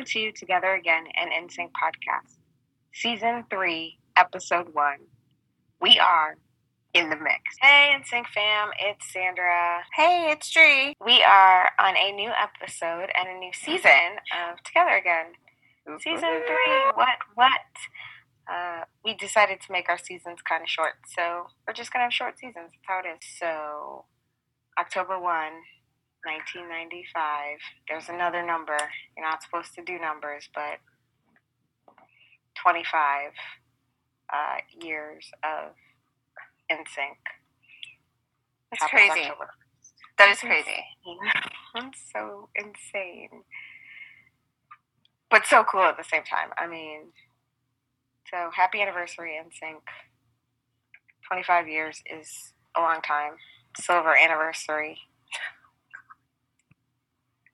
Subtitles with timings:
[0.00, 2.38] Welcome to Together Again, an NSYNC podcast,
[2.90, 4.96] season three, episode one.
[5.78, 6.38] We are
[6.94, 7.42] in the mix.
[7.60, 9.82] Hey, NSYNC fam, it's Sandra.
[9.94, 10.94] Hey, it's Dree.
[11.04, 14.16] We are on a new episode and a new season
[14.48, 15.32] of Together Again.
[15.98, 16.92] Season three.
[16.94, 17.18] What?
[17.34, 17.50] What?
[18.50, 22.14] Uh, we decided to make our seasons kind of short, so we're just gonna have
[22.14, 22.70] short seasons.
[22.72, 23.18] That's how it is.
[23.38, 24.06] So,
[24.78, 25.52] October 1,
[26.24, 27.58] 1995.
[27.88, 28.76] There's another number.
[29.16, 30.78] You're not supposed to do numbers, but
[32.62, 33.32] 25
[34.32, 35.72] uh, years of
[36.70, 37.20] NSYNC.
[38.70, 39.26] That's crazy.
[39.26, 39.50] October.
[40.18, 40.84] That is crazy.
[41.74, 43.42] That's so insane.
[45.30, 46.50] But so cool at the same time.
[46.58, 47.12] I mean,
[48.30, 49.80] so happy anniversary, NSYNC.
[51.26, 53.32] 25 years is a long time.
[53.76, 54.98] Silver anniversary.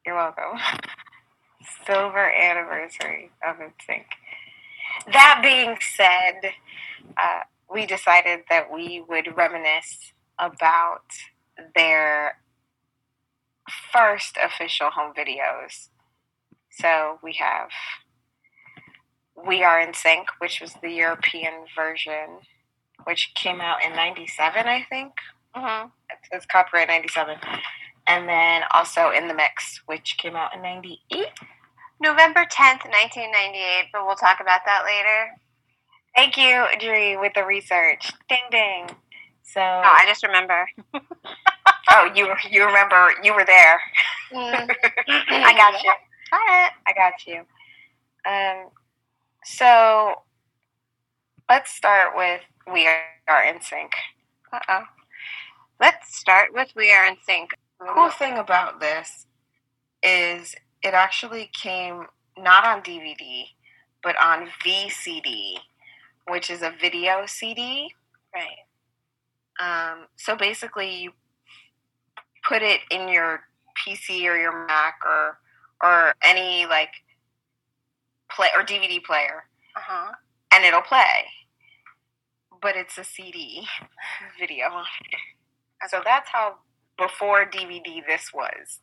[0.07, 0.61] You're welcome.
[1.85, 4.05] Silver anniversary of NSYNC.
[5.13, 6.53] That being said,
[7.21, 11.07] uh, we decided that we would reminisce about
[11.75, 12.39] their
[13.93, 15.89] first official home videos.
[16.71, 17.71] So we have
[19.45, 22.39] We Are in Sync, which was the European version,
[23.03, 25.15] which came out in 97, I think.
[25.57, 25.89] Mm-hmm.
[26.11, 27.39] It's, it's copyright 97.
[28.07, 31.27] And then also In the Mix, which came out in 98.
[32.01, 35.31] November 10th, 1998, but we'll talk about that later.
[36.15, 38.11] Thank you, Dree, with the research.
[38.29, 38.89] Ding ding.
[39.43, 40.69] So, Oh, I just remember.
[40.95, 43.81] oh, you you remember you were there.
[44.33, 44.69] Mm.
[45.09, 45.93] I got you.
[46.31, 46.73] Got it.
[46.89, 47.43] I got you.
[48.29, 48.71] Um,
[49.45, 50.23] so
[51.49, 52.41] let's start with
[52.73, 52.89] We
[53.29, 53.93] Are in Sync.
[54.53, 54.83] Uh oh.
[55.81, 57.51] Let's start with We Are in Sync.
[57.81, 59.27] Cool thing about this
[60.03, 62.07] is it actually came
[62.39, 63.45] not on DVD,
[64.03, 65.55] but on VCD,
[66.29, 67.93] which is a video CD.
[68.35, 68.57] Right.
[69.61, 71.13] Um, so basically, you
[72.47, 73.41] put it in your
[73.87, 75.39] PC or your Mac or
[75.83, 76.91] or any like
[78.31, 79.45] play or DVD player,
[79.77, 80.13] Uh huh.
[80.55, 81.25] and it'll play.
[82.63, 83.67] But it's a CD
[84.41, 84.67] video.
[85.89, 86.57] So that's how
[86.99, 88.81] before DVD this was.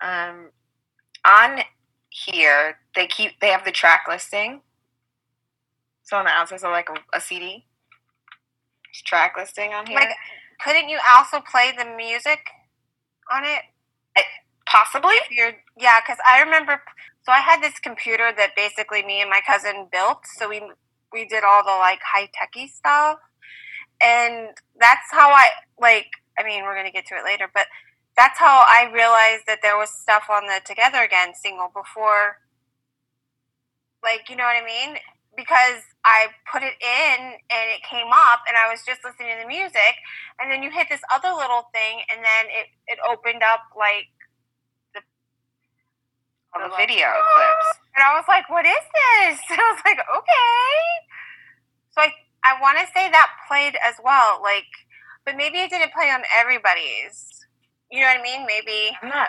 [0.00, 0.50] Um,
[1.26, 1.60] on
[2.10, 4.60] here, they keep they have the track listing.
[6.02, 7.66] So on the outside, so like a, a CD.
[8.84, 9.98] There's track listing on here.
[9.98, 10.16] Like,
[10.64, 12.40] couldn't you also play the music
[13.30, 13.62] on it?
[14.70, 15.14] Possibly.
[15.30, 16.80] You're, yeah, because I remember.
[17.24, 20.18] So I had this computer that basically me and my cousin built.
[20.36, 20.62] So we
[21.12, 23.18] we did all the like high techy stuff,
[24.02, 24.48] and
[24.78, 25.46] that's how I
[25.80, 26.06] like.
[26.38, 27.66] I mean, we're gonna get to it later, but
[28.16, 32.38] that's how I realized that there was stuff on the Together Again single before.
[34.02, 34.98] Like, you know what I mean?
[35.36, 37.18] Because I put it in
[37.50, 39.94] and it came up, and I was just listening to the music,
[40.40, 44.10] and then you hit this other little thing, and then it it opened up like
[44.94, 45.02] the
[46.54, 47.78] They're like, video "Ah!" clips.
[47.96, 49.40] And I was like, what is this?
[49.50, 50.78] And I was like, okay.
[51.90, 52.10] So I,
[52.44, 54.40] I want to say that played as well.
[54.42, 54.70] Like,
[55.28, 57.28] but maybe it didn't play on everybody's.
[57.90, 58.46] You know what I mean?
[58.46, 58.96] Maybe.
[59.02, 59.28] I'm not.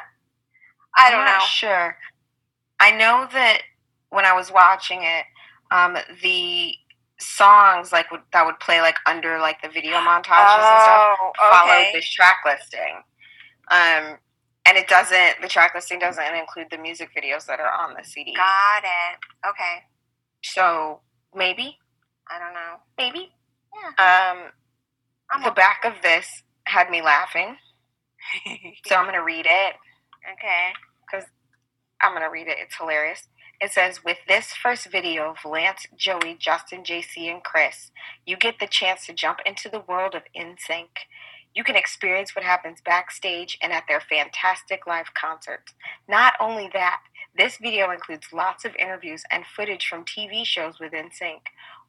[0.97, 1.45] I don't I'm know.
[1.45, 1.97] sure.
[2.79, 3.63] I know that
[4.09, 5.25] when I was watching it,
[5.71, 6.73] um, the
[7.19, 11.31] songs like would, that would play like under like the video montages and stuff Oh,
[11.51, 11.91] followed okay.
[11.93, 13.03] this track listing.
[13.69, 14.17] Um,
[14.65, 15.41] and it doesn't.
[15.41, 18.33] The track listing doesn't include the music videos that are on the CD.
[18.35, 19.49] Got it.
[19.49, 19.83] Okay.
[20.43, 21.01] So
[21.35, 21.77] maybe,
[22.31, 22.77] I don't know.
[22.97, 23.31] maybe.
[23.75, 24.31] Yeah.
[24.31, 24.51] Um,
[25.31, 27.57] I'm the back of this had me laughing,
[28.85, 29.75] so I'm gonna read it.
[30.33, 30.73] okay.
[31.09, 31.25] Because
[32.01, 32.57] I'm going to read it.
[32.59, 33.27] It's hilarious.
[33.61, 37.91] It says, with this first video of Lance, Joey, Justin, JC, and Chris,
[38.25, 40.87] you get the chance to jump into the world of NSYNC.
[41.53, 45.73] You can experience what happens backstage and at their fantastic live concerts.
[46.07, 47.01] Not only that,
[47.37, 51.41] this video includes lots of interviews and footage from TV shows with NSYNC.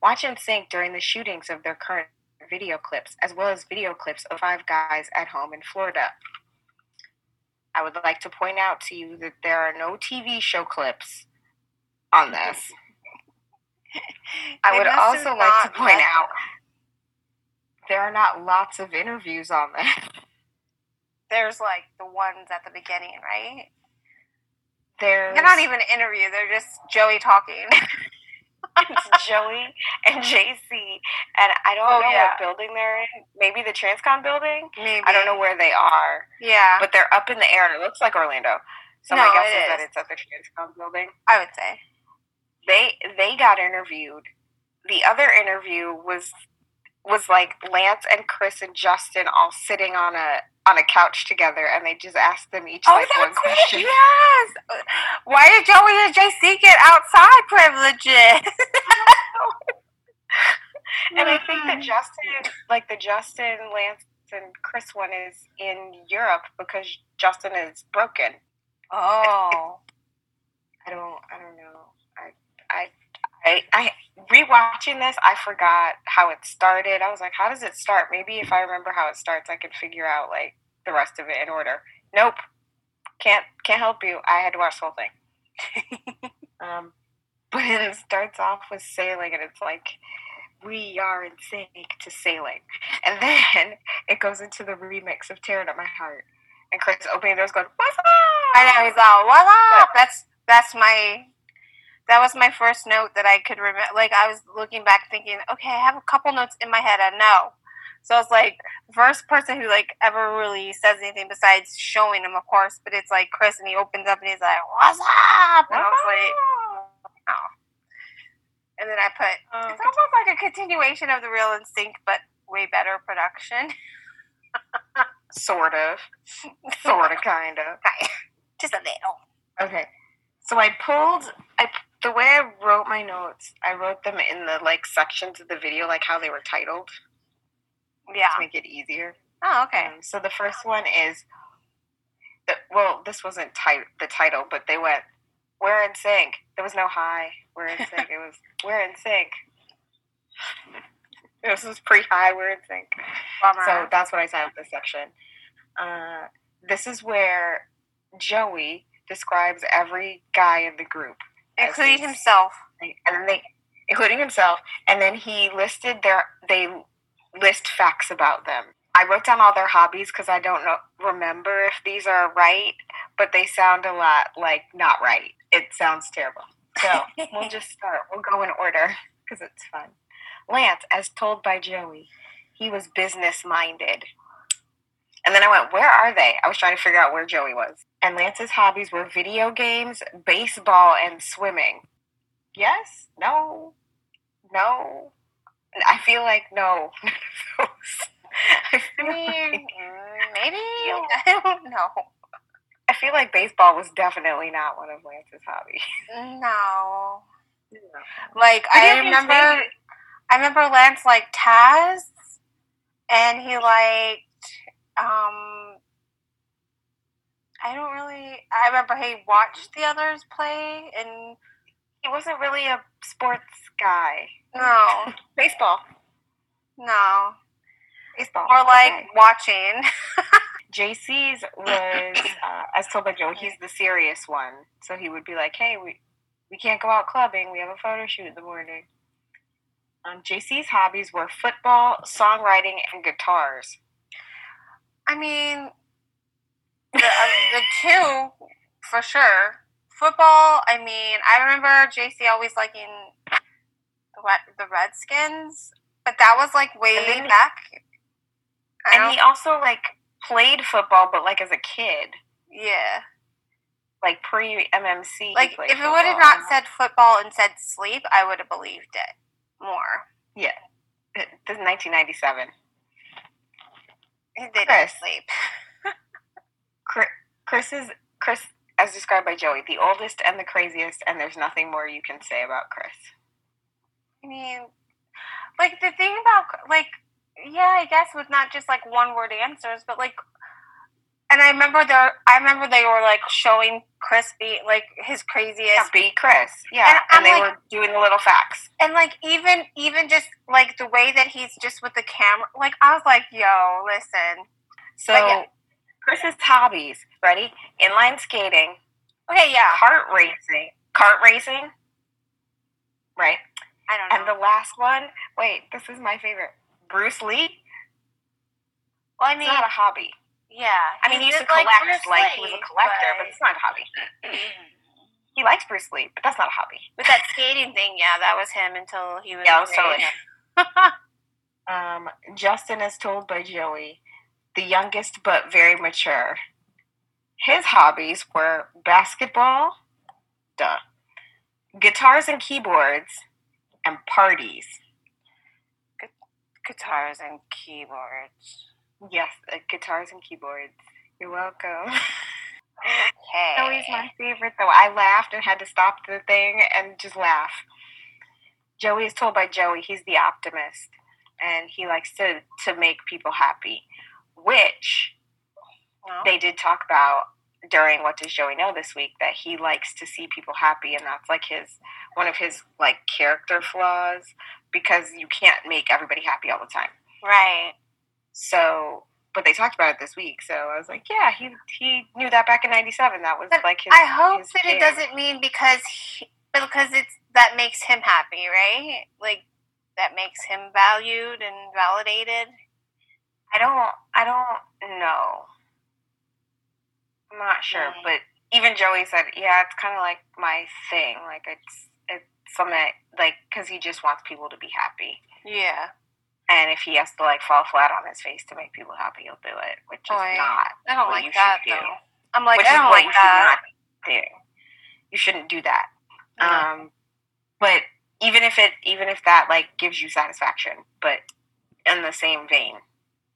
[0.02, 2.08] Watch NSYNC during the shootings of their current
[2.50, 6.10] video clips, as well as video clips of Five Guys at Home in Florida.
[7.74, 11.26] I would like to point out to you that there are no TV show clips
[12.12, 12.72] on this.
[14.64, 16.28] I would also like to point out
[17.88, 19.86] there are not lots of interviews on this.
[21.30, 23.66] There's like the ones at the beginning, right?
[25.00, 26.30] There's They're not even an interview.
[26.30, 27.66] They're just Joey talking.
[28.90, 29.74] it's Joey
[30.06, 31.00] and JC,
[31.38, 32.30] and I don't Oh, know yeah.
[32.30, 33.24] what building they're in.
[33.38, 34.68] Maybe the Transcon building.
[34.78, 35.02] Maybe.
[35.06, 36.78] I don't know where they are, Yeah.
[36.80, 38.58] but they're up in the air, and it looks like Orlando.
[39.02, 39.68] So No, my guess is.
[39.68, 41.08] that it's at the Transcon building.
[41.28, 41.80] I would say.
[42.66, 44.24] They they got interviewed.
[44.88, 46.32] The other interview was
[47.04, 51.66] was like Lance and Chris and Justin all sitting on a on a couch together,
[51.66, 53.80] and they just asked them each oh, like one question.
[53.80, 54.54] Yes.
[55.24, 58.52] Why did Joey and JC get outside privileges?
[61.16, 61.82] And I think that mm.
[61.82, 66.86] Justin, like the Justin, Lance, and Chris one is in Europe because
[67.18, 68.34] Justin is broken.
[68.92, 69.78] Oh.
[70.86, 71.18] I don't.
[71.30, 71.80] I don't know.
[72.16, 72.30] I.
[72.70, 72.88] I.
[73.44, 73.62] I.
[73.72, 73.92] I
[74.28, 77.02] rewatching this, I forgot how it started.
[77.02, 78.08] I was like, how does it start?
[78.10, 80.54] Maybe if I remember how it starts, I could figure out like
[80.86, 81.82] the rest of it in order.
[82.14, 82.34] Nope.
[83.20, 83.44] Can't.
[83.64, 84.18] Can't help you.
[84.26, 86.30] I had to watch the whole thing.
[86.60, 86.92] um,
[87.52, 89.86] but it starts off with sailing, and it's like.
[90.62, 91.70] We are in sync
[92.02, 92.60] to sailing.
[93.02, 93.78] And then
[94.08, 96.24] it goes into the remix of Tearing Up My Heart.
[96.70, 98.04] And Chris opening the doors going, What's up?
[98.54, 99.46] I know he's all what
[99.80, 99.88] up?
[99.94, 101.24] That's that's my
[102.10, 103.80] that was my first note that I could remember.
[103.94, 106.98] Like I was looking back, thinking, okay, I have a couple notes in my head.
[106.98, 107.54] I know.
[108.02, 108.58] So it's like
[108.92, 112.80] first person who like ever really says anything besides showing him, of course.
[112.82, 115.86] But it's like Chris, and he opens up and he's like, "What's up?" And I
[115.86, 116.34] was like,
[117.30, 117.46] oh.
[118.80, 121.96] And then I put, Oh, it's almost like a continuation of the Real in Sync,
[122.06, 123.76] but way better production.
[125.32, 125.98] Sort of.
[126.82, 127.78] Sort of, kind of.
[128.60, 129.20] Just a little.
[129.60, 129.86] Okay.
[130.40, 131.68] So I pulled, I
[132.02, 135.58] the way I wrote my notes, I wrote them in the like sections of the
[135.58, 136.88] video, like how they were titled
[138.14, 138.28] Yeah.
[138.36, 139.16] to make it easier.
[139.44, 139.86] Oh, okay.
[139.86, 141.24] Um, so the first one is,
[142.48, 145.02] the, well, this wasn't tit- the title, but they went,
[145.60, 147.30] "We're in sync." There was no high.
[147.56, 148.08] We're in sync.
[148.10, 149.28] it was, "We're in sync."
[151.42, 152.34] This was pre-high.
[152.34, 152.88] We're in sync.
[153.42, 153.62] Bummer.
[153.64, 155.08] So that's what I said with this section.
[155.80, 156.26] Uh,
[156.68, 157.68] this is where
[158.18, 161.16] Joey describes every guy in the group,
[161.68, 162.52] including himself.
[162.80, 163.42] and then they,
[163.88, 166.68] including himself, and then he listed their they
[167.40, 168.64] list facts about them.
[168.94, 172.74] I wrote down all their hobbies because I don't know remember if these are right,
[173.16, 175.32] but they sound a lot like not right.
[175.52, 176.42] It sounds terrible.
[176.78, 176.88] So
[177.32, 178.00] we'll just start.
[178.12, 179.90] We'll go in order because it's fun.
[180.48, 182.08] Lance, as told by Joey,
[182.52, 184.04] he was business minded.
[185.26, 186.34] And then I went, Where are they?
[186.42, 187.76] I was trying to figure out where Joey was.
[188.02, 191.82] And Lance's hobbies were video games, baseball, and swimming.
[192.56, 193.08] Yes?
[193.18, 193.74] No?
[194.52, 195.12] No?
[195.86, 196.90] I feel like no.
[198.72, 200.56] I mean, like, mm, maybe
[201.26, 201.88] I don't know.
[202.88, 205.80] I feel like baseball was definitely not one of Lance's hobbies.
[206.40, 207.22] No,
[208.34, 209.66] like I Video remember, maybe.
[210.30, 212.00] I remember Lance like Taz,
[213.08, 214.22] and he liked.
[214.98, 215.76] Um
[217.62, 218.38] I don't really.
[218.52, 221.36] I remember he watched the others play, and
[222.02, 223.44] He wasn't really a sports
[223.78, 224.28] guy.
[224.54, 225.78] no, Baseball.
[226.78, 227.32] no,
[228.16, 228.46] Baseball.
[228.50, 229.08] or like Okay.
[229.14, 229.82] watching.
[230.72, 234.54] JC's was, uh, as told by Joe, he's the serious one.
[234.84, 235.98] So he would be like, hey, we,
[236.50, 237.50] we can't go out clubbing.
[237.52, 238.84] We have a photo shoot in the morning.
[240.04, 243.78] Um, JC's hobbies were football, songwriting, and guitars.
[245.10, 245.70] I mean,
[246.92, 248.46] the, uh, the two
[248.88, 249.56] for sure.
[249.98, 250.62] Football.
[250.68, 252.88] I mean, I remember JC always liking
[253.28, 255.72] the Red- the Redskins,
[256.04, 257.56] but that was like way And back.
[258.86, 259.82] I And he also, like,
[260.26, 262.10] played football, but, like, as a kid.
[262.50, 263.00] yeah,
[264.02, 265.34] Like, pre-MMC.
[265.34, 268.48] like played if it would have not said football and said sleep, I would have
[268.48, 269.16] believed it
[269.60, 270.06] more.
[270.34, 270.52] Yeah.
[271.14, 272.48] This is 1997.
[274.40, 274.92] They didn't Chris.
[275.00, 275.24] sleep.
[276.86, 277.06] Chris,
[277.46, 278.42] Chris is, Chris,
[278.78, 282.20] as described by Joey, the oldest and the craziest, and there's nothing more you can
[282.22, 282.96] say about Chris.
[284.24, 284.60] I mean,
[285.58, 286.88] like the thing about like,
[287.44, 290.14] yeah, I guess with not just like one word answers, but like,
[291.30, 295.58] and I remember there, I remember they were like showing Chris be like his craziest,
[295.74, 296.50] Yeah, be Chris.
[296.72, 298.70] Yeah, And and, they like- were doing the little facts.
[298.80, 302.74] and like even even just like the way that he's just with the camera, like
[302.82, 304.44] I was like, yo, listen,
[304.96, 305.44] So, yeah.
[306.02, 307.52] Chris's hobbies, ready?
[307.80, 308.74] Inline skating,
[309.30, 311.70] okay, yeah, kart racing, Cart racing,
[313.18, 313.38] right?
[313.88, 314.16] I don't know.
[314.16, 315.04] And the last one,
[315.38, 316.50] wait, this is my favorite.
[316.88, 317.50] Bruce Lee.
[319.20, 320.10] well, I It's mean, not a hobby.
[320.50, 323.10] Yeah, I mean, he used to did like collect, Bruce like, he was a collector,
[323.16, 323.84] but but- it's not a hobby.
[325.36, 326.80] He likes Bruce Lee, but that's not a hobby.
[326.98, 330.02] with that skating thing, yeah, that was him until he was Yeah, that was totally
[330.02, 330.92] him.
[331.70, 334.00] Um, Justin is told by Joey,
[334.56, 336.36] the youngest but very mature.
[337.46, 339.76] his hobbies were basketball,
[340.58, 340.78] duh,
[341.80, 343.12] guitars and keyboards,
[343.86, 344.66] and parties.
[346.66, 348.64] Guitars and keyboards.
[349.10, 350.72] Yes, uh, guitars and keyboards.
[351.20, 351.94] You're welcome.
[352.80, 353.54] Okay.
[353.58, 354.70] Always my favorite though.
[354.72, 357.52] I laughed and had to stop the thing and just laugh.
[358.78, 360.88] Joey is told by Joey he's the optimist
[361.42, 363.82] and he likes to to make people happy,
[364.34, 365.14] which
[366.24, 367.24] they did talk about
[367.70, 371.04] during what does Joey know this week that he likes to see people happy and
[371.04, 371.68] that's like his
[372.14, 374.22] one of his like character flaws
[374.72, 376.88] because you can't make everybody happy all the time.
[377.22, 377.74] Right.
[378.32, 382.04] So, but they talked about it this week, so I was like, yeah, he he
[382.16, 383.22] knew that back in '97.
[383.22, 383.92] That was But like his.
[383.92, 385.80] I hope his that it doesn't mean because
[386.18, 389.04] he, because it's that makes him happy, right?
[389.20, 389.42] Like
[389.96, 392.48] that makes him valued and validated.
[393.54, 393.90] I don't.
[394.14, 395.44] I don't know.
[397.32, 398.02] I'm not sure, Mm.
[398.02, 398.20] but
[398.52, 401.16] even Joey said, yeah, it's kind of like my thing.
[401.24, 402.24] Like it's it's
[402.56, 405.90] something that, like because he just wants people to be happy, Yeah.
[406.50, 409.22] And if he has to like fall flat on his face to make people happy,
[409.22, 410.34] he'll do it, which is yeah.
[410.36, 410.66] not.
[410.88, 411.76] I don't what you like that should do.
[411.78, 411.94] though.
[412.34, 413.56] I'm like which I don't like you should that.
[414.04, 414.20] not do.
[415.12, 415.86] You shouldn't do that.
[416.40, 416.46] No.
[416.46, 416.90] Um,
[417.60, 417.82] but
[418.20, 421.18] even if it, even if that like gives you satisfaction, but
[421.86, 422.74] in the same vein.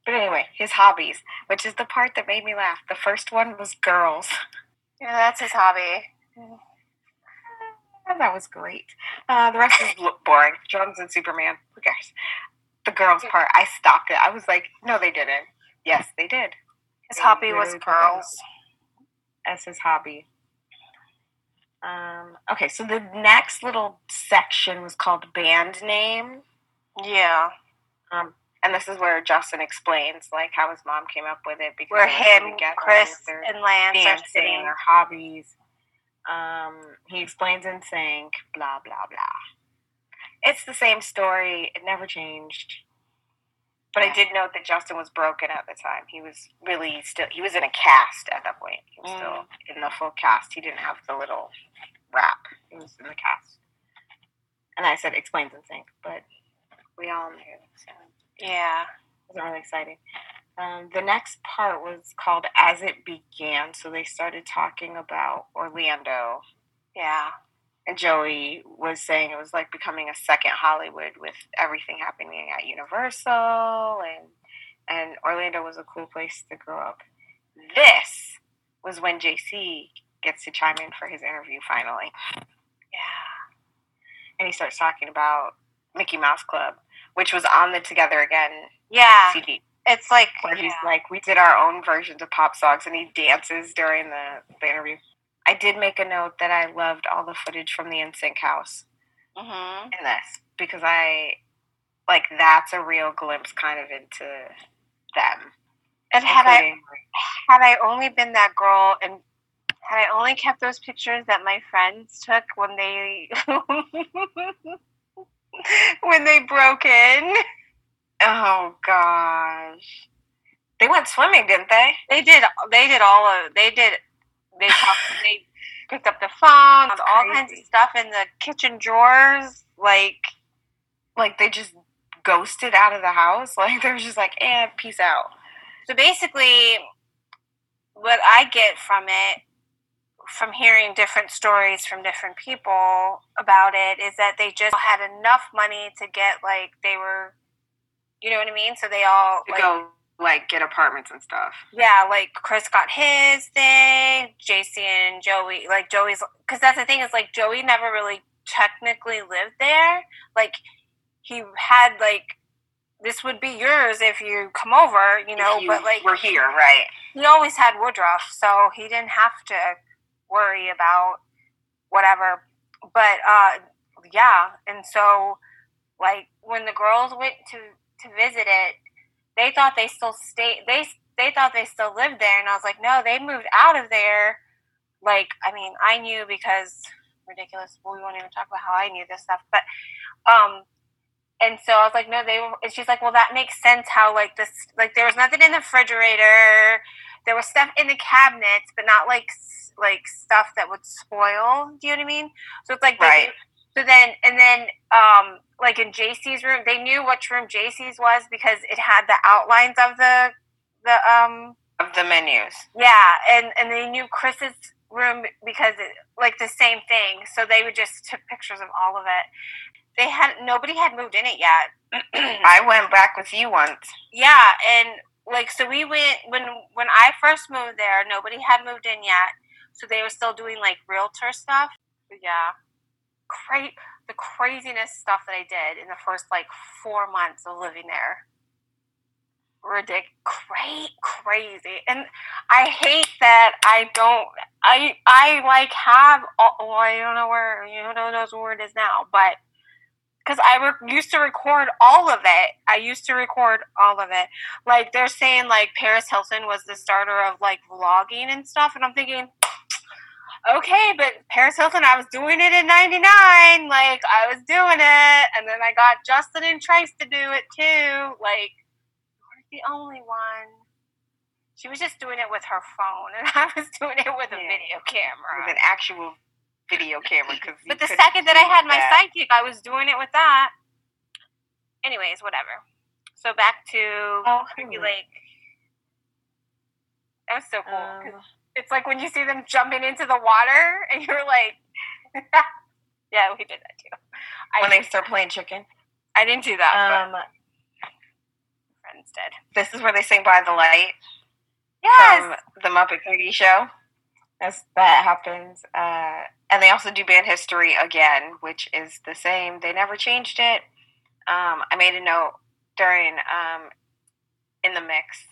[0.05, 2.81] But anyway, his hobbies, which is the part that made me laugh.
[2.89, 4.29] The first one was girls.
[5.01, 6.05] yeah, that's his hobby.
[6.37, 6.59] And
[8.21, 8.87] that was great.
[9.29, 9.95] Uh, the rest is
[10.27, 10.55] boring.
[10.69, 11.55] Drums and Superman.
[11.75, 12.13] Who cares?
[12.87, 14.17] The girls part, I stopped it.
[14.21, 15.47] I was like, no, they didn't.
[15.85, 16.51] Yes, they did.
[17.09, 18.27] His They hobby was girls.
[19.47, 20.27] as his hobby.
[21.83, 26.41] Um, okay, so the next little section was called band name.
[27.05, 27.51] Yeah.
[28.13, 31.75] Um, and this is where Justin explains like how his mom came up with it
[31.77, 34.63] because Where him, Chris, and Lance are sitting.
[34.63, 35.55] their hobbies.
[36.31, 39.54] Um, he explains in sync, blah blah blah.
[40.45, 41.73] It's the same story.
[41.75, 42.75] It never changed.
[43.95, 46.05] But I did note that Justin was broken at the time.
[46.09, 47.27] He was really still.
[47.31, 48.81] He was in a cast at that point.
[48.87, 49.17] He was Mm.
[49.19, 50.53] still in the full cast.
[50.55, 51.51] He didn't have the little
[52.13, 52.47] wrap.
[52.71, 53.59] He was in the cast.
[54.77, 56.25] And I said explains in sync, but
[56.99, 57.59] we all knew.
[57.77, 57.93] So
[58.39, 58.83] Yeah.
[58.83, 58.89] it
[59.29, 59.99] wasn't really exciting.
[60.59, 63.75] Um, the next part was called As It Began.
[63.75, 66.43] So they started talking about Orlando.
[66.95, 67.33] Yeah.
[67.87, 72.67] And Joey was saying it was like becoming a second Hollywood with everything happening at
[72.67, 74.29] Universal and
[74.89, 76.99] and Orlando was a cool place to grow up.
[77.75, 78.39] This
[78.85, 79.89] was when JC
[80.23, 82.11] gets to chime in for his interview finally.
[82.93, 83.25] Yeah.
[84.39, 85.53] And he starts talking about
[85.95, 86.75] Mickey Mouse Club,
[87.15, 88.51] which was on the Together Again
[88.91, 89.33] Yeah.
[89.33, 89.63] CD.
[89.87, 93.11] It's like where he's like, we did our own versions of pop songs, and he
[93.15, 94.97] dances during the, the interview.
[95.47, 98.85] I did make a note that I loved all the footage from the NSYNC house
[99.37, 101.35] hmm in this because I
[102.09, 104.25] like that's a real glimpse kind of into
[105.15, 105.53] them.
[106.13, 106.75] And had I
[107.49, 109.21] had I only been that girl and
[109.81, 113.29] had I only kept those pictures that my friends took when they
[116.03, 117.35] when they broke in.
[118.23, 120.09] oh gosh,
[120.81, 121.93] they went swimming, didn't they?
[122.11, 123.95] They did they did all of they did
[124.61, 125.47] they talked they
[125.89, 130.23] picked up the phone, all kinds of stuff in the kitchen drawers, like
[131.17, 131.73] Like they just
[132.25, 133.55] ghosted out of the house.
[133.59, 135.31] Like they were just like, eh, peace out.
[135.87, 136.79] So basically,
[137.95, 139.43] what I get from it,
[140.39, 145.43] from hearing different stories from different people about it, is that they just had enough
[145.55, 147.35] money to get like they were,
[148.23, 148.75] you know what I mean?
[148.77, 151.53] So they all like, go like get apartments and stuff.
[151.73, 157.01] yeah, like Chris got his thing, JC and Joey, like Joey's, because that's the thing
[157.01, 160.05] is like Joey never really technically lived there.
[160.37, 160.55] Like
[161.23, 162.39] he had like
[163.03, 166.43] this would be yours if you come over, you know, you but like we're here,
[166.43, 166.87] right?
[167.15, 169.55] he always had Woodruff, so he didn't have to
[170.29, 171.17] worry about
[171.91, 172.43] whatever.
[172.93, 173.59] But uh,
[174.13, 175.39] yeah, and so
[176.01, 178.75] like when the girls went to to visit it,
[179.37, 180.63] they thought they still stayed.
[180.67, 180.87] They
[181.17, 183.91] they thought they still lived there, and I was like, no, they moved out of
[183.91, 184.39] there.
[185.03, 186.81] Like, I mean, I knew because
[187.29, 187.79] ridiculous.
[187.85, 189.63] Well, we won't even talk about how I knew this stuff, but
[190.31, 190.63] um.
[191.43, 192.55] And so I was like, no, they were.
[192.63, 193.89] And she's like, well, that makes sense.
[193.91, 196.81] How like this, like there was nothing in the refrigerator
[197.27, 199.29] there was stuff in the cabinets, but not like
[199.79, 201.73] like stuff that would spoil.
[201.81, 202.31] Do you know what I mean?
[202.65, 203.31] So it's like Right.
[203.77, 208.23] So then and then um like in JC's room, they knew which room JC's was
[208.31, 210.31] because it had the outlines of the
[210.85, 212.55] the um of the menus.
[212.79, 214.55] Yeah, and and they knew Chris's
[214.91, 217.25] room because it, like the same thing.
[217.35, 219.27] So they would just took pictures of all of it.
[219.97, 221.71] They had nobody had moved in it yet.
[222.15, 223.87] I went back with you once.
[224.13, 224.89] Yeah, and
[225.31, 226.43] like so we went when
[226.75, 229.35] when I first moved there, nobody had moved in yet.
[229.73, 231.71] So they were still doing like realtor stuff.
[232.09, 232.55] But yeah.
[233.29, 233.75] Cra-
[234.07, 236.47] the craziness stuff that I did in the first like
[236.83, 238.27] four months of living there
[239.65, 241.81] ridiculous, great, crazy.
[241.89, 242.05] And
[242.51, 244.29] I hate that I don't,
[244.63, 248.73] I, I like have, all, well, I don't know where, you know where it is
[248.77, 249.37] now, but
[250.25, 252.51] because I re- used to record all of it.
[252.67, 254.29] I used to record all of it.
[254.67, 258.85] Like they're saying, like Paris Hilton was the starter of like vlogging and stuff, and
[258.85, 259.29] I'm thinking,
[260.45, 263.69] okay, but Paris Hilton, I was doing it in '99.
[263.69, 267.45] Like I was doing it, and then I got Justin and Trace to do it
[267.55, 268.17] too.
[268.21, 268.53] Like
[269.51, 270.65] the only one.
[271.57, 274.41] She was just doing it with her phone, and I was doing it with a
[274.43, 275.47] video camera.
[275.47, 276.15] With an actual
[276.69, 277.39] video camera.
[277.41, 278.91] Cause but the second that I had my that.
[278.91, 280.51] sidekick, I was doing it with that.
[281.85, 282.65] Anyways, whatever.
[283.15, 283.79] So back to
[284.27, 285.13] oh, Lake.
[287.29, 287.79] That was so cool.
[287.79, 288.21] Um,
[288.57, 291.57] it's like when you see them jumping into the water, and you're like,
[293.13, 293.97] "Yeah, we did that too."
[294.61, 295.67] When they start playing chicken.
[296.17, 297.13] I didn't do that.
[297.13, 297.21] Um,
[298.97, 299.33] instead.
[299.55, 300.93] This is where they sing "By the Light."
[301.83, 303.67] Yes, from the Muppet Cookie Show.
[304.41, 309.61] That happens, uh, and they also do band history again, which is the same.
[309.61, 310.63] They never changed it.
[311.27, 312.33] Um, I made a note
[312.77, 313.71] during um,
[314.63, 315.25] in the mix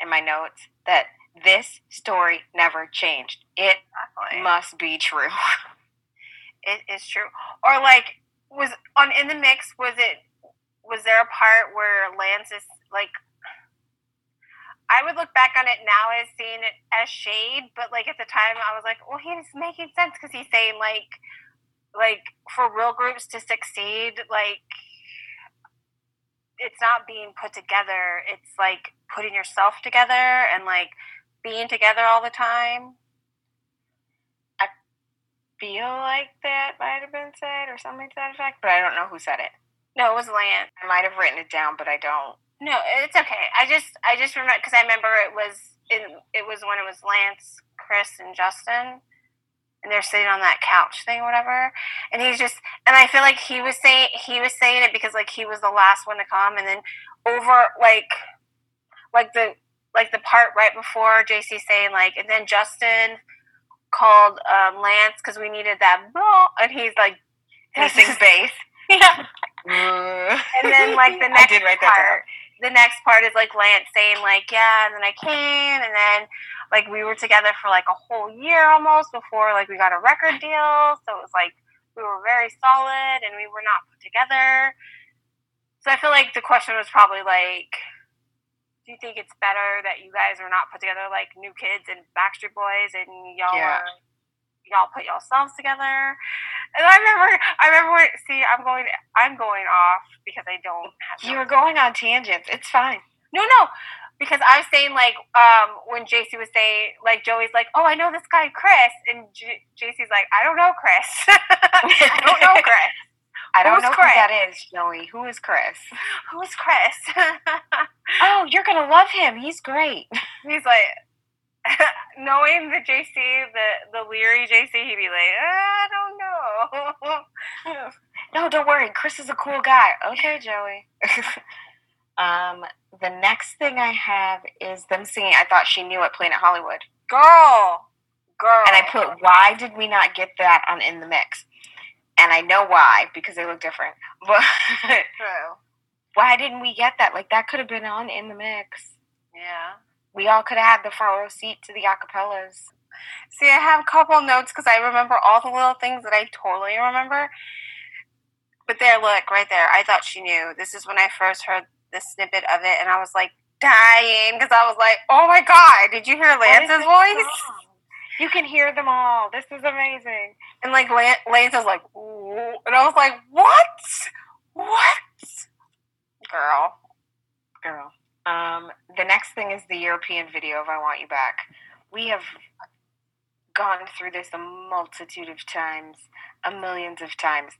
[0.00, 1.06] in my notes that
[1.42, 3.44] this story never changed.
[3.56, 3.76] It
[4.20, 4.42] exactly.
[4.42, 5.32] must be true.
[6.62, 7.28] it is true.
[7.64, 10.18] Or like was on in the mix was it
[10.84, 12.62] was there a part where Lance is
[12.92, 13.10] like
[14.90, 18.18] I would look back on it now as seeing it as shade, but like at
[18.18, 21.08] the time I was like, well, he's making sense because he's saying like,
[21.96, 22.22] like
[22.54, 24.62] for real groups to succeed, like
[26.58, 28.22] it's not being put together.
[28.28, 30.12] It's like putting yourself together
[30.52, 30.92] and like
[31.44, 32.96] being together all the time.
[34.58, 34.66] I
[35.60, 38.96] feel like that might have been said or something to that effect, but I don't
[38.96, 39.52] know who said it.
[39.96, 40.72] No, it was Lance.
[40.82, 42.36] I might have written it down, but I don't.
[42.60, 43.52] No, it's okay.
[43.60, 45.54] I just I just remember because I remember it was
[45.90, 46.02] it,
[46.32, 49.02] it was when it was Lance, Chris, and Justin,
[49.82, 51.72] and they're sitting on that couch thing, or whatever.
[52.12, 55.14] And he's just and I feel like he was saying he was saying it because
[55.14, 56.80] like he was the last one to come, and then
[57.26, 58.10] over like
[59.12, 59.54] like the
[59.94, 63.18] like the part right before JC saying like, and then Justin
[63.90, 66.02] called um, Lance because we needed that,
[66.60, 67.16] and he's like,
[67.74, 68.50] he sings bass.
[68.90, 69.26] yeah.
[69.66, 72.22] and then like the next part,
[72.60, 76.28] the next part is like Lance saying like, yeah, and then I came, and then
[76.72, 80.00] like we were together for like a whole year almost before like we got a
[80.02, 80.98] record deal.
[81.06, 81.54] So it was like
[81.96, 84.74] we were very solid, and we were not put together.
[85.84, 87.76] So I feel like the question was probably like,
[88.84, 91.88] do you think it's better that you guys are not put together like New Kids
[91.88, 93.80] and Backstreet Boys, and y'all yeah.
[93.80, 93.88] are
[94.68, 96.16] y'all put yourselves together.
[96.76, 97.28] And I remember,
[97.60, 98.00] I remember.
[98.28, 100.92] See, I'm going, I'm going off because I don't.
[101.24, 102.48] you were going on tangents.
[102.50, 103.00] It's fine.
[103.32, 103.66] No, no,
[104.18, 107.94] because I was saying like um, when JC was saying like Joey's like, oh, I
[107.94, 111.08] know this guy Chris, and J- JC's like, I don't know Chris.
[111.28, 112.92] I don't know Chris.
[113.54, 114.08] I don't Who's know Chris?
[114.08, 115.06] who that is, Joey.
[115.12, 115.78] Who is Chris?
[116.32, 117.16] Who is Chris?
[118.22, 119.36] oh, you're gonna love him.
[119.38, 120.06] He's great.
[120.46, 120.90] He's like,
[122.18, 126.18] knowing the JC, the the leery JC, he'd be like, I don't
[127.74, 127.90] know.
[128.34, 128.90] no, don't worry.
[128.94, 129.90] Chris is a cool guy.
[130.12, 130.86] Okay, Joey.
[132.18, 132.64] um,
[133.00, 135.32] the next thing I have is them singing.
[135.34, 136.80] I thought she knew at Planet Hollywood.
[137.08, 137.86] Girl,
[138.38, 138.64] girl.
[138.66, 141.44] And I put, why did we not get that on in the mix?
[142.24, 143.94] And I know why because they look different.
[144.26, 144.42] But
[145.16, 145.54] True.
[146.14, 147.12] why didn't we get that?
[147.14, 148.96] Like that could have been on in the mix.
[149.34, 149.84] Yeah
[150.14, 152.70] we all could have had the front row seat to the acapellas.
[153.30, 156.30] See, I have a couple notes because I remember all the little things that I
[156.32, 157.28] totally remember.
[158.66, 159.68] But there, look, right there.
[159.68, 160.54] I thought she knew.
[160.56, 164.38] This is when I first heard the snippet of it, and I was like dying
[164.38, 167.26] because I was like, oh my God, did you hear Lance's voice?
[167.44, 167.63] Song?
[168.18, 169.30] You can hear them all.
[169.32, 170.34] This is amazing.
[170.62, 172.58] And like Lance was like, Ooh.
[172.66, 173.46] and I was like, what?
[174.52, 174.98] What?
[176.30, 176.74] Girl.
[177.62, 177.92] Girl.
[178.26, 181.38] Um, the next thing is the European video of I Want You Back.
[181.92, 182.22] We have
[183.54, 185.96] gone through this a multitude of times,
[186.44, 187.52] a millions of times,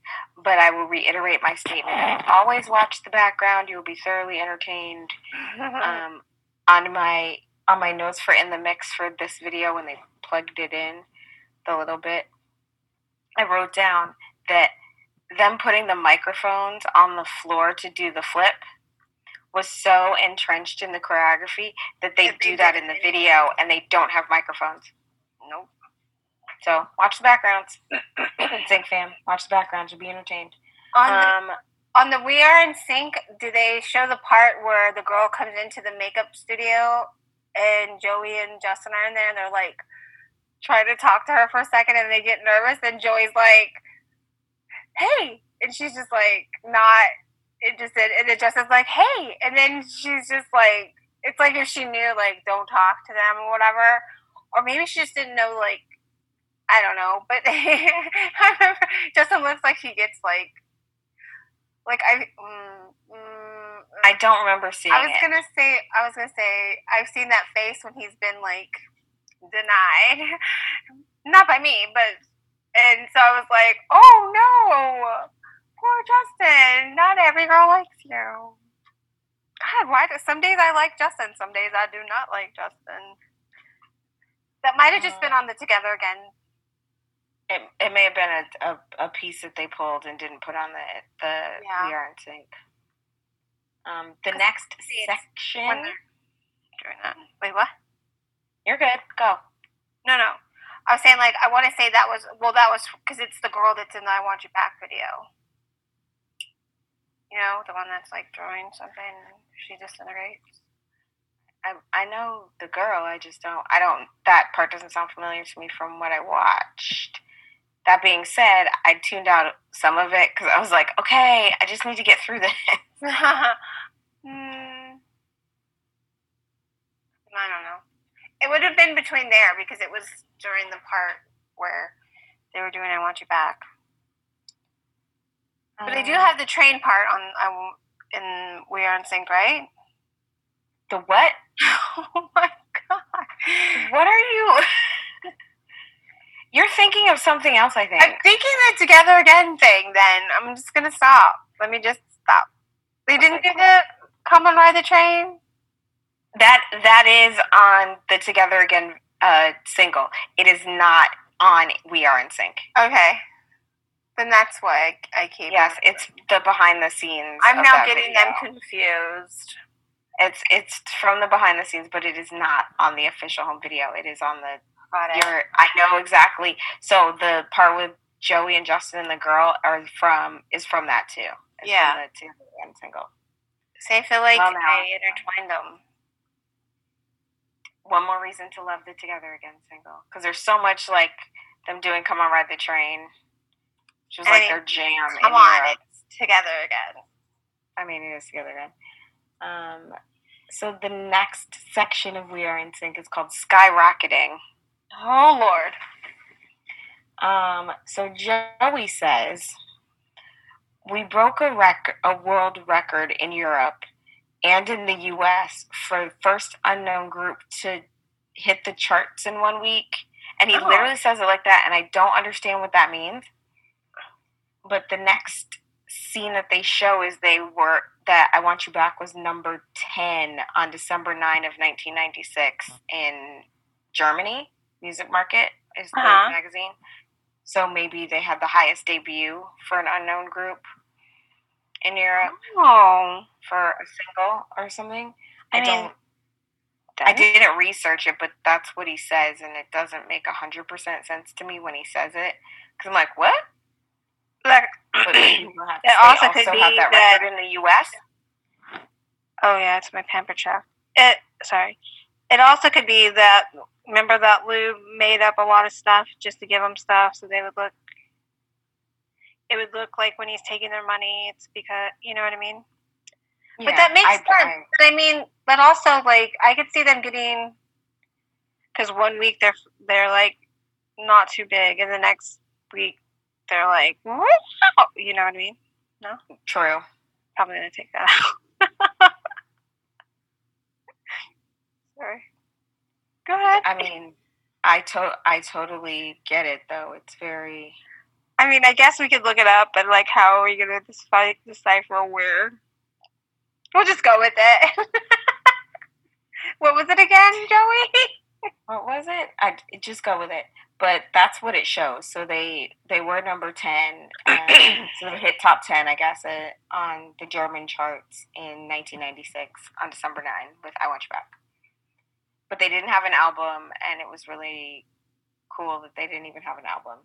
[0.43, 2.23] but I will reiterate my statement.
[2.27, 5.09] Always watch the background, you will be thoroughly entertained.
[5.61, 6.21] um,
[6.67, 7.37] on my
[7.67, 11.01] on my notes for in the mix for this video when they plugged it in
[11.65, 12.25] the little bit,
[13.37, 14.15] I wrote down
[14.49, 14.69] that
[15.37, 18.53] them putting the microphones on the floor to do the flip
[19.53, 23.85] was so entrenched in the choreography that they do that in the video and they
[23.89, 24.83] don't have microphones.
[25.49, 25.69] Nope.
[26.61, 27.79] So watch the backgrounds.
[28.67, 29.91] Sync fam, watch the backgrounds.
[29.91, 30.51] You'll be entertained.
[30.95, 31.55] On the Um,
[31.95, 35.53] on the We Are in Sync, do they show the part where the girl comes
[35.61, 37.07] into the makeup studio
[37.55, 39.77] and Joey and Justin are in there and they're like
[40.65, 43.71] trying to talk to her for a second and they get nervous and Joey's like,
[44.97, 47.07] "Hey," and she's just like not
[47.65, 51.85] interested, and then Justin's like, "Hey," and then she's just like, it's like if she
[51.85, 54.01] knew like don't talk to them or whatever,
[54.53, 55.81] or maybe she just didn't know like.
[56.67, 57.45] I don't know, but
[59.15, 60.49] Justin looks like he gets like
[61.85, 65.21] like I, mm, mm, I don't remember seeing I was it.
[65.21, 68.73] gonna say, I was gonna say, I've seen that face when he's been like
[69.51, 70.39] denied,
[71.25, 72.21] not by me, but
[72.75, 75.31] and so I was like, oh no,
[75.79, 76.95] poor Justin.
[76.95, 78.51] Not every girl likes you.
[79.63, 80.07] God, why?
[80.07, 83.15] Do, some days I like Justin, some days I do not like Justin.
[84.63, 86.19] That might have just been on the Together Again.
[87.47, 90.55] It, it may have been a, a, a piece that they pulled and didn't put
[90.55, 90.87] on the
[91.21, 91.87] the Yeah.
[91.87, 92.49] We Are in Sync.
[93.85, 95.13] Um, the next see, it's
[95.53, 95.93] when section.
[96.81, 97.15] doing that.
[97.41, 97.69] Wait, what?
[98.65, 98.99] You're good.
[99.17, 99.37] Go.
[100.07, 100.37] No, no.
[100.87, 103.41] I was saying like I want to say that was well that was because it's
[103.41, 105.31] the girl that's in the I Want You Back video.
[107.31, 109.15] You know the one that's like drawing something.
[109.67, 110.61] She disintegrates.
[111.65, 113.03] I I know the girl.
[113.03, 113.65] I just don't.
[113.71, 114.07] I don't.
[114.25, 117.19] That part doesn't sound familiar to me from what I watched.
[117.85, 121.65] That being said, I tuned out some of it because I was like, okay, I
[121.67, 122.51] just need to get through this.
[124.25, 124.97] Hmm.
[127.35, 127.79] I don't know.
[128.41, 130.03] It would have been between there because it was
[130.39, 131.17] during the part
[131.55, 131.93] where
[132.53, 133.59] they were doing I Want You Back.
[135.79, 137.77] But they do Um, have the train part on I won't-
[138.13, 139.67] in We Are in Sync, right?
[140.89, 141.31] the what?
[142.15, 142.49] oh my
[142.87, 143.01] god!
[143.89, 144.61] What are you?
[146.53, 147.73] You're thinking of something else.
[147.75, 148.01] I think.
[148.03, 149.91] I'm thinking the Together Again thing.
[149.93, 151.35] Then I'm just gonna stop.
[151.59, 152.45] Let me just stop.
[153.07, 153.79] They didn't do the
[154.29, 155.39] Come and Ride the Train.
[156.39, 160.07] That that is on the Together Again uh, single.
[160.37, 162.55] It is not on We Are in Sync.
[162.77, 163.13] Okay,
[164.17, 165.51] then that's why I, I keep.
[165.51, 167.39] Yes, it's the behind the scenes.
[167.45, 168.19] I'm now getting video.
[168.19, 169.55] them confused.
[170.19, 173.59] It's it's from the behind the scenes, but it is not on the official home
[173.61, 173.87] video.
[173.97, 174.59] It is on the.
[174.95, 176.55] Your, I know exactly.
[176.79, 181.07] So the part with Joey and Justin and the girl are from is from that
[181.13, 181.27] too.
[181.59, 181.93] It's Yeah.
[181.93, 183.09] From the Again single.
[183.81, 185.79] So I feel like Well, now- I intertwined them.
[187.85, 191.13] One more reason to love the Together Again single because there's so much like
[191.67, 193.01] them doing "Come on, Ride the Train."
[194.09, 195.09] Which was I like mean, their jam.
[195.21, 195.79] Come in on, Europe.
[195.89, 197.03] it's together again.
[197.77, 198.71] I mean, it is together again.
[199.41, 199.93] Um,
[200.49, 204.37] so the next section of We Are in Sync is called Skyrocketing.
[205.03, 205.73] Oh Lord.
[207.21, 209.49] Um, so Joey says,
[210.91, 213.83] we broke a rec- a world record in Europe
[214.45, 215.65] and in the U.S.
[215.89, 217.81] for first unknown group to
[218.35, 219.87] hit the charts in one week.
[220.39, 220.67] And he Oh.
[220.67, 223.25] literally says it like that, and I don't understand what that means.
[224.67, 228.99] But the next scene that they show is they were that I Want You Back
[228.99, 229.63] was number
[229.95, 233.43] 10 on December 9 of 1996 in
[233.93, 234.51] Germany.
[234.81, 236.29] Music Market is the Uh-huh.
[236.29, 236.73] magazine.
[237.45, 240.63] So maybe they had the highest debut for an unknown group
[241.83, 243.21] in Europe Oh.
[243.47, 245.13] for a single or something.
[245.53, 245.93] I, I mean, don't.
[247.07, 251.05] I didn't research it, but that's what he says, and it doesn't make hundred percent
[251.05, 252.35] sense to me when he says it.
[252.77, 253.33] Because I'm like, what?
[254.45, 254.65] Have-
[255.03, 255.51] It
[255.83, 257.89] they also could be that, that- record in the U.S.
[259.43, 260.63] Oh yeah, it's my pamper check.
[260.95, 261.77] It sorry.
[262.31, 263.45] It also could be that
[263.87, 267.27] remember that Lou made up a lot of stuff just to give them stuff so
[267.27, 267.73] they would look.
[269.49, 272.39] It would look like when he's taking their money, it's because you know what I
[272.39, 272.63] mean.
[273.59, 274.25] Yeah, but that makes I- sense.
[274.29, 277.53] I- but I mean, but also like I could see them getting
[278.73, 279.53] because one week they're
[279.87, 280.37] they're like
[280.97, 282.39] not too big, and the next
[282.73, 282.97] week
[283.49, 283.97] they're like,
[284.95, 285.55] you know what I mean?
[286.01, 286.13] No,
[286.45, 286.77] true.
[287.35, 288.09] Probably gonna take that
[289.01, 289.11] out.
[291.97, 292.23] Sorry.
[293.27, 293.63] Go ahead.
[293.65, 294.13] I mean,
[294.63, 296.93] I to- I totally get it though.
[296.95, 297.73] It's very.
[298.37, 300.81] I mean, I guess we could look it up, but like, how are we gonna
[300.85, 302.53] decipher, decipher where?
[303.73, 304.87] We'll just go with it.
[306.59, 308.51] what was it again, Joey?
[308.65, 309.29] what was it?
[309.39, 310.45] I just go with it.
[310.77, 312.05] But that's what it shows.
[312.05, 317.13] So they they were number ten, so they hit top ten, I guess, uh, on
[317.19, 320.31] the German charts in 1996 on December 9
[320.65, 321.31] with "I Want You Back."
[322.49, 324.85] But they didn't have an album, and it was really
[325.49, 326.99] cool that they didn't even have an album.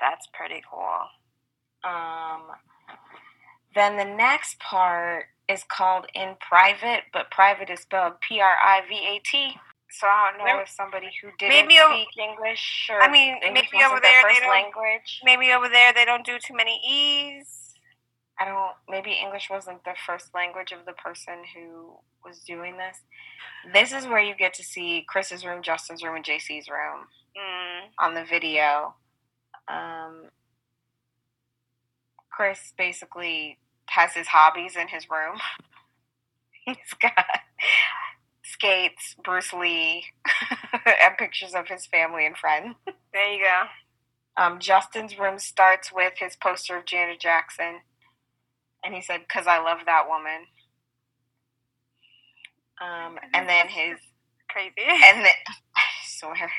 [0.00, 1.06] That's pretty cool.
[1.84, 2.42] Um,
[3.74, 8.82] then the next part is called In Private, but private is spelled P R I
[8.88, 9.54] V A T.
[9.90, 13.36] So I don't know maybe, if somebody who didn't maybe speak English or I mean,
[13.44, 15.20] English maybe over there they don't, language.
[15.22, 17.74] Maybe over there they don't do too many E's.
[18.40, 18.72] I don't.
[18.88, 22.98] Maybe English wasn't the first language of the person who was doing this.
[23.72, 27.80] This is where you get to see Chris's room, Justin's room, and JC's room mm.
[27.98, 28.94] on the video.
[29.68, 30.24] Um,
[32.30, 35.38] Chris basically has his hobbies in his room.
[36.64, 37.26] He's got
[38.42, 40.04] skates, Bruce Lee,
[40.86, 42.76] and pictures of his family and friends.
[43.12, 44.42] There you go.
[44.42, 47.80] Um, Justin's room starts with his poster of Janet Jackson.
[48.84, 50.46] And he said, Because I love that woman.
[52.80, 53.98] Um, and then his.
[54.48, 54.72] Crazy.
[54.78, 55.26] And then,
[55.76, 56.50] I swear.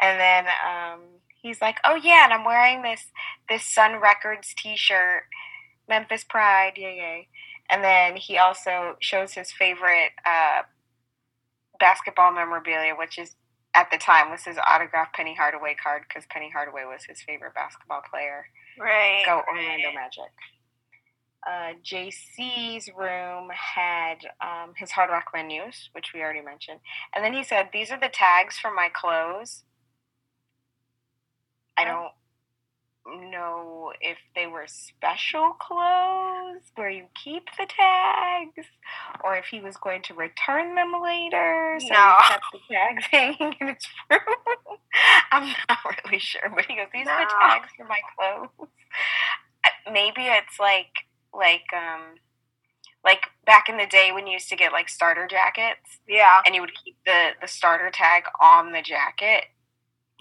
[0.00, 1.00] And then um,
[1.46, 3.06] he's like, "Oh yeah, and I'm wearing this
[3.48, 5.24] this Sun Records T-shirt,
[5.88, 7.28] Memphis Pride, yay yay."
[7.70, 10.62] And then he also shows his favorite uh,
[11.80, 13.36] basketball memorabilia, which is
[13.74, 17.54] at the time was his autographed Penny Hardaway card because Penny Hardaway was his favorite
[17.54, 18.46] basketball player.
[18.78, 19.22] Right.
[19.26, 20.32] Go Orlando Magic.
[21.46, 26.80] Uh, JC's room had um, his Hard Rock menus, which we already mentioned.
[27.14, 29.62] And then he said, These are the tags for my clothes.
[31.78, 32.10] I don't
[33.30, 38.68] know if they were special clothes where you keep the tags
[39.22, 41.78] or if he was going to return them later.
[41.80, 42.16] So no.
[42.18, 44.20] he kept the tags hanging in his room.
[45.32, 47.12] I'm not really sure, but he goes, These no.
[47.12, 48.68] are the tags for my clothes.
[49.92, 50.92] Maybe it's like
[51.32, 52.16] like um
[53.04, 56.00] like back in the day when you used to get like starter jackets.
[56.08, 56.40] Yeah.
[56.44, 59.44] And you would keep the the starter tag on the jacket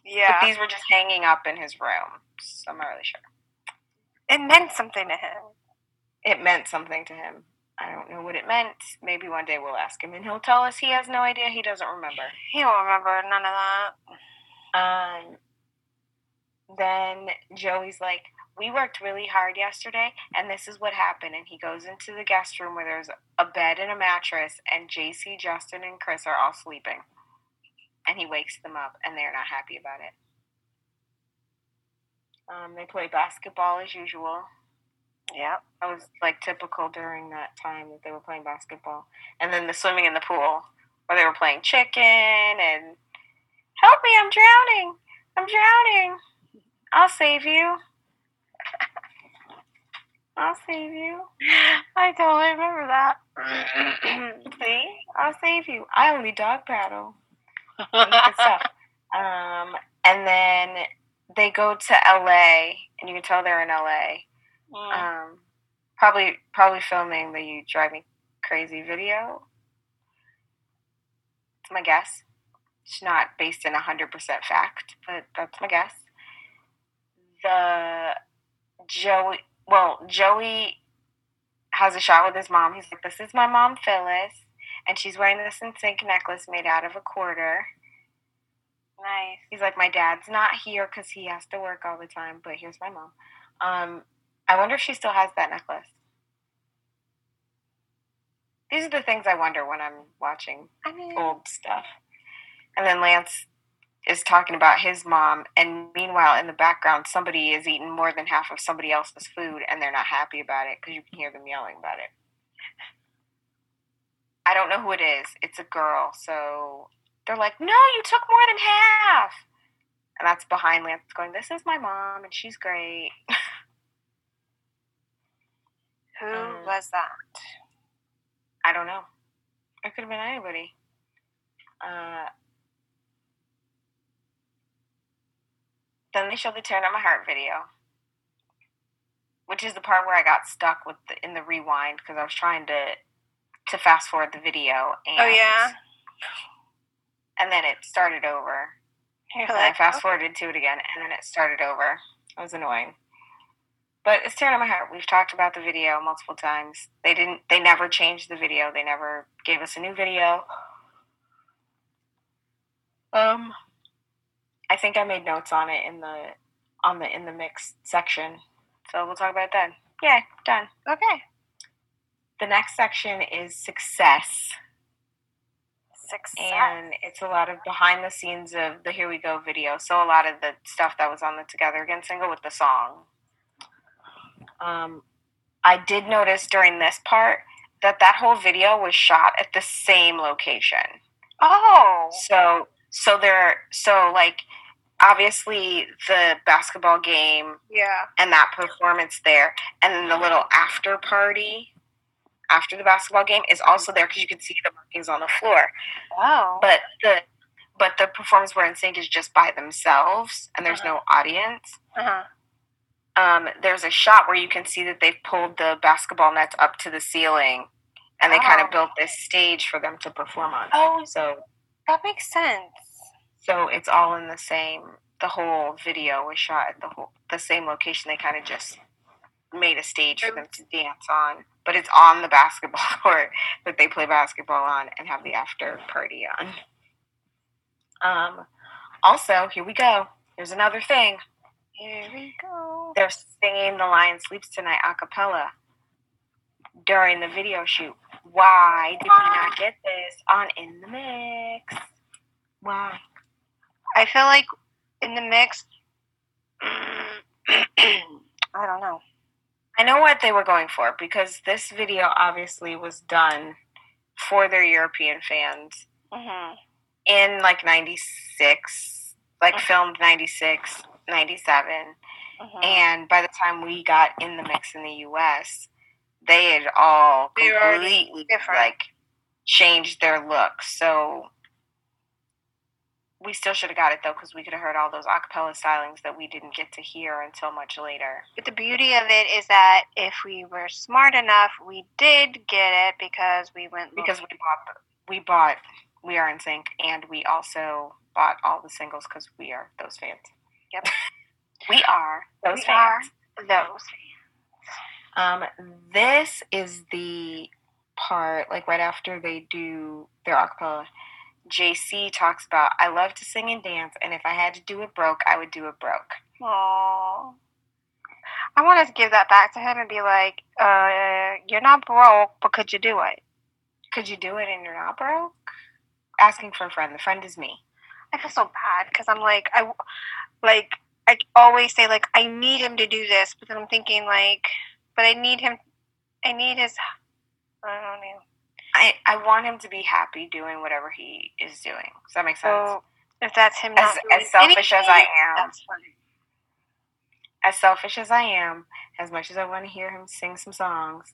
[0.05, 0.37] yeah.
[0.39, 3.21] But these were just hanging up in his room, so I'm not really sure.
[4.29, 5.43] It meant something to him.
[6.23, 7.43] It meant something to him.
[7.79, 8.77] I don't know what it meant.
[9.03, 11.49] Maybe one day we'll ask him and he'll tell us he has no idea.
[11.49, 12.23] He doesn't remember.
[12.51, 13.53] He won't remember none of
[14.73, 15.27] that.
[15.27, 15.37] Um,
[16.77, 18.23] then Joey's like,
[18.57, 21.35] We worked really hard yesterday, and this is what happened.
[21.35, 24.89] And he goes into the guest room where there's a bed and a mattress, and
[24.89, 27.01] JC, Justin, and Chris are all sleeping
[28.07, 30.13] and he wakes them up, and they're not happy about it.
[32.47, 34.43] Um, they play basketball as usual.
[35.33, 39.07] Yeah, that was like typical during that time that they were playing basketball.
[39.39, 40.61] And then the swimming in the pool,
[41.07, 42.95] where they were playing chicken and
[43.81, 44.95] help me, I'm drowning,
[45.37, 46.17] I'm drowning.
[46.93, 47.77] I'll save you.
[50.37, 51.21] I'll save you.
[51.95, 53.15] I totally remember that.
[54.61, 54.83] See,
[55.15, 55.87] I'll save you.
[55.95, 57.15] I only dog paddle
[57.79, 58.61] stuff.
[59.15, 60.85] Um, and then
[61.35, 64.23] they go to LA, and you can tell they're in LA.
[64.73, 64.97] Mm.
[64.97, 65.37] Um,
[65.97, 68.03] probably, probably filming the "You Drive Me
[68.43, 69.43] Crazy" video.
[71.63, 72.23] It's my guess.
[72.85, 75.93] It's not based in hundred percent fact, but that's my guess.
[77.43, 78.15] The
[78.87, 80.77] Joey, well, Joey
[81.71, 82.73] has a shot with his mom.
[82.73, 84.44] He's like, "This is my mom, Phyllis."
[84.87, 87.65] And she's wearing this NSYNC necklace made out of a quarter.
[88.99, 89.39] Nice.
[89.49, 92.53] He's like, my dad's not here because he has to work all the time, but
[92.57, 93.11] here's my mom.
[93.61, 94.01] Um,
[94.47, 95.87] I wonder if she still has that necklace.
[98.71, 101.85] These are the things I wonder when I'm watching I mean, old stuff.
[102.75, 103.45] And then Lance
[104.07, 108.27] is talking about his mom, and meanwhile, in the background, somebody is eating more than
[108.27, 111.31] half of somebody else's food, and they're not happy about it because you can hear
[111.31, 112.09] them yelling about it.
[114.45, 115.27] I don't know who it is.
[115.41, 116.11] It's a girl.
[116.13, 116.89] So
[117.25, 119.31] they're like, no, you took more than half.
[120.19, 123.11] And that's behind Lance going, this is my mom and she's great.
[126.21, 127.09] Who um, was that?
[128.65, 129.01] I don't know.
[129.83, 130.73] It could have been anybody.
[131.81, 132.27] Uh,
[136.13, 137.65] then they showed the "Tearing Up My Heart" video,
[139.45, 142.23] which is the part where I got stuck with the, in the rewind because I
[142.23, 142.95] was trying to
[143.69, 144.93] to fast forward the video.
[145.07, 145.73] And, oh yeah.
[147.39, 148.69] And then it started over.
[149.35, 150.45] You're like, I fast forwarded okay.
[150.45, 151.99] to it again, and then it started over.
[152.37, 152.93] It was annoying.
[154.05, 154.89] But it's tearing at my heart.
[154.91, 156.87] We've talked about the video multiple times.
[157.03, 157.41] They didn't.
[157.49, 158.71] They never changed the video.
[158.73, 160.45] They never gave us a new video.
[163.11, 163.53] Um,
[164.69, 166.27] I think I made notes on it in the
[166.83, 168.37] on the in the mix section,
[168.91, 169.73] so we'll talk about it then.
[170.03, 170.67] Yeah, done.
[170.87, 171.23] Okay.
[172.39, 174.51] The next section is success,
[175.93, 176.51] Success.
[176.51, 179.77] and it's a lot of behind the scenes of the Here We Go video.
[179.79, 182.49] So a lot of the stuff that was on the Together Again single with the
[182.51, 183.03] song.
[184.59, 185.01] Um,
[185.63, 187.39] I did notice during this part
[187.81, 191.01] that that whole video was shot at the same location.
[191.41, 192.09] oh.
[192.27, 194.39] So so there so like
[195.03, 198.05] obviously the basketball game Yeah.
[198.17, 201.73] and that performance there and then the little after party
[202.51, 205.27] after the basketball game is also there because you can see the markings on the
[205.39, 205.67] floor.
[206.17, 206.59] Wow.
[206.61, 207.21] But the
[207.77, 211.77] but the performance were in sync is just by themselves and there's no audience.
[211.97, 212.23] uh-huh.
[213.17, 216.77] Um, there's a shot where you can see that they've pulled the basketball nets up
[216.79, 217.67] to the ceiling
[218.21, 220.67] and they kind of built this stage for them to perform on.
[220.73, 221.01] Oh.
[221.05, 221.35] So
[221.87, 222.71] That makes sense.
[223.41, 224.81] So it's all in the same.
[225.21, 228.09] The whole video was shot at the whole the same location.
[228.09, 228.79] They kind of just
[229.53, 233.29] made a stage for them to dance on, but it's on the basketball court
[233.65, 236.47] that they play basketball on and have the after party on.
[238.01, 238.45] Um,
[239.03, 240.07] also, here we go.
[240.37, 241.17] Here's another thing.
[241.71, 242.93] Here we go.
[242.95, 245.51] They're singing "The Lion Sleeps Tonight" a cappella
[246.85, 247.93] during the video shoot.
[248.31, 251.75] Why did we not get this on in the mix?
[252.61, 252.97] Why?
[253.95, 254.45] I feel like
[255.01, 255.65] in the mix.
[256.61, 258.03] I
[258.53, 258.99] don't know.
[259.77, 263.55] I know what they were going for because this video obviously was done
[264.29, 266.53] for their European fans hmm
[267.07, 269.61] in like 96, like Mhm.
[269.61, 271.95] filmed 96, 97.
[272.39, 275.67] hmm And by the time we got in the mix in the US,
[276.27, 278.83] they had all They were already completely like
[279.45, 280.63] changed their look.
[280.63, 281.29] So
[283.23, 285.55] we still should have got it though because we could have heard all those acapella
[285.57, 288.23] stylings that we didn't get to hear until much later.
[288.35, 292.89] But the beauty of it is that if we were smart enough, we did get
[292.89, 295.57] it because we went because we bought the, we bought
[296.03, 299.97] we are in sync and we also bought all the singles because we are those
[299.97, 300.19] fans
[300.73, 300.85] Yep.
[301.69, 303.47] we are those We fans those.
[303.47, 303.81] fans
[305.17, 305.43] um
[305.93, 307.49] this is the
[307.97, 310.85] part like right after they do their acapella
[311.49, 314.81] jc talks about i love to sing and dance and if i had to do
[314.81, 317.33] it broke i would do it broke Aww.
[318.57, 322.31] I want to give that back to him and be like, uh, "You're not broke,
[322.41, 323.21] but could you do it?"
[323.93, 325.31] could you do it and you're not broke
[326.19, 327.63] asking for a friend the friend is me
[328.15, 329.69] I feel so bad because I'm like, I
[330.41, 330.69] like
[331.07, 334.47] I always say like I need him to do this, but then I'm thinking like,
[334.95, 335.57] but I need him.
[336.23, 336.75] I need his.
[337.63, 338.34] I don't know.
[338.75, 341.91] I, I want him to be happy doing whatever he is doing.
[342.05, 342.53] Does that make sense?
[342.69, 342.83] So
[343.21, 345.51] if that's him as, as selfish as I am,
[347.43, 348.65] as selfish as I am,
[348.99, 351.13] as much as I want to hear him sing some songs,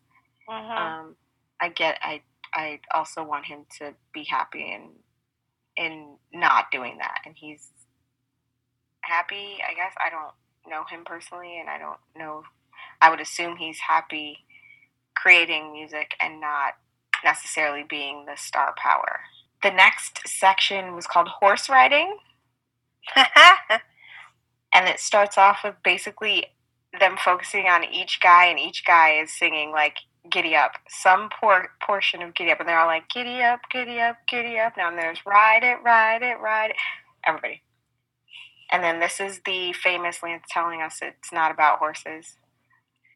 [0.49, 0.77] Mhm.
[0.77, 1.15] um,
[1.61, 4.91] I get I I also want him to be happy and
[5.77, 7.69] in not doing that, and he's
[9.01, 9.59] happy.
[9.67, 10.33] I guess I don't
[10.67, 12.43] know him personally, and I don't know.
[13.01, 14.39] I would assume he's happy
[15.15, 16.75] creating music and not
[17.23, 19.21] necessarily being the star power.
[19.63, 22.17] The next section was called horse riding.
[23.15, 26.45] and it starts off with basically
[26.99, 29.97] them focusing on each guy and each guy is singing like
[30.29, 33.99] giddy up some por- portion of giddy up and they're all like giddy up giddy
[33.99, 36.75] up giddy up now there's ride it ride it ride it
[37.25, 37.61] everybody
[38.71, 42.37] and then this is the famous lance telling us it's not about horses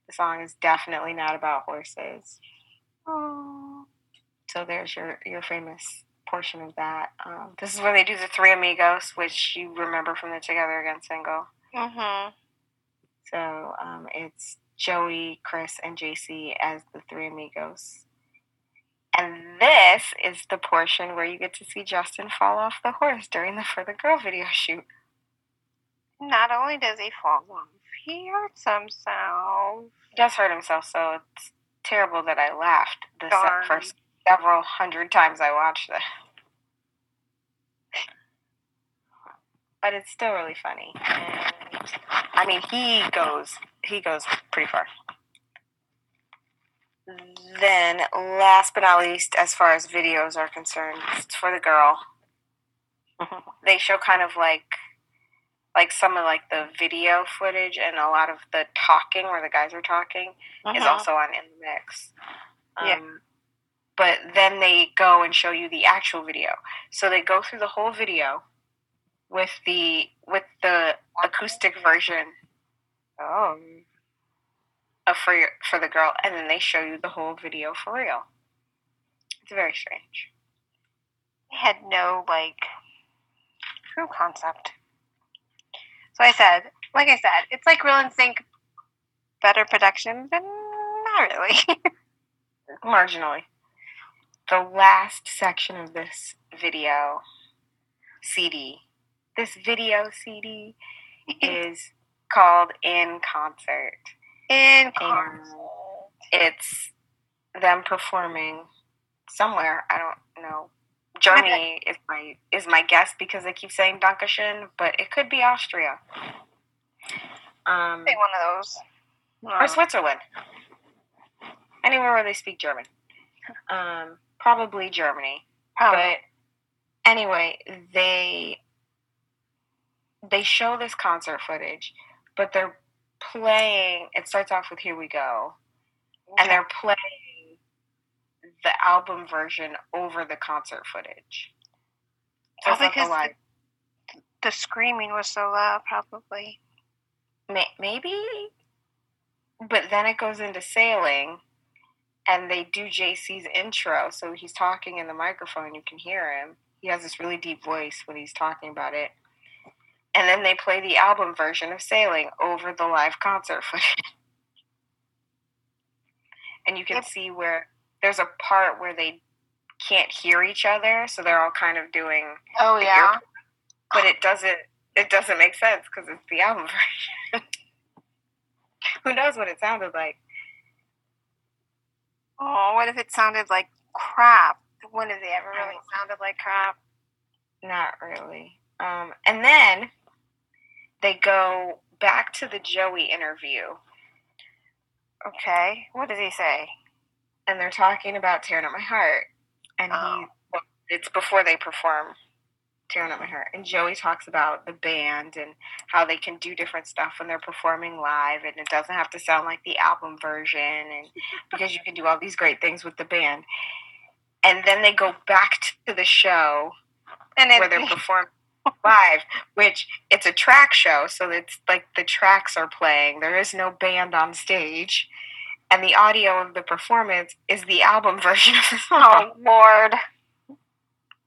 [0.07, 2.39] the song is definitely not about horses
[3.07, 3.74] Aw.
[4.55, 8.27] So there's your your famous portion of that um, this is where they do the
[8.35, 12.29] three amigos which you remember from the together again single Mm-hmm.
[13.31, 18.05] So um, it's Joey, Chris, and JC as the three amigos.
[19.17, 23.27] And this is the portion where you get to see Justin fall off the horse
[23.27, 24.83] during the For the Girl video shoot.
[26.19, 27.67] Not only does he fall off,
[28.05, 29.85] he hurts himself.
[30.09, 31.51] He does hurt himself, so it's
[31.83, 33.65] terrible that I laughed the Darn.
[33.67, 33.95] first
[34.27, 36.03] several hundred times I watched this.
[39.81, 40.93] But it's still really funny.
[40.95, 41.53] And
[42.33, 44.87] I mean he goes he goes pretty far.
[47.59, 51.99] Then last but not least, as far as videos are concerned, it's for the girl.
[53.65, 54.63] they show kind of like
[55.75, 59.49] like some of like the video footage and a lot of the talking where the
[59.49, 60.33] guys are talking
[60.75, 60.87] is Mhm.
[60.87, 62.13] also on in the mix.
[62.77, 62.99] Um, Yeah.
[63.97, 66.49] But then they go and show you the actual video.
[66.91, 68.43] So they go through the whole video
[69.29, 72.25] with the with the acoustic version
[73.19, 73.85] um,
[75.07, 77.93] of for your, for the girl, and then they show you the whole video for
[77.93, 78.23] real.
[79.43, 80.31] It's very strange.
[81.51, 82.57] They had no like
[83.93, 84.71] true concept.
[86.13, 88.43] So I said, like I said, it's like Real and Sync,
[89.41, 91.59] better production, but not really.
[92.85, 93.43] Marginally.
[94.49, 97.21] The last section of this video
[98.21, 98.77] CD,
[99.35, 100.75] this video CD
[101.41, 101.91] is
[102.31, 103.97] called In Concert.
[104.49, 104.55] In
[104.87, 105.57] And concert.
[106.31, 106.91] it's
[107.59, 108.65] them performing
[109.29, 109.83] somewhere.
[109.89, 110.69] I don't know.
[111.19, 115.41] Germany is my is my guess because they keep saying Dankeschön, but it could be
[115.41, 115.97] Austria.
[117.65, 118.77] Um, one of those.
[119.41, 120.19] or Switzerland.
[121.83, 122.83] Anywhere where they speak German.
[123.69, 125.43] Um, probably Germany.
[125.77, 126.17] Probably.
[127.05, 127.59] But anyway,
[127.93, 128.59] they
[130.29, 131.93] they show this concert footage,
[132.37, 132.77] but they're
[133.33, 134.09] playing.
[134.13, 135.55] It starts off with "Here We Go,"
[136.39, 136.97] and they're playing
[138.63, 141.53] the album version over the concert footage.
[142.61, 143.31] So Probably not the live.
[144.43, 146.61] the screaming was so loud, probably.
[147.49, 148.15] May- maybe,
[149.69, 151.39] but then it goes into sailing,
[152.27, 154.09] and they do JC's intro.
[154.11, 156.55] So he's talking in the microphone, you can hear him.
[156.81, 159.11] He has this really deep voice when he's talking about it.
[160.15, 163.95] And then they play the album version of Sailing over the live concert footage.
[166.67, 167.67] and you can see where
[168.01, 169.21] there's a part where they
[169.87, 172.25] can't hear each other, so they're all kind of doing
[172.59, 173.13] Oh yeah.
[173.15, 173.19] ear-
[173.93, 174.57] but it doesn't
[174.95, 176.67] it doesn't make sense because it's the album
[177.33, 177.47] version.
[179.03, 180.15] Who knows what it sounded like?
[182.39, 184.59] Oh, what if it sounded like crap?
[184.91, 186.77] When have they ever really sounded like crap?
[187.63, 188.59] Not really.
[188.79, 189.89] Um, and then
[191.01, 193.61] they go back to the Joey interview,
[195.27, 195.87] Okay.
[195.93, 196.69] What does he say?
[197.47, 199.25] and they're talking about tearing up my heart.
[199.77, 200.25] And he, Oh.
[200.51, 202.15] well, it's before they perform
[202.89, 203.47] tearing up my heart.
[203.53, 205.53] And Joey talks about the band and
[205.87, 209.19] how they can do different stuff when they're performing live, and it doesn't have to
[209.19, 211.07] sound like the album version, and
[211.51, 213.43] because you can do all these great things with the band.
[214.43, 215.51] And then they go back
[215.87, 216.71] to the show
[217.37, 218.29] And where they're performing
[218.83, 219.21] live,
[219.55, 223.19] which it's a track show, so it's like the tracks are playing.
[223.19, 225.09] There is no band on stage,
[225.71, 229.31] and the audio of the performance is the album version of the song.
[229.37, 229.95] Oh Lord.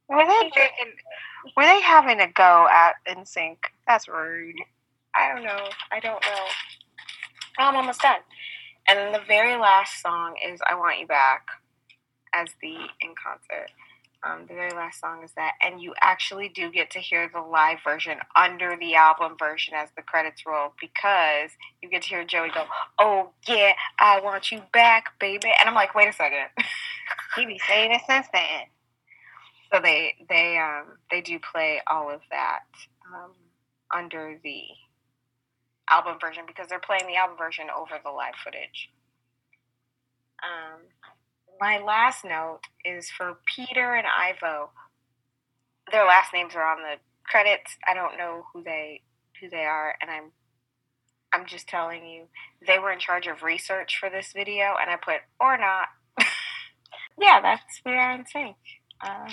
[0.09, 0.93] Were they taking,
[1.57, 3.59] were they having a go at NSYNC?
[3.87, 4.57] That's rude.
[5.17, 5.69] I don't know.
[5.93, 6.47] I don't know.
[7.59, 8.21] I'm almost done.
[8.89, 11.47] And then the very last song is "I Want You Back"
[12.35, 13.71] as the in concert.
[14.25, 17.41] Um, the very last song is that, and you actually do get to hear the
[17.41, 21.51] live version under the album version as the credits roll because
[21.83, 22.65] you get to hear Joey go,
[22.99, 26.49] "Oh yeah, I want you back, baby," and I'm like, "Wait a second.
[27.37, 28.67] He be saying it since then.
[29.73, 32.61] So they they um they do play all of that
[33.15, 33.33] um,
[33.95, 34.63] under the
[35.91, 38.91] album version because they're playing the album version over the live footage.
[40.43, 40.83] Um,
[41.61, 44.71] my last note is for Peter and Ivo.
[45.91, 47.77] Their last names are on the credits.
[47.87, 49.03] I don't know who they
[49.41, 50.33] who they are, and I'm
[51.33, 52.25] I'm just telling you
[52.67, 55.89] they were in charge of research for this video, and I put or not.
[57.21, 58.57] yeah, that's we in sync.
[59.01, 59.29] Uh,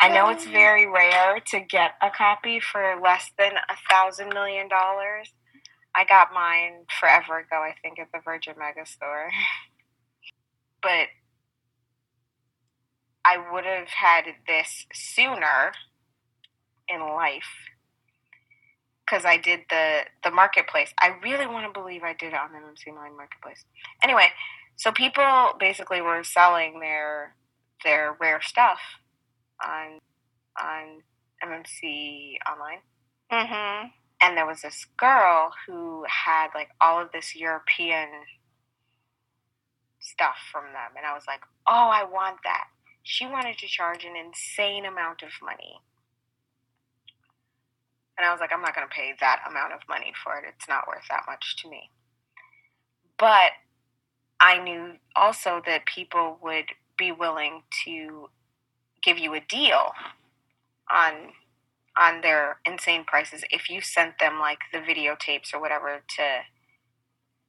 [0.00, 4.68] I know it's very rare to get a copy for less than a thousand million
[4.68, 5.32] dollars.
[5.94, 9.30] I got mine forever ago, I think, at the Virgin Megastore.
[10.82, 11.08] but
[13.24, 15.72] I would have had this sooner
[16.88, 17.68] in life
[19.04, 20.92] because I did the the marketplace.
[21.00, 23.64] I really want to believe I did it on MMC Online Marketplace.
[24.02, 24.28] Anyway,
[24.76, 27.34] so people basically were selling their
[27.84, 28.80] their rare stuff
[29.64, 29.98] on
[30.60, 31.02] on
[31.44, 32.80] MMC Online,
[33.30, 33.88] Mm-hmm.
[34.22, 38.08] and there was this girl who had like all of this European
[40.00, 42.68] stuff from them, and I was like, oh, I want that.
[43.02, 45.80] She wanted to charge an insane amount of money.
[48.18, 50.44] And I was like, I'm not going to pay that amount of money for it.
[50.48, 51.90] It's not worth that much to me.
[53.18, 53.52] But
[54.40, 56.66] I knew also that people would
[56.98, 58.30] be willing to
[59.02, 59.92] give you a deal
[60.90, 61.32] on
[61.98, 66.24] on their insane prices if you sent them like the videotapes or whatever to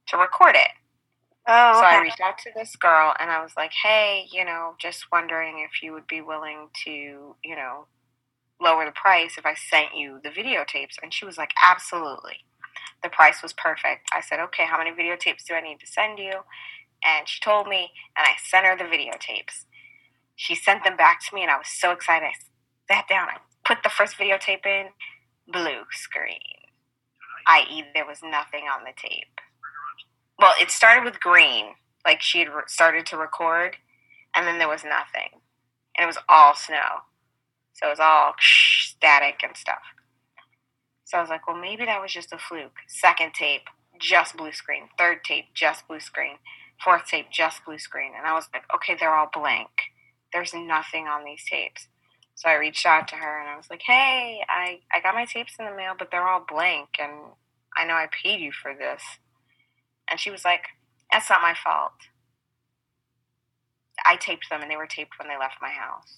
[0.08, 0.70] to record it.
[1.48, 4.74] Oh, So I reached out to this girl and I was like, "Hey, you know,
[4.80, 7.86] just wondering if you would be willing to, you know,
[8.60, 10.96] lower the price if I sent you the videotapes?
[11.02, 12.38] And she was like, Absolutely.
[13.02, 14.08] The price was perfect.
[14.14, 16.42] I said, Okay, how many videotapes do I need to send you?
[17.04, 19.64] And she told me, and I sent her the videotapes.
[20.36, 22.26] She sent them back to me, and I was so excited.
[22.26, 24.88] I sat down, I put the first videotape in,
[25.46, 26.38] blue screen,
[27.46, 29.40] i.e., there was nothing on the tape.
[30.38, 31.74] Well, it started with green,
[32.04, 33.76] like she had started to record,
[34.34, 35.40] and then there was nothing.
[35.96, 37.04] And it was all snow.
[37.74, 39.82] So it was all static and stuff.
[41.04, 42.76] So I was like, well, maybe that was just a fluke.
[42.86, 44.88] Second tape, just blue screen.
[44.96, 46.36] Third tape, just blue screen.
[46.82, 48.12] Fourth tape, just blue screen.
[48.16, 49.68] And I was like, okay, they're all blank.
[50.32, 51.88] There's nothing on these tapes.
[52.34, 55.26] So I reached out to her and I was like, hey, I, I got my
[55.26, 56.88] tapes in the mail, but they're all blank.
[56.98, 57.12] And
[57.76, 59.02] I know I paid you for this.
[60.10, 60.62] And she was like,
[61.12, 61.92] that's not my fault.
[64.06, 66.16] I taped them and they were taped when they left my house.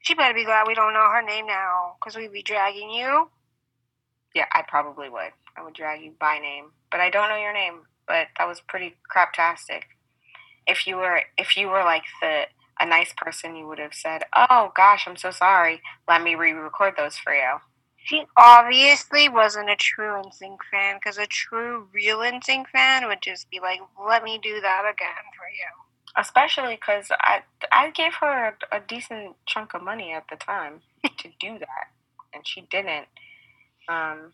[0.00, 3.28] She better be glad we don't know her name now, because we'd be dragging you.
[4.34, 5.32] Yeah, I probably would.
[5.56, 7.80] I would drag you by name, but I don't know your name.
[8.06, 9.82] But that was pretty craptastic.
[10.66, 12.44] If you were, if you were like the
[12.78, 15.80] a nice person, you would have said, "Oh gosh, I'm so sorry.
[16.08, 17.58] Let me re-record those for you."
[17.96, 23.50] She obviously wasn't a true NSYNC fan, because a true real NSYNC fan would just
[23.50, 25.86] be like, "Let me do that again for you."
[26.16, 30.80] especially because I I gave her a, a, decent chunk of money at the time
[31.04, 31.88] to do that,
[32.34, 33.06] and she didn't.
[33.88, 34.32] Um,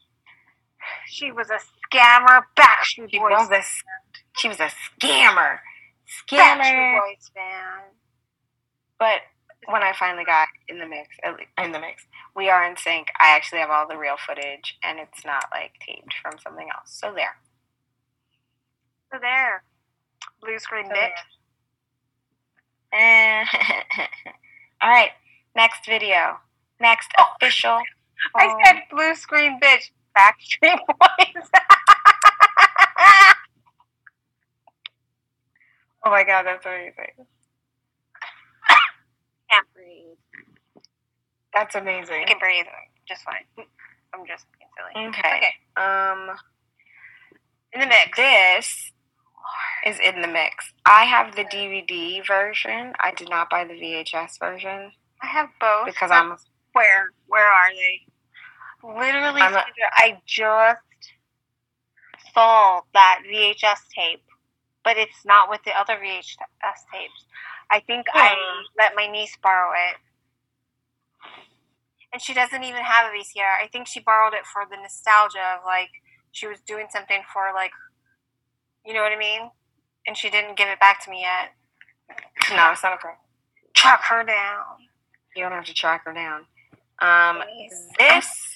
[1.07, 1.59] she was a
[1.93, 2.43] scammer.
[2.57, 3.33] Backstreet she Boys.
[3.33, 3.63] Was a,
[4.37, 5.59] she was a scammer.
[6.29, 6.61] Scammer.
[6.61, 7.83] Backstreet Boys fan.
[8.99, 9.21] But
[9.67, 11.09] when I finally got in the mix,
[11.59, 13.09] in the mix, we are in sync.
[13.21, 16.99] I actually have all the real footage, and it's not like taped from something else.
[16.99, 17.37] So there.
[19.13, 19.65] So there.
[20.41, 21.11] Blue screen so bitch.
[24.83, 25.11] All right,
[25.55, 26.39] next video.
[26.81, 27.25] Next oh.
[27.37, 27.79] official.
[28.37, 29.91] I said blue screen bitch.
[30.17, 31.51] Backstreet Boys.
[36.05, 37.27] Oh my god, that's amazing.
[39.51, 40.17] Can't breathe.
[41.55, 42.23] That's amazing.
[42.23, 42.67] I can breathe
[43.09, 43.45] just fine.
[44.15, 45.09] I'm just being silly.
[45.09, 45.37] Okay.
[45.39, 45.55] Okay.
[45.77, 46.31] Um.
[47.73, 48.17] In the mix.
[48.17, 48.93] This
[49.87, 50.73] is in the mix.
[50.87, 52.93] I have the DVD version.
[53.01, 54.93] I did not buy the VHS version.
[55.23, 56.37] I have both because I'm.
[56.73, 57.11] Where?
[57.27, 58.01] Where are they?
[58.83, 60.79] Literally, a, I just
[62.35, 64.23] saw that VHS tape,
[64.85, 67.25] but it's not with the other VHS tapes.
[67.71, 68.19] I think hmm.
[68.19, 68.35] I
[68.79, 69.97] let my niece borrow it.
[72.13, 73.63] And she doesn't even have a VCR.
[73.63, 75.89] I think she borrowed it for the nostalgia of like
[76.33, 77.73] she was doing something for like
[78.85, 79.51] you know what I mean?
[80.07, 81.53] and she didn't give it back to me yet.
[82.55, 83.15] No, it's not okay.
[83.75, 84.65] Track her down.
[85.35, 86.45] You don't have to track her down.
[87.01, 87.43] Um,
[87.99, 88.52] this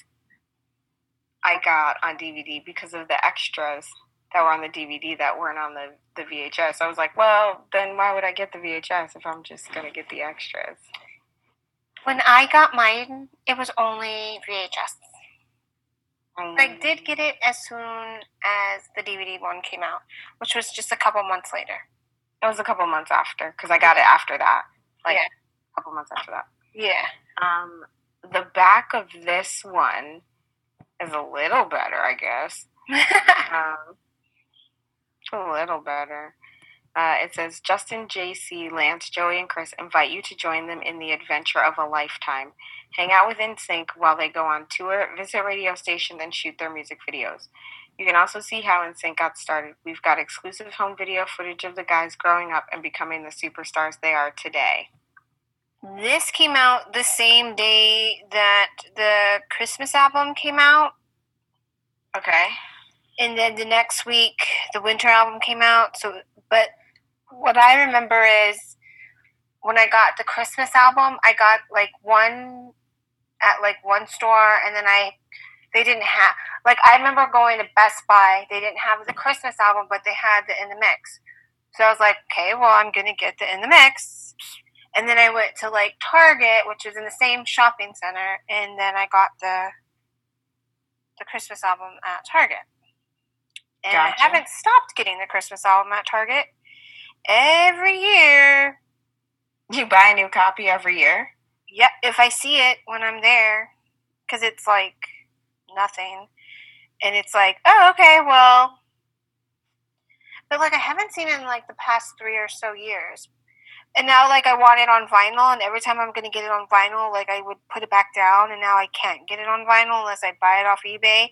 [1.43, 3.85] I got on DVD because of the extras
[4.33, 6.81] that were on the DVD that weren't on the, the VHS.
[6.81, 9.85] I was like, well, then why would I get the VHS if I'm just going
[9.85, 10.77] to get the extras?
[12.03, 14.95] When I got mine, it was only VHS.
[16.39, 20.01] I did get it as soon as the DVD one came out,
[20.37, 21.79] which was just a couple months later.
[22.43, 24.63] It was a couple months after because I got it after that.
[25.03, 25.25] Like yeah.
[25.25, 26.45] a couple months after that.
[26.75, 27.05] Yeah.
[27.41, 27.85] Um,
[28.31, 30.21] the back of this one
[31.03, 32.65] is a little better, I guess.
[32.89, 33.95] um,
[35.33, 36.35] a little better.
[36.95, 40.97] Uh, it says Justin, JC, Lance, Joey, and Chris invite you to join them in
[40.97, 42.53] the adventure of a lifetime.
[42.93, 46.73] Hang out with NSYNC while they go on tour, visit radio stations, and shoot their
[46.73, 47.49] music videos.
[47.99, 49.75] You can also see how NSYNC got started.
[49.85, 53.95] We've got exclusive home video footage of the guys growing up and becoming the superstars
[54.01, 54.87] they are today.
[55.83, 60.93] This came out the same day that the Christmas album came out.
[62.15, 62.47] Okay.
[63.19, 64.37] And then the next week,
[64.73, 65.97] the winter album came out.
[65.97, 66.19] So,
[66.49, 66.69] but
[67.31, 68.77] what I remember is
[69.61, 72.71] when I got the Christmas album, I got like one
[73.41, 75.11] at like one store, and then I
[75.73, 78.45] they didn't have like I remember going to Best Buy.
[78.49, 81.19] They didn't have the Christmas album, but they had the In the Mix.
[81.73, 84.35] So I was like, okay, well I'm gonna get the In the Mix.
[84.97, 88.79] And then I went to like Target, which is in the same shopping center, and
[88.79, 89.67] then I got the
[91.19, 92.65] the Christmas album at Target.
[93.83, 94.15] And gotcha.
[94.19, 96.45] I haven't stopped getting the Christmas album at Target
[97.27, 98.79] every year.
[99.71, 101.29] You buy a new copy every year?
[101.69, 103.69] Yeah, if I see it when I'm there,
[104.25, 104.95] because it's like
[105.75, 106.27] nothing.
[107.03, 108.79] And it's like, oh, okay, well.
[110.49, 113.27] But like, I haven't seen it in like the past three or so years.
[113.97, 116.51] And now like I want it on vinyl, and every time I'm gonna get it
[116.51, 119.47] on vinyl, like I would put it back down, and now I can't get it
[119.47, 121.29] on vinyl unless I buy it off eBay,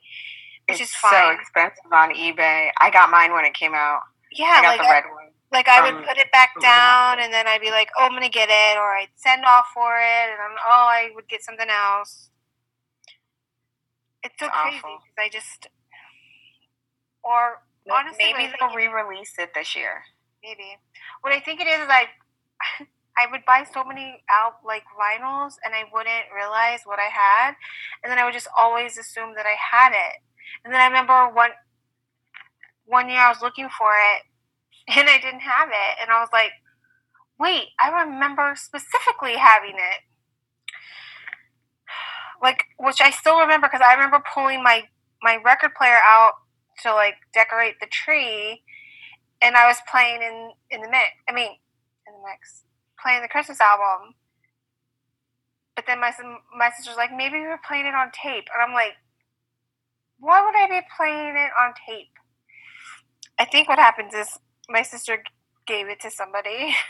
[0.67, 1.13] which it's is fine.
[1.13, 2.69] so expensive on eBay.
[2.79, 4.01] I got mine when it came out.
[4.31, 5.31] yeah, I got like the I, red one.
[5.51, 8.29] like I would put it back down, and then I'd be like, oh, I'm gonna
[8.29, 11.69] get it, or I'd send off for it, and I'm oh, I would get something
[11.69, 12.29] else.
[14.23, 15.67] It's so It's crazy because I just
[17.23, 17.61] or
[17.91, 20.03] honestly, maybe they'll re-release it this year.
[20.43, 20.77] maybe
[21.21, 22.05] what I think it is is I
[23.17, 27.55] I would buy so many out like vinyls and I wouldn't realize what I had
[28.03, 30.19] and then I would just always assume that I had it.
[30.63, 31.51] And then I remember one
[32.85, 34.23] one year I was looking for it
[34.97, 36.51] and I didn't have it and I was like,
[37.39, 40.01] "Wait, I remember specifically having it."
[42.41, 44.83] Like which I still remember because I remember pulling my
[45.23, 46.33] my record player out
[46.83, 48.61] to like decorate the tree
[49.41, 51.11] and I was playing in in the mix.
[51.29, 51.51] I mean,
[52.07, 52.63] in the mix,
[53.01, 54.15] playing the Christmas album.
[55.75, 56.11] But then my
[56.55, 58.93] my sister's like, maybe we were playing it on tape, and I'm like,
[60.19, 62.13] why would I be playing it on tape?
[63.37, 64.29] I think what happens is
[64.69, 65.23] my sister
[65.67, 66.75] gave it to somebody.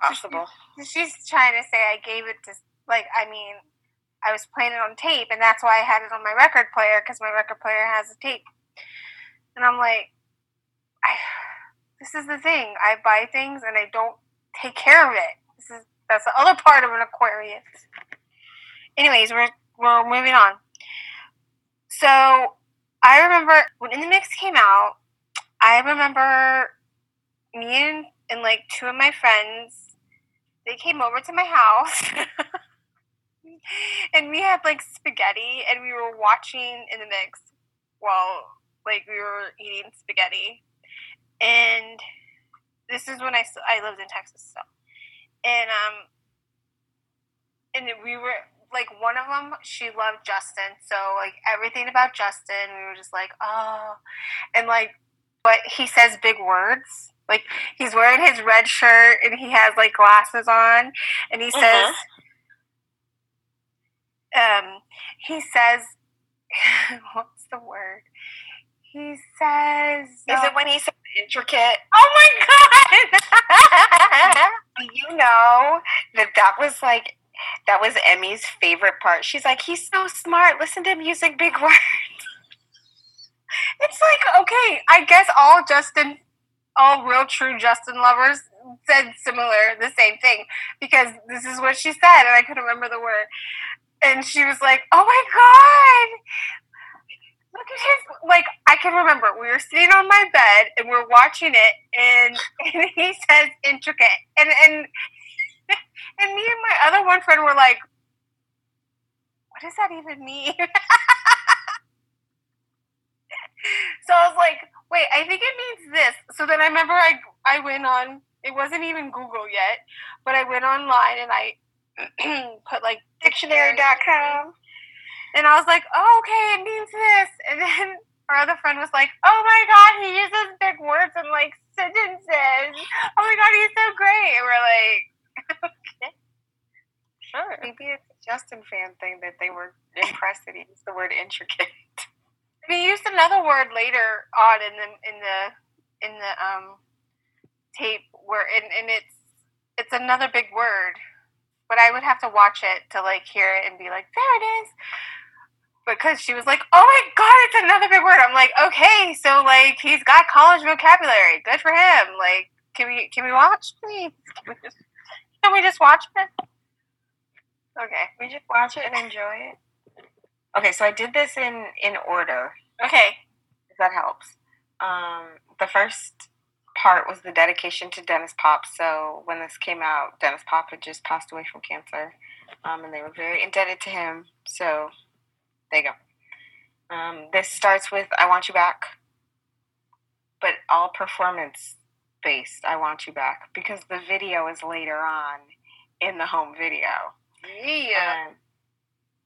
[0.00, 0.46] Possible.
[0.84, 2.52] She's trying to say I gave it to
[2.88, 3.54] like I mean,
[4.26, 6.66] I was playing it on tape, and that's why I had it on my record
[6.74, 8.42] player because my record player has a tape.
[9.54, 10.10] And I'm like,
[11.04, 11.14] I,
[12.02, 12.74] this is the thing.
[12.84, 14.16] I buy things and I don't
[14.60, 15.38] take care of it.
[15.56, 17.62] This is that's the other part of an Aquarius.
[18.96, 19.48] Anyways, we're
[19.78, 20.54] we're moving on.
[21.88, 22.08] So
[23.04, 24.94] I remember when In the Mix came out.
[25.62, 26.70] I remember
[27.54, 29.94] me and, and like two of my friends.
[30.66, 32.02] They came over to my house.
[34.14, 37.40] and we had like spaghetti and we were watching in the mix
[38.00, 38.48] while
[38.84, 40.64] like we were eating spaghetti
[41.42, 41.98] and
[42.88, 44.60] this is when I, I lived in Texas so.
[45.44, 45.94] And um
[47.74, 48.32] and we were
[48.72, 53.12] like one of them she loved Justin so like everything about Justin we were just
[53.12, 53.96] like oh.
[54.54, 54.92] And like
[55.42, 57.12] but he says big words.
[57.28, 57.42] Like
[57.76, 60.92] he's wearing his red shirt and he has like glasses on
[61.30, 61.94] and he says
[64.36, 64.80] um
[65.26, 65.82] he says
[67.14, 68.02] what's the word
[68.92, 71.76] he says Is it uh, when he said intricate?
[71.94, 72.98] oh my god
[74.78, 75.80] Do you know
[76.14, 77.16] that that was like
[77.66, 79.24] that was Emmy's favorite part?
[79.24, 80.60] She's like, he's so smart.
[80.60, 81.74] Listen to him using big words.
[83.80, 86.16] it's like okay i guess all justin
[86.76, 88.38] all real true justin lovers
[88.88, 90.44] said similar the same thing
[90.80, 93.26] because this is what she said and i couldn't remember the word
[94.02, 96.18] and she was like oh my god
[97.54, 101.06] look at his like i can remember we were sitting on my bed and we're
[101.08, 102.36] watching it and,
[102.74, 104.06] and he says intricate
[104.38, 104.86] and and
[106.20, 107.78] and me and my other one friend were like
[109.50, 110.54] what does that even mean
[114.06, 114.58] so I was like,
[114.90, 116.14] wait, I think it means this.
[116.36, 117.12] So then I remember I
[117.46, 118.20] I went on.
[118.42, 119.78] It wasn't even Google yet,
[120.24, 121.54] but I went online and I
[122.70, 124.54] put like Dictionary.com.
[125.34, 127.30] and I was like, oh, okay, it means this.
[127.50, 127.96] And then
[128.28, 132.72] our other friend was like, oh my god, he uses big words and like sentences.
[133.18, 134.32] Oh my god, he's so great.
[134.40, 135.02] And we're like,
[135.68, 136.12] okay,
[137.20, 137.52] sure.
[137.60, 141.12] Maybe it's a Justin fan thing that they were impressed that he used the word
[141.12, 141.68] intricate.
[142.68, 145.38] We used another word later on in the in the
[146.06, 146.78] in the um
[147.76, 149.14] tape where and, and it's
[149.78, 150.94] it's another big word.
[151.68, 154.34] But I would have to watch it to like hear it and be like, there
[154.38, 154.68] it is.
[155.86, 158.20] Because she was like, Oh my god, it's another big word.
[158.22, 161.42] I'm like, okay, so like he's got college vocabulary.
[161.44, 162.14] Good for him.
[162.18, 164.12] Like, can we can we watch, please?
[164.44, 164.76] Can we just,
[165.42, 166.46] can we just watch it?
[167.80, 168.04] Okay.
[168.20, 169.58] We just watch it and enjoy it.
[170.56, 172.52] Okay, so I did this in in order.
[172.84, 173.16] Okay.
[173.70, 174.36] If that helps.
[174.80, 176.28] Um, the first
[176.76, 178.62] part was the dedication to Denniz Pop.
[178.76, 182.14] So when this came out, Denniz Pop had just passed away from cancer,
[182.64, 184.26] um, and they were very indebted to him.
[184.46, 184.90] So
[185.72, 186.94] there you go.
[186.94, 188.82] Um, this starts with "I Want You Back,"
[190.40, 191.76] but all performance
[192.22, 192.64] based.
[192.64, 195.40] "I Want You Back" because the video is later on
[196.00, 197.14] in the home video.
[197.64, 198.26] Yeah.
[198.28, 198.34] Um,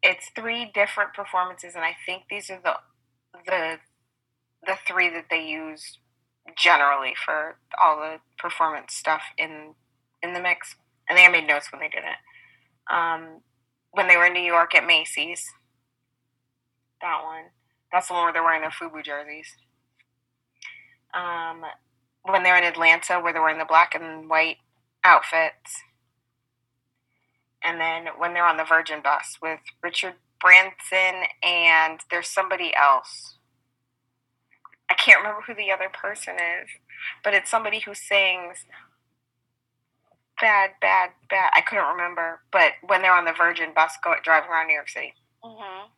[0.03, 2.77] it's three different performances, and I think these are the
[3.45, 3.79] the
[4.67, 5.99] the three that they use
[6.57, 9.75] generally for all the performance stuff in
[10.23, 10.77] in the mix.
[11.09, 12.93] And they made notes when they did it.
[12.93, 13.41] Um,
[13.93, 15.45] when they were in New York at Macy's,
[17.01, 17.45] that one.
[17.93, 19.49] That's the one where they're wearing their FUBU jerseys.
[21.15, 21.63] Um,
[22.25, 24.57] when they're in Atlanta, where they're wearing the black and white
[25.05, 25.83] outfits.
[27.63, 33.39] And then when they're on the Virgin bus with Richard Branson and there's somebody else.
[34.91, 36.69] I can't remember who the other person is,
[37.25, 38.65] but it's somebody who sings
[40.41, 41.51] bad, bad, bad.
[41.55, 44.89] I couldn't remember, but when they're on the Virgin bus go driving around New York
[44.89, 45.15] City.
[45.45, 45.89] Mm-hmm.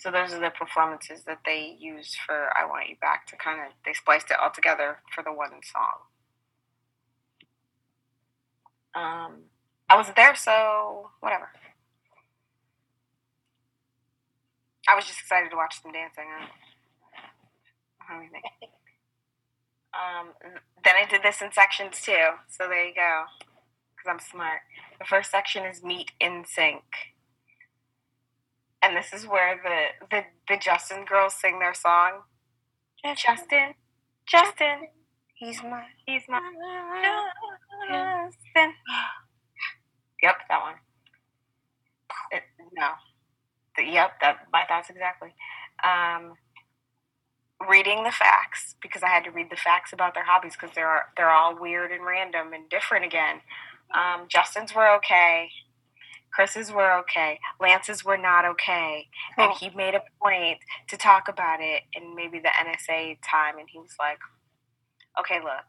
[0.00, 3.60] So those are the performances that they used for "I Want You Back" to kind
[3.60, 6.08] of they spliced it all together for the one song.
[8.94, 9.42] Um,
[9.90, 11.50] I wasn't there, so whatever.
[14.88, 16.24] I was just excited to watch them dancing.
[18.08, 18.28] I.
[19.92, 20.28] Um,
[20.84, 23.24] then I did this in sections too, so there you go.
[23.94, 24.60] Because I'm smart.
[24.98, 26.80] The first section is Meet NSYNC,
[28.82, 32.22] and this is where the the the Justin girls sing their song.
[33.16, 33.74] Justin,
[34.26, 34.88] Justin,
[35.34, 35.84] He's my.
[36.06, 36.40] he's my
[37.88, 38.74] Justin.
[40.22, 40.74] Yep, that one.
[42.30, 42.42] It,
[42.74, 42.90] no.
[43.78, 45.30] Yep, that my thoughts exactly.
[45.84, 46.34] Um,
[47.68, 51.06] reading the facts because I had to read the facts about their hobbies because they're
[51.16, 53.40] they're all weird and random and different again.
[53.94, 55.50] Um, Justin's were okay.
[56.32, 57.38] Chris's were okay.
[57.60, 59.08] Lance's were not okay.
[59.36, 59.54] And Oh.
[59.56, 60.58] he made a point
[60.88, 63.58] to talk about it in maybe the NSA time.
[63.58, 64.18] And he was like,
[65.18, 65.64] okay, look,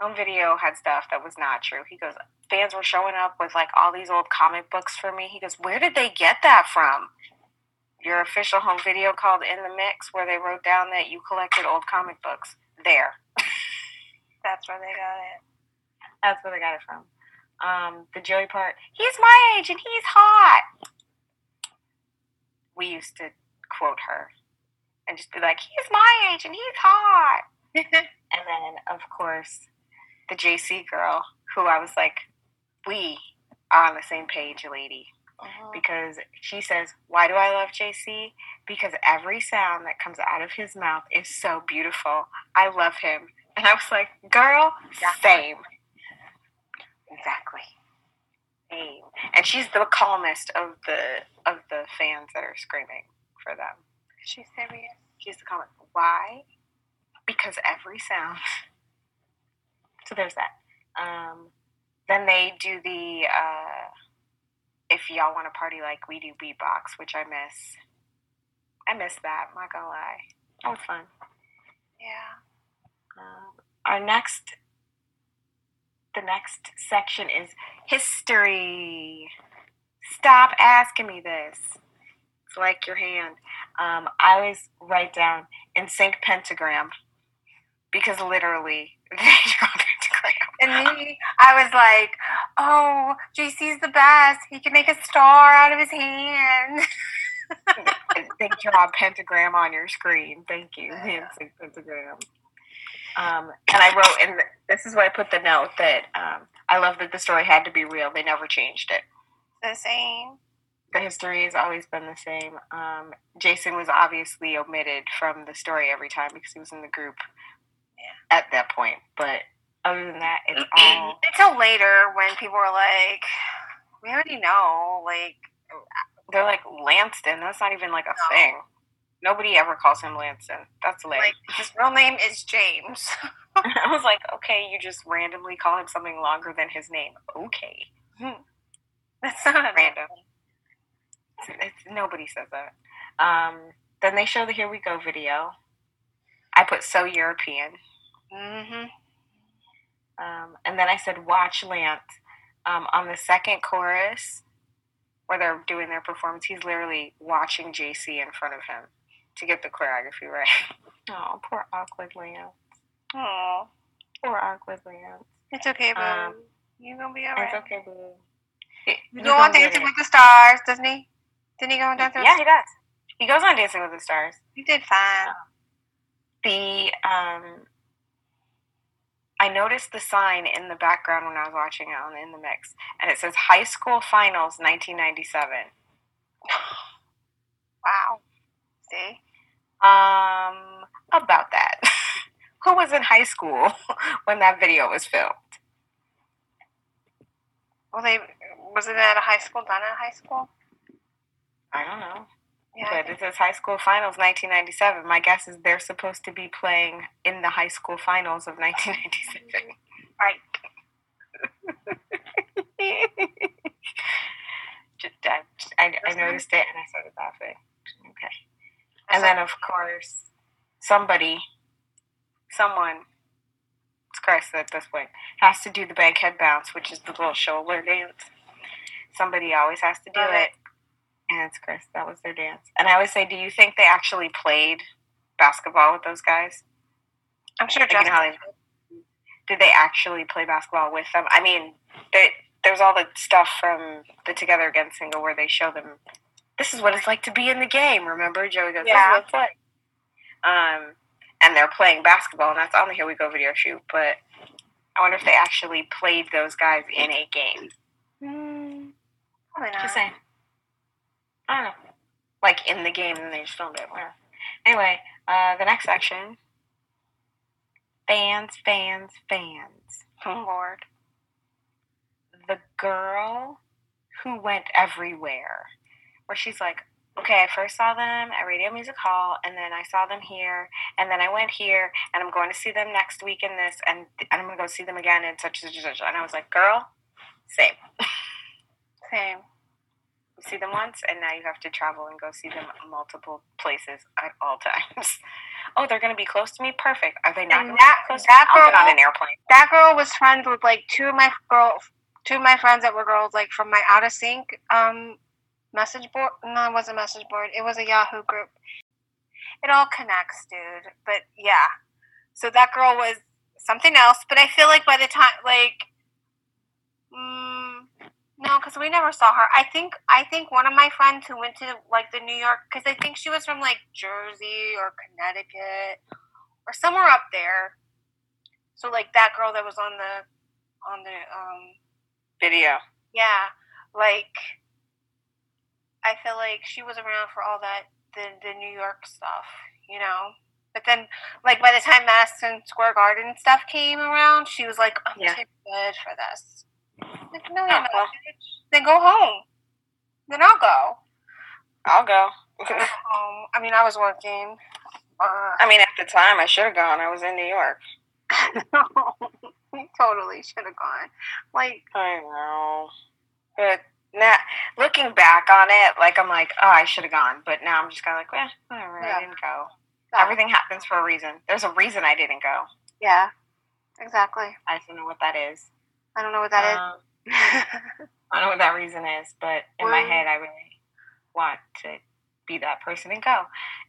[0.00, 1.82] home video had stuff that was not true.
[1.88, 2.14] He goes,
[2.50, 5.28] fans were showing up with like all these old comic books for me.
[5.28, 7.10] He goes, where did they get that from?
[8.02, 11.66] Your official home video called In the Mix, where they wrote down that you collected
[11.66, 12.56] old comic books.
[12.84, 13.14] There.
[14.44, 15.40] That's where they got it.
[16.22, 17.04] That's where they got it from.
[17.64, 20.62] Um, the Joey part, he's my age and he's hot.
[22.76, 23.30] We used to
[23.76, 24.28] quote her
[25.08, 27.42] and just be like, he's my age and he's hot.
[27.74, 29.60] and then, of course,
[30.28, 32.14] the JC girl, who I was like,
[32.86, 33.18] we
[33.72, 35.06] are on the same page, lady.
[35.40, 35.72] Mhm.
[35.72, 38.32] Because she says, Why do I love JC?
[38.66, 42.26] Because every sound that comes out of his mouth is so beautiful.
[42.56, 43.28] I love him.
[43.56, 44.72] And I was like, Girl,
[45.22, 45.56] same.
[47.10, 47.60] Exactly.
[48.70, 49.02] Same.
[49.34, 53.04] And she's the calmest of the of the fans that are screaming
[53.42, 53.80] for them.
[54.24, 54.92] She's serious.
[55.18, 55.70] She's the calmest.
[55.92, 56.42] Why?
[57.26, 58.38] Because every sound.
[60.06, 60.56] So there's that.
[60.98, 61.48] Um,
[62.08, 63.92] then they do the uh,
[64.88, 67.76] if y'all want to party like we do beatbox, which I miss.
[68.88, 69.48] I miss that.
[69.50, 70.16] I'm not gonna lie.
[70.62, 71.02] That was fun.
[72.00, 72.40] Yeah.
[73.18, 73.52] Um,
[73.84, 74.44] our next,
[76.18, 77.50] the next section is
[77.86, 79.30] history.
[80.18, 81.58] Stop asking me this.
[82.46, 83.36] It's like your hand.
[83.78, 85.46] Um, I always write down
[85.76, 86.90] in sync pentagram
[87.92, 90.48] because literally they draw pentagram.
[90.60, 92.10] And me, I was like,
[92.58, 94.40] oh, JC's the best.
[94.50, 96.80] He can make a star out of his hand.
[98.40, 100.44] they draw a pentagram on your screen.
[100.48, 100.92] Thank you.
[101.38, 102.16] Sync pentagram.
[103.18, 104.40] Um, and I wrote, and
[104.70, 107.64] this is why I put the note that um, I love that the story had
[107.66, 108.10] to be real.
[108.14, 109.02] They never changed it.
[109.62, 110.38] The same.
[110.92, 112.54] the history has always been the same.
[112.72, 116.88] Um, Jason was obviously omitted from the story every time because he was in the
[116.88, 117.16] group
[118.30, 118.96] at that point.
[119.16, 119.40] But
[119.84, 123.22] other than that, it's all Until later when people were like,
[124.02, 125.02] we already know.
[125.04, 125.36] Like,
[126.32, 127.40] they're like Lanston.
[127.40, 128.36] That's not even like a No.
[128.36, 128.56] thing.
[129.22, 130.66] Nobody ever calls him Lanston.
[130.82, 131.18] That's lame.
[131.18, 133.08] like his real name is James.
[133.56, 137.12] I was like, okay, you just randomly call him something longer than his name.
[137.36, 137.86] Okay,
[139.22, 140.06] That's not random.
[141.38, 142.74] It's, it's, nobody says that.
[143.24, 143.58] Um,
[144.00, 145.50] then they show the "Here We Go" video.
[146.54, 147.72] I put so European.
[148.32, 148.84] Mm-hmm.
[150.24, 152.00] Um, and then I said, watch Lance.
[152.66, 154.42] Um, on the second chorus,
[155.26, 158.88] where they're doing their performance, he's literally watching JC in front of him
[159.38, 160.48] to get the choreography right.
[161.10, 162.52] Oh, poor awkward Lance.
[163.14, 163.66] Oh,
[164.22, 165.24] Poor awkward Lance.
[165.50, 166.00] it's okay, boo.
[166.02, 166.34] Um,
[166.78, 167.48] You're gonna be alright.
[167.54, 168.92] It's okay, boo.
[169.12, 171.08] You go on Dancing with the Stars, doesn't he?
[171.58, 172.64] Didn't he go on Dancing Yeah, with he does.
[173.18, 174.34] He goes on Dancing with the Stars.
[174.54, 175.28] He did fine.
[176.44, 177.62] The um,
[179.40, 182.38] I noticed the sign in the background when I was watching it on in the
[182.38, 185.48] mix, and it says High School Finals 1997.
[187.84, 188.20] Wow.
[188.90, 189.20] See?
[189.82, 191.80] Um, about that.
[192.64, 193.72] Who was in high school
[194.24, 195.34] when that video was filmed?
[197.92, 198.18] Well, they
[198.74, 199.62] was it at a high school?
[199.66, 200.48] Done at a high school?
[201.72, 202.26] I don't know.
[202.76, 205.06] Yeah, but it says high school finals 1997.
[205.06, 209.74] My guess is they're supposed to be playing in the high school finals of 1997.
[210.20, 210.38] right.
[214.98, 215.40] just, I,
[215.78, 217.56] I, I noticed it and I started laughing.
[219.10, 220.24] And then, of course,
[220.80, 221.38] somebody,
[222.50, 222.98] someone,
[224.10, 225.08] it's Chris at this point,
[225.40, 228.22] has to do the Bankhead bounce, which is the little shoulder dance.
[229.14, 230.36] Somebody always has to do Love it.
[230.36, 230.50] it.
[231.30, 231.82] And it's Chris.
[231.94, 232.62] That was their dance.
[232.78, 234.78] And I always say, do you think they actually played
[235.38, 236.62] basketball with those guys?
[237.60, 238.14] I'm sure Like, you know Justin.
[238.14, 238.38] how they-
[239.48, 241.24] did they actually play basketball with them?
[241.30, 241.74] I mean,
[242.12, 242.30] they,
[242.64, 245.98] there's all the stuff from the Together Again single where they show them,
[246.58, 248.06] this is what it's like to be in the game.
[248.06, 248.94] Remember, Joey goes, Yeah.
[248.94, 249.58] this is what it's like.
[250.44, 250.94] Um,
[251.42, 253.80] and they're playing basketball, and that's on the Here We Go video shoot.
[253.92, 254.16] But
[254.96, 257.68] I wonder if they actually played those guys in a game.
[258.22, 258.90] Mm,
[259.54, 259.82] probably not.
[259.82, 260.12] Just saying.
[261.48, 261.90] I don't know.
[262.42, 263.88] Like in the game, and they just filmed it.
[263.90, 264.12] Whatever.
[264.66, 266.36] Anyway, uh, the next section
[268.08, 270.04] fans, fans, fans.
[270.24, 270.78] Oh, Lord.
[272.48, 273.60] the girl
[274.24, 275.66] who went everywhere,
[276.28, 276.82] where she's like,
[277.18, 280.68] okay, I first saw them at Radio Music Hall, and then I saw them here,
[280.98, 283.76] and then I went here, and I'm going to see them next week in this,
[283.88, 286.22] and, and I'm going to go see them again in such and such and I
[286.22, 286.86] was like, girl,
[287.48, 287.72] same.
[289.10, 289.38] Same.
[290.36, 293.42] You see them once, and now you have to travel and go see them multiple
[293.58, 295.08] places at all times.
[295.76, 296.72] oh, they're going to be close to me?
[296.78, 297.16] Perfect.
[297.24, 298.66] Are they not And going to that- close that to me?
[298.66, 299.36] Get on girl- an airplane.
[299.48, 301.72] That girl was friends with like two of my girl,
[302.24, 305.16] two of my friends that were girls, like from my out of sync um
[305.72, 306.30] message board.
[306.44, 307.50] No, it wasn't a message board.
[307.56, 308.48] It was a Yahoo group.
[309.62, 310.92] It all connects, dude.
[311.04, 311.68] But yeah,
[312.34, 313.16] so that girl was
[313.58, 314.18] something else.
[314.28, 315.78] But I feel like by the time, like,
[317.12, 318.08] mm,
[318.38, 319.46] no, because we never saw her.
[319.54, 322.60] I think I think one of my friends who went to like the New York,
[322.70, 326.00] because I think she was from like Jersey or Connecticut
[326.66, 327.76] or somewhere up there.
[328.76, 330.22] So like that girl that was on the
[330.90, 331.74] on the um
[332.40, 332.78] Video.
[333.12, 333.50] yeah,
[333.94, 334.30] like
[336.08, 337.84] I feel like she was around for all that
[338.14, 339.44] the the New York stuff,
[339.88, 340.32] you know.
[340.72, 341.06] But then,
[341.44, 345.34] like by the time Madison Square Garden stuff came around, she was like, "I'm Yeah.
[345.34, 346.64] too good for this."
[347.32, 348.08] Like, no, you're Oh, not.
[348.72, 349.42] Then go home.
[350.28, 350.96] Then I'll go.
[351.84, 352.28] I'll go.
[352.60, 354.56] Um, I mean, I was working.
[355.20, 357.00] Uh, I mean, at the time, I should have gone.
[357.00, 357.80] I was in New York.
[359.98, 361.08] totally should have gone.
[361.54, 362.88] Like, I know.
[363.56, 363.80] But
[364.14, 364.34] now,
[364.78, 367.42] looking back on it, like, I'm like, oh, I should have gone.
[367.44, 369.16] But now I'm just kind of like, well, whatever, Yeah.
[369.16, 369.66] I didn't go.
[370.18, 371.32] Everything happens for a reason.
[371.46, 372.64] There's a reason I didn't go.
[373.00, 373.28] yeah,
[374.00, 374.56] exactly.
[374.66, 375.70] I don't know what that is.
[376.16, 376.78] I don't know what that is.
[376.78, 377.28] Um,
[378.32, 380.80] I don't know what that reason is, but in my head, I really
[381.34, 381.96] want to
[382.48, 383.42] be that person and go.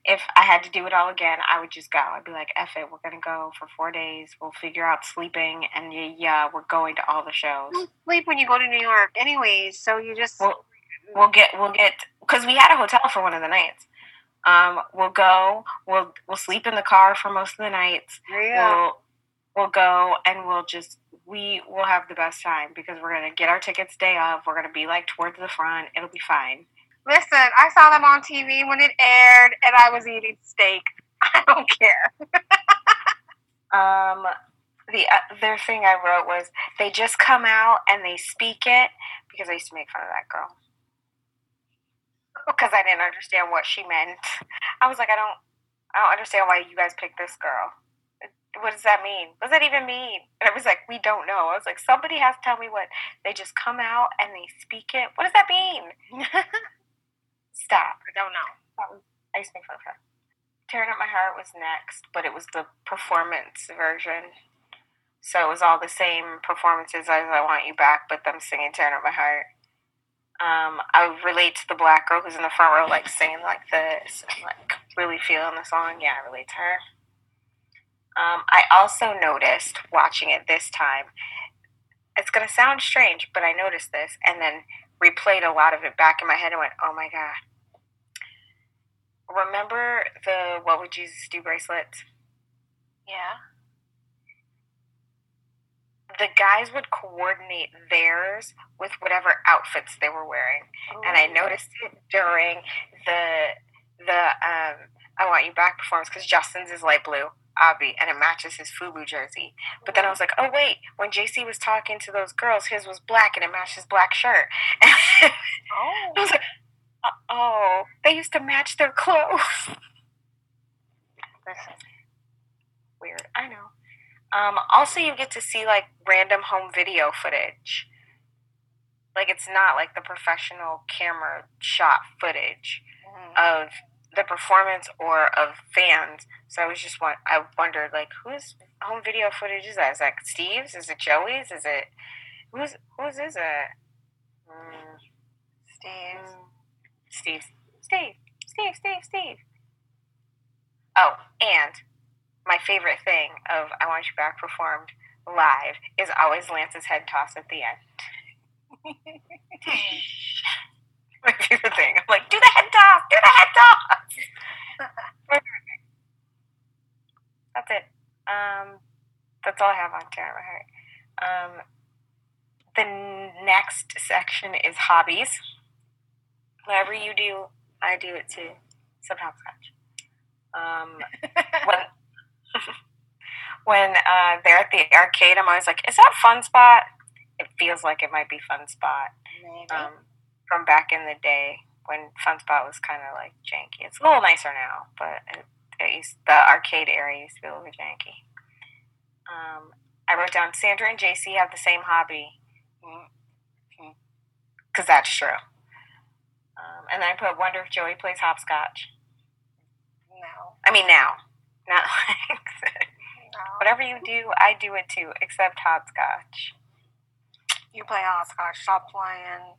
[0.05, 1.99] If I had to do it all again, I would just go.
[1.99, 4.36] I'd be like, F it, we're going to go for four days.
[4.41, 7.72] We'll figure out sleeping, and yeah, yeah, we're going to all the shows.
[7.74, 9.80] You sleep when you go to New York, anyways.
[9.80, 10.66] So you just Well,
[11.16, 13.88] we'll get we'll get because we had a hotel for one of the nights.
[14.45, 15.64] Um, we'll go.
[15.88, 18.20] We'll we'll sleep in the car for most of the nights.
[18.53, 18.91] go.
[19.55, 23.34] We'll we'll go and we'll just we will have the best time because we're gonna
[23.36, 24.41] get our tickets day of.
[24.47, 25.89] We're gonna be like towards the front.
[25.95, 26.66] It'll be fine.
[27.08, 30.84] Listen, I saw them on TV when it aired, and I was eating steak.
[31.22, 32.14] I don't care.
[33.72, 34.26] Um,
[34.91, 38.89] the other thing I wrote was they just come out and they speak it
[39.30, 40.50] because I used to make fun of that girl
[42.47, 44.18] because I didn't understand what she meant.
[44.82, 45.38] I was like, I don't,
[45.93, 47.70] I don't understand why you guys picked this girl.
[48.62, 49.38] What does that mean?
[49.38, 50.26] What does that even mean?
[50.41, 51.54] And I was like, we don't know.
[51.54, 52.89] I was like, somebody has to tell me what
[53.24, 55.14] they just come out and they speak it.
[55.16, 56.26] What does that mean?
[57.60, 57.99] Stop.
[58.07, 58.49] I don't know.
[58.80, 59.03] That was,
[59.36, 59.78] I used to make fun.
[60.70, 64.32] Tearing Up My Heart was next, but it was the performance version.
[65.22, 68.72] So it was all the same performances as I Want You Back, but them singing
[68.72, 69.45] Tearing Up My Heart.
[70.39, 73.68] Um, I relate to the black girl who's in the front row, like singing like
[73.72, 75.99] this, and like really feeling the song.
[75.99, 76.76] Yeah, I relate to her.
[78.16, 81.12] Um, I also noticed watching it this time.
[82.16, 84.64] It's gonna sound strange, but I noticed this, and then
[85.04, 87.36] replayed a lot of it back in my head and went, "Oh my god!"
[89.30, 92.04] Remember the "What Would Jesus Do" bracelets?
[93.08, 93.38] Yeah.
[96.18, 100.64] The guys would coordinate theirs with whatever outfits they were wearing,
[101.06, 102.62] and I noticed it during
[103.06, 103.50] the
[104.00, 104.89] the um,
[105.20, 107.28] "I Want You Back" performance because Justin's is light blue,
[107.62, 109.53] Avi, and it matches his FUBU jersey.
[109.86, 112.86] But then I was like, oh wait, when JC was talking to those girls, his
[112.88, 114.47] was black and it matched his black shirt.
[114.82, 115.32] I
[115.72, 116.14] Oh.
[116.22, 116.41] was like,
[117.30, 119.70] oh, they used to match their clothes.
[121.47, 121.74] Listen.
[123.01, 123.24] Weird.
[123.36, 123.70] I know.
[124.32, 127.88] Um, also, you get to see like random home video footage.
[129.16, 133.36] Like it's not like the professional camera shot footage Mhm.
[133.66, 133.72] of
[134.20, 136.28] the performance or of fans.
[136.49, 139.93] So I was just want I wondered like whose home video footage is that?
[139.93, 140.76] Is that Steve's?
[140.76, 141.51] Is it Joey's?
[141.51, 141.86] Is it
[142.51, 143.67] who's whose is it?
[144.49, 144.99] Mm,
[145.76, 146.20] Steve.
[146.20, 146.45] mm,
[147.09, 147.43] Steve.
[147.82, 148.15] Steve.
[148.45, 148.76] Steve.
[148.76, 149.03] Steve.
[149.03, 149.38] Steve.
[150.97, 151.74] Oh, and
[152.45, 154.89] my favorite thing of I Want You Back performed
[155.28, 157.80] live is always Lance's head toss at the end.
[161.26, 161.95] my favorite thing.
[161.97, 164.03] I'm like, do the head toss, do the head toss.
[165.30, 165.82] My favorite thing.
[167.55, 167.84] That's it.
[168.30, 168.80] Um,
[169.43, 170.67] that's all I have on Tear My Heart.
[171.20, 171.51] Um,
[172.76, 172.86] the
[173.45, 175.30] next section is hobbies.
[176.65, 177.45] Whatever you do,
[177.82, 178.51] I do it too.
[179.01, 179.74] Except hopscotch.
[180.53, 180.97] Um,
[181.65, 181.80] when
[183.65, 186.84] when uh, they're at the arcade, I'm always like, is that Fun Spot?
[187.39, 189.09] It feels like it might be Fun Spot
[189.43, 189.70] Maybe.
[189.72, 189.93] um,
[190.50, 193.86] from back in the day when Fun Spot was kind of like janky.
[193.86, 195.45] It's a little nicer now, but it,
[195.80, 198.26] it used, the arcade area used to be a little bit janky.
[199.30, 199.72] Um,
[200.10, 202.30] I wrote down Sandra and JC have the same hobby
[204.74, 205.38] because that's true.
[206.58, 208.89] Um, and then I put wonder if Joey plays hopscotch.
[210.10, 210.58] no.
[210.66, 211.14] I mean now,
[211.68, 211.84] not
[212.30, 212.39] like
[213.34, 213.39] No.
[213.58, 216.54] whatever you do, I do it too, except hopscotch.
[217.74, 218.62] You play hopscotch.
[218.64, 219.54] Stop playing.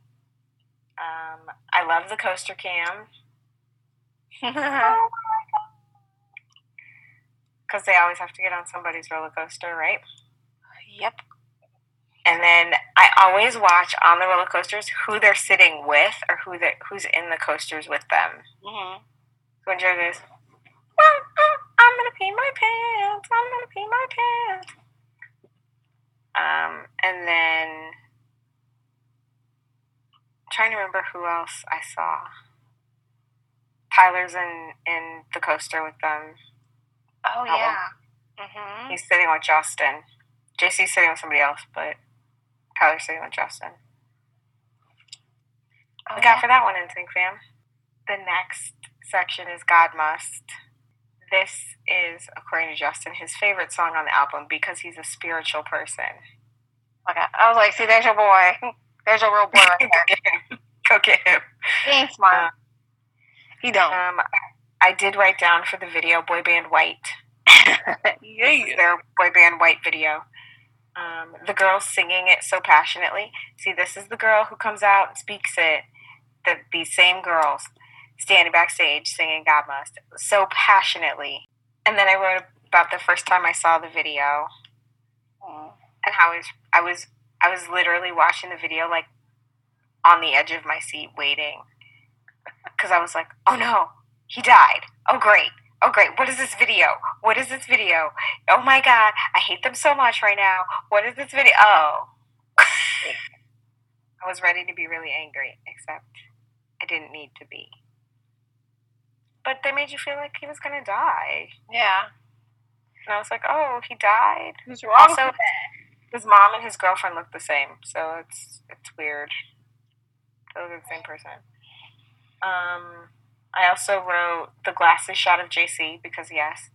[1.01, 3.07] Um, I love the coaster cam
[7.67, 10.01] because they always have to get on somebody's roller coaster, right?
[10.99, 11.15] yep.
[12.27, 16.59] And then I always watch on the roller coasters who they're sitting with or who
[16.59, 18.45] they who's in the coasters with them.
[18.63, 19.03] Mm-hmm.
[19.65, 20.21] When Joe goes,
[20.99, 21.17] "Well,
[21.79, 23.29] I'm gonna pee my pants.
[23.33, 24.73] I'm gonna pee my pants.
[26.37, 27.91] Um, and then
[30.51, 32.29] trying to remember who else I saw.
[33.95, 36.35] Tyler's in in the coaster with them.
[37.27, 37.95] Oh yeah.
[38.39, 38.91] Mm-hmm.
[38.91, 40.03] He's sitting with Justin.
[40.61, 41.97] JC's sitting with somebody else, but
[42.79, 43.71] Tyler's sitting with Justin.
[46.11, 47.39] Oh, Look out for that one, NSYNC fam.
[48.09, 48.75] The next
[49.05, 50.45] section is God Must.
[51.31, 55.63] This is, according to Justin, his favorite song on the album because he's a spiritual
[55.63, 56.19] person.
[57.09, 57.23] Okay.
[57.35, 58.59] I was like, see, there's your boy.
[59.11, 60.05] There's a real boy right Go there.
[60.07, 60.19] get
[60.51, 60.59] him.
[60.89, 61.41] Go get him.
[61.85, 62.53] He ain't smart.
[63.61, 63.93] he don't.
[63.93, 64.21] Um,
[64.81, 67.09] I did write down for the video Boy Band White.
[68.23, 68.77] yeah.
[68.77, 70.23] Their Boy Band White video.
[70.95, 73.33] Um, the girl singing it so passionately.
[73.59, 75.83] See, this is the girl who comes out and speaks it.
[76.45, 77.63] The, these same girls
[78.21, 81.49] standing backstage singing God Must so passionately.
[81.85, 84.47] And then I wrote about the first time I saw the video
[85.43, 85.73] Mm.
[86.07, 87.07] and how I was I was
[87.43, 89.07] I was literally watching the video like
[90.05, 91.63] on the edge of my seat waiting
[92.65, 93.89] because I was like, oh no,
[94.27, 94.83] he died.
[95.09, 95.51] Oh great.
[95.83, 96.11] Oh great.
[96.17, 96.87] What is this video?
[97.23, 98.11] What is this video?
[98.49, 100.61] Oh my god, I hate them so much right now.
[100.89, 101.53] What is this video?
[101.63, 102.09] Oh.
[102.59, 106.05] I was ready to be really angry, except
[106.83, 107.69] I didn't need to be.
[109.45, 111.49] But they made you feel like he was gonna die.
[111.73, 112.13] Yeah.
[113.07, 114.53] And I was like, oh, he died.
[114.67, 114.97] Who's wrong?
[114.99, 115.23] Also,
[116.13, 119.31] his mom and his girlfriend look the same, so it's it's weird.
[120.55, 121.43] They look the same person.
[122.43, 123.11] Um,
[123.55, 126.71] I also wrote the glasses shot of JC because yes,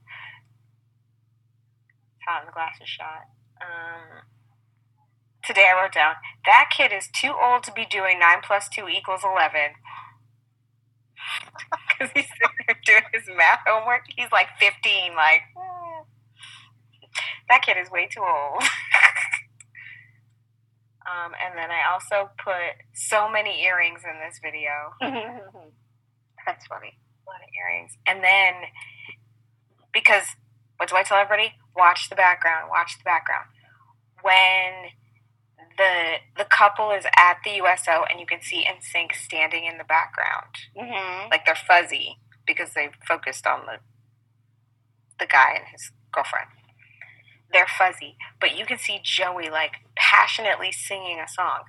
[2.27, 3.27] hot in the glasses shot.
[3.61, 4.23] Um,
[5.43, 6.15] today I wrote down
[6.45, 9.75] that kid is too old to be doing nine plus two equals eleven.
[11.97, 14.01] Because he's sitting there doing his math homework.
[14.15, 15.41] He's like fifteen, like.
[15.55, 16.03] "Hmm,
[17.49, 18.63] that kid is way too old.
[21.06, 24.93] um, and then I also put so many earrings in this video.
[26.45, 26.97] That's funny.
[26.97, 27.97] A lot of earrings.
[28.06, 28.53] And then,
[29.93, 30.26] because,
[30.78, 31.53] what do I tell everybody?
[31.76, 32.70] Watch the background.
[32.70, 33.45] Watch the background.
[34.22, 34.91] When
[35.78, 39.84] the the couple is at the USO and you can see NSYNC standing in the
[39.84, 41.30] background, Mm-hmm.
[41.32, 43.78] like they're fuzzy because they focused on the
[45.20, 46.47] the guy and his girlfriend.
[47.56, 51.62] They're fuzzy, but you can see Joey like passionately singing a song.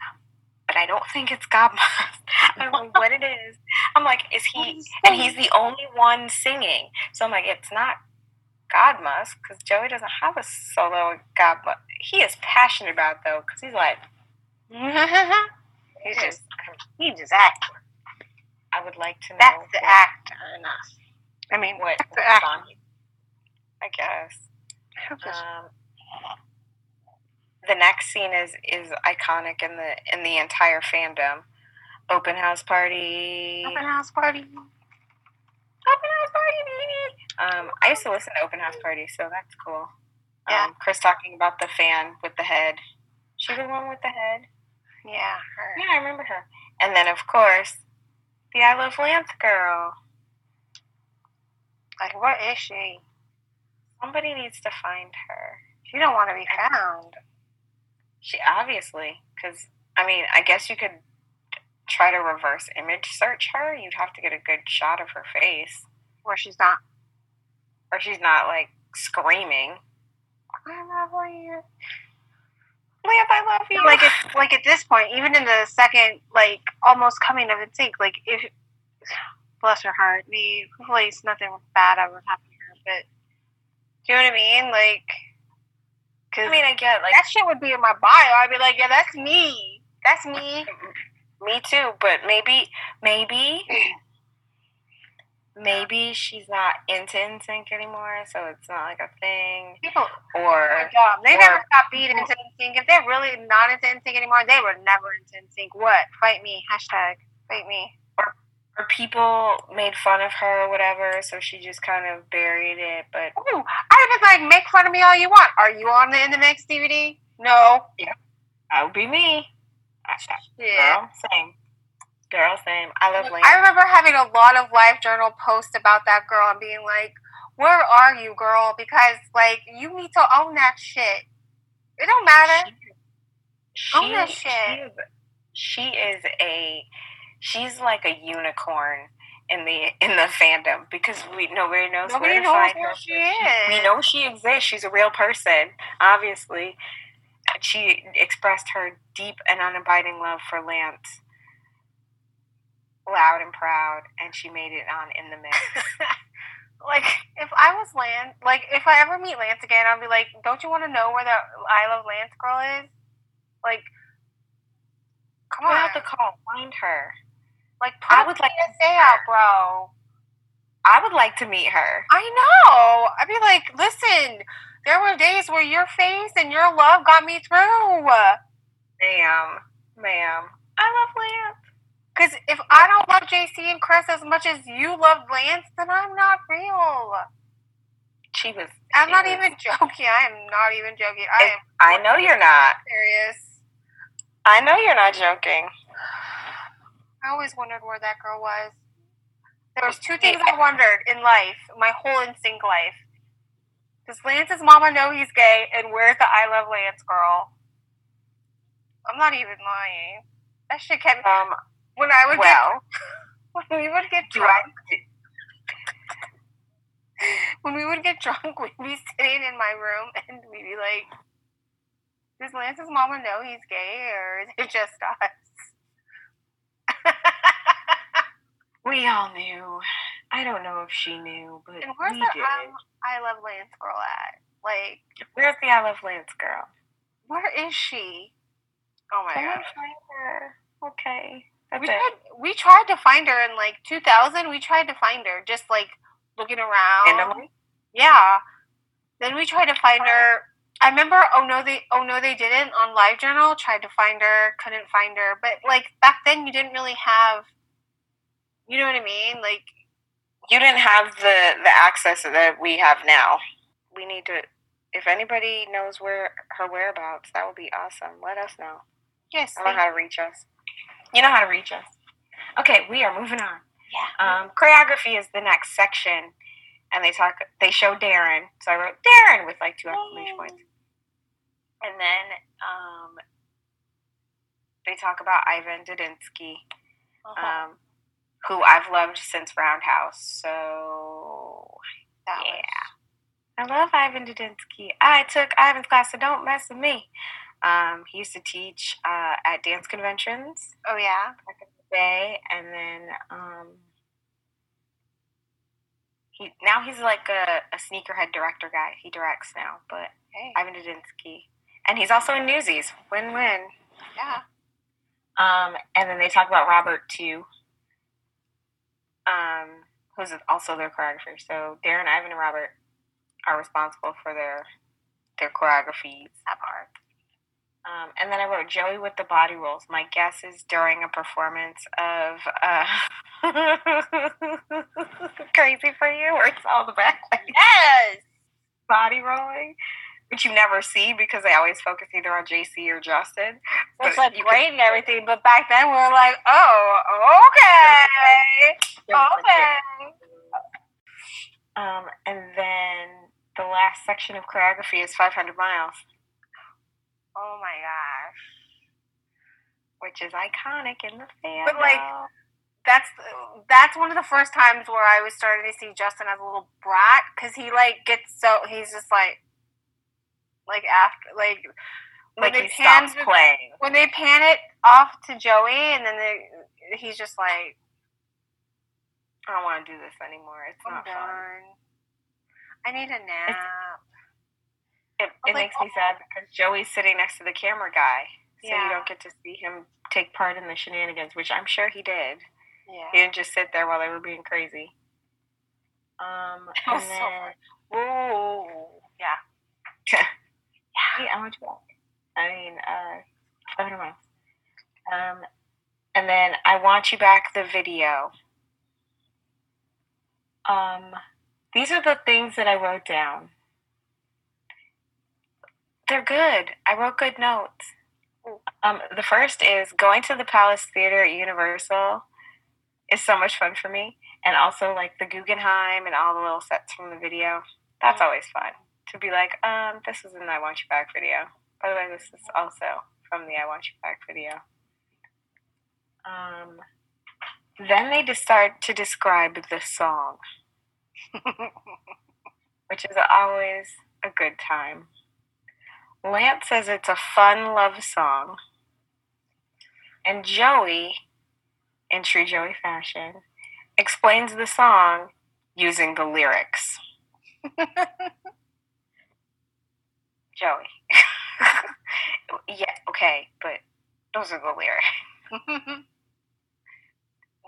[0.66, 2.22] But I don't think it's God Must.
[2.58, 3.56] I don't know what it is.
[3.94, 4.82] I'm like, is he?
[5.06, 6.88] And he's the only one singing.
[7.12, 7.98] So I'm like, it's not
[8.72, 11.78] God Must because Joey doesn't have a solo God Must.
[12.00, 13.98] He is passionate about it, though because he's like,
[16.04, 16.42] he's just
[16.98, 17.76] he just acting.
[18.74, 19.38] I would like to know.
[19.40, 20.88] That's the what- actor enough.
[21.52, 22.46] I mean, What, what actor.
[22.46, 22.62] song
[23.82, 24.45] I guess.
[25.10, 25.70] Um,
[27.66, 31.42] the next scene is is iconic in the in the entire fandom.
[32.08, 33.64] Open house party.
[33.66, 34.40] Open house party.
[34.40, 36.86] Open house party, baby.
[37.38, 39.88] Um, I used to listen to open house party, so that's cool.
[40.48, 40.66] Yeah.
[40.66, 42.76] Um, Chris talking about the fan with the head.
[43.36, 44.42] She the one with the head.
[45.04, 45.74] Yeah, her.
[45.78, 46.46] Yeah, I remember her.
[46.80, 47.76] And then of course,
[48.54, 49.94] the I Love Lance girl.
[52.00, 53.00] Like, what is she?
[54.00, 55.58] Somebody needs to find her.
[55.84, 57.14] She don't want to be found.
[58.20, 59.66] She obviously, because
[59.96, 60.90] I mean, I guess you could
[61.88, 63.74] try to reverse image search her.
[63.74, 65.84] You'd have to get a good shot of her face,
[66.24, 66.78] Where she's not.
[67.92, 69.76] or she's not like screaming.
[70.66, 71.60] I love you.
[73.06, 73.84] Lance, I love you.
[73.84, 77.78] Like, at, like at this point, even in the second, like, almost coming of its
[78.00, 78.50] like, if.
[79.60, 80.24] Bless her heart.
[80.28, 83.15] The hopefully it's nothing bad ever happened to her, but.
[84.06, 84.70] Do you know what I mean?
[84.70, 85.02] Like.
[86.34, 88.10] Cause I mean, I get like that shit would be in my bio.
[88.12, 89.80] I'd be like, yeah, that's me.
[90.04, 90.66] That's me.
[91.40, 92.68] me too, but maybe,
[93.02, 93.62] maybe,
[95.56, 99.76] maybe she's not into NSYNC anymore, so it's not like a thing.
[99.82, 100.04] People,
[100.34, 101.24] Or oh job.
[101.24, 102.22] They Or- never got beat into
[102.60, 102.76] NSYNC.
[102.76, 105.68] If they're really not into NSYNC anymore, they were never into NSYNC.
[105.72, 106.04] What?
[106.20, 106.62] Fight me.
[106.70, 107.14] Hashtag
[107.48, 107.98] fight me.
[108.78, 113.06] Or people made fun of her or whatever, so she just kind of buried it.
[113.12, 115.50] But Ooh, I was like, make fun of me all you want.
[115.58, 117.18] Are you on the In the Mix DVD?
[117.38, 117.86] No.
[117.98, 118.12] Yeah,
[118.70, 119.46] that would be me.
[120.58, 121.00] Yeah.
[121.00, 121.54] Girl, same.
[122.30, 122.88] Girl, same.
[123.00, 123.42] I love Lane.
[123.44, 127.14] I remember having a lot of Live Journal posts about that girl and being like,
[127.56, 128.74] where are you, girl?
[128.76, 131.24] Because, like, you need to own that shit.
[131.98, 132.70] It don't matter.
[133.72, 134.86] She, Own that she, shit.
[134.86, 134.92] is,
[135.52, 136.84] she is a
[137.46, 139.08] she's like a unicorn
[139.48, 142.88] in the in the fandom because we nobody knows Nobody where to knows find where
[142.90, 142.96] her.
[142.96, 143.68] she is.
[143.68, 144.64] We know she exists.
[144.64, 145.70] She's a real person,
[146.00, 146.76] obviously.
[147.60, 151.22] She expressed her deep and unabiding love for Lance,
[153.08, 155.56] loud and proud, and she made it on in the mix.
[156.84, 157.04] like
[157.36, 160.62] if I was Lance, like if I ever meet Lance again, I'll be like, "Don't
[160.64, 162.90] you want to know where the I Love Lance girl is?"
[163.62, 163.82] Like,
[165.54, 166.34] come on, out the call.
[166.52, 167.14] Find her.
[167.80, 169.90] Like I would like to say out, bro.
[170.84, 172.04] I would like to meet her.
[172.10, 173.08] I know.
[173.20, 174.38] I'd be like, listen,
[174.84, 178.04] there were days where your face and your love got me through.
[178.06, 179.58] Ma'am,
[179.98, 180.42] ma'am.
[180.78, 181.58] I love Lance.
[182.14, 185.90] Because if I don't love JC and Chris as much as you love Lance, then
[185.90, 187.12] I'm not real.
[188.34, 188.68] She was.
[188.94, 190.06] I'm she not was- even joking.
[190.06, 191.26] I am not even joking.
[191.38, 192.76] I am I know you're not.
[192.88, 193.36] serious.
[194.44, 195.68] I know you're not joking.
[197.26, 198.72] I always wondered where that girl was.
[199.76, 202.94] There was two things I wondered in life, my whole instinct life.
[204.06, 205.66] Does Lance's mama know he's gay?
[205.74, 207.52] And where's the I love Lance girl?
[209.08, 210.22] I'm not even lying.
[210.70, 211.54] That shit kept Um.
[211.96, 212.80] when I would Well,
[213.52, 214.74] get when we would get drunk.
[217.62, 221.08] When we would get drunk, we'd be sitting in my room and we'd be like,
[222.40, 225.30] "Does Lance's mama know he's gay, or is it just us?"
[228.86, 229.80] We all knew.
[230.30, 232.42] I don't know if she knew, but and where's we the did.
[232.42, 232.72] um,
[233.04, 234.40] I love Lance girl at?
[234.64, 235.00] Like,
[235.34, 236.64] Where's the I Love Lance girl?
[237.28, 238.32] where is she?
[239.12, 239.62] Oh my god.
[239.74, 240.54] find her.
[240.88, 241.44] Okay.
[241.70, 241.90] That's We it.
[241.90, 244.48] tried, we tried to find her in like 2000.
[244.50, 245.88] We tried to find her just like
[246.38, 247.06] looking around.
[247.18, 247.50] Randomly?
[247.94, 248.38] Yeah.
[249.20, 250.42] Then we tried to find her.
[250.80, 251.22] I remember.
[251.34, 251.82] Oh no, they.
[251.90, 252.70] Oh no, they didn't.
[252.78, 255.38] On LiveJournal, tried to find her, couldn't find her.
[255.40, 257.44] But like back then, you didn't really have.
[258.68, 259.40] You know what I mean?
[259.42, 259.62] Like
[260.50, 263.38] You didn't have the the access that we have now.
[263.94, 264.42] We need to.
[264.92, 268.16] If anybody knows where her whereabouts, that would be awesome.
[268.22, 268.80] Let us know.
[269.32, 270.46] yes, I know how to reach us.
[271.12, 271.84] You know how to reach us.
[272.58, 273.60] Okay, we are moving on.
[273.92, 274.08] yeah.
[274.42, 276.32] Um, choreography is the next section,
[276.92, 277.34] and they talk.
[277.60, 278.44] They show Darrin.
[278.62, 280.54] So I wrote Darrin with like two exclamation points,
[281.84, 282.24] and then
[282.64, 283.16] um,
[284.86, 286.54] they talk about Ivan Dudinsky,
[287.26, 287.66] Uh-huh.
[287.66, 287.70] um,
[288.48, 290.40] who I've loved since Roundhouse.
[290.42, 291.78] So
[292.26, 294.90] That was- yeah, I love Ivan Dudinsky.
[295.00, 297.08] I took Ivan's class, so don't mess with me.
[297.62, 301.32] Um, he used to teach uh, at dance conventions Oh yeah.
[301.46, 303.66] back in the day, and then um,
[306.30, 308.92] he now he's like a, a sneakerhead director guy.
[309.02, 310.52] He directs now, but Hey.
[310.54, 311.44] Ivan Dudinsky,
[311.88, 312.92] and he's also in Newsies.
[313.10, 313.60] Win win.
[314.14, 314.42] Yeah.
[315.38, 317.46] Um, and then they talk about Robert too.
[319.26, 319.68] Um,
[320.16, 321.36] who's also their choreographer.
[321.38, 322.70] So Darrin, Ivan, and Robert
[323.46, 324.64] are responsible for their
[325.38, 326.30] their choreographies.
[326.46, 326.88] That part.
[327.86, 329.84] Um, and then I wrote Joey with the body rolls.
[329.88, 332.84] My guess is during a performance of uh,
[335.54, 338.16] Crazy for You, where it's all the back Yes.
[338.88, 339.76] body rolling,
[340.30, 343.60] which you never see because they always focus either on JC or Justin.
[344.02, 346.98] It's like great and everything, but back then we were like, oh,
[347.48, 348.74] okay,
[349.06, 349.76] okay.
[351.76, 355.94] Um, and then the last section of choreography is 500 miles,
[357.36, 358.40] Oh my gosh.
[360.00, 361.66] which is iconic in the fan.
[361.66, 362.00] But, like,
[362.86, 363.08] That's
[363.68, 366.44] that's one of the first times where I was starting to see Justin as a
[366.44, 369.42] little brat because he like gets so he's just like
[370.68, 371.62] like after like
[372.34, 373.72] when like they he pan stops playing.
[373.78, 377.76] when they pan it off to Joey and then they, he's just like
[379.48, 380.66] I don't want to do this anymore.
[380.68, 381.62] It's not fun.
[382.84, 384.02] I need a nap.
[385.18, 388.26] It, it like, makes me sad because Joey's sitting next to the camera guy,
[388.62, 388.84] so Yeah.
[388.84, 392.02] you don't get to see him take part in the shenanigans, which I'm sure he
[392.02, 392.38] did.
[392.88, 393.08] Yeah.
[393.12, 394.94] He didn't just sit there while they were being crazy.
[396.18, 398.66] Um, and so then, Ooh.
[399.18, 400.18] Yeah.
[401.26, 401.86] yeah, I want you back.
[402.36, 403.22] I mean, uh,
[403.76, 404.14] 500 miles.
[405.12, 405.42] Um,
[406.14, 408.30] and then I want you back the video.
[410.68, 411.12] Um,
[411.74, 413.50] these are the things that I wrote down.
[416.08, 416.70] They're good.
[416.86, 417.84] I wrote good notes.
[418.82, 422.22] Um, the first is going to the Palace Theater at Universal
[423.10, 426.60] is so much fun for me, and also like the Guggenheim and all the little
[426.60, 427.62] sets from the video.
[428.00, 428.72] That's always fun
[429.08, 431.48] to be like, um, this is the I Want You Back video.
[431.80, 434.62] By the way, this is also from the I Want You Back video.
[436.24, 436.78] Um,
[437.78, 440.38] then they just start to describe the song,
[442.88, 443.86] which is always
[444.24, 445.08] a good time.
[446.24, 448.56] Lance says it's a fun love song.
[450.24, 451.14] And Joey,
[452.10, 453.34] in true Joey fashion,
[453.96, 455.28] explains the song
[455.76, 456.98] using the lyrics.
[460.56, 460.88] Joey.
[462.68, 463.78] yeah, okay, but
[464.34, 466.06] those are the lyrics.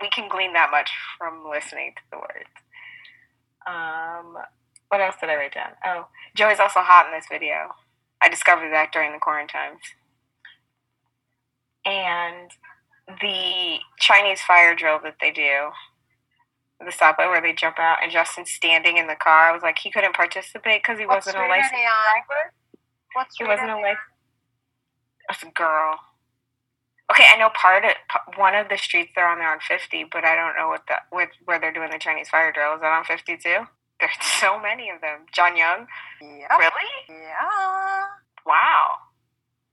[0.01, 2.55] We can glean that much from listening to the words.
[3.67, 4.37] Um,
[4.87, 5.71] what else did I write down?
[5.85, 7.75] Oh, Joey's also hot in this video.
[8.21, 9.81] I discovered that during the quarantines.
[11.85, 12.51] And
[13.21, 15.71] the Chinese fire drill that they do,
[16.85, 19.49] the subway where they jump out, and Justin's standing in the car.
[19.49, 22.53] I was like, he couldn't participate because he wasn't a licensed driver.
[23.13, 24.01] What's He wasn't a licensed.
[25.27, 25.99] That's a girl.
[27.11, 27.91] Okay, I know part of
[28.37, 29.39] one of the streets they're on.
[29.39, 32.29] They're on fifty, but I don't know what the with where they're doing the Chinese
[32.29, 32.75] fire drill.
[32.75, 33.65] Is that on fifty too?
[33.99, 35.25] There's so many of them.
[35.33, 35.85] John Young,
[36.21, 36.49] Yep.
[36.57, 36.89] really?
[37.21, 38.05] Yeah.
[38.45, 38.95] Wow,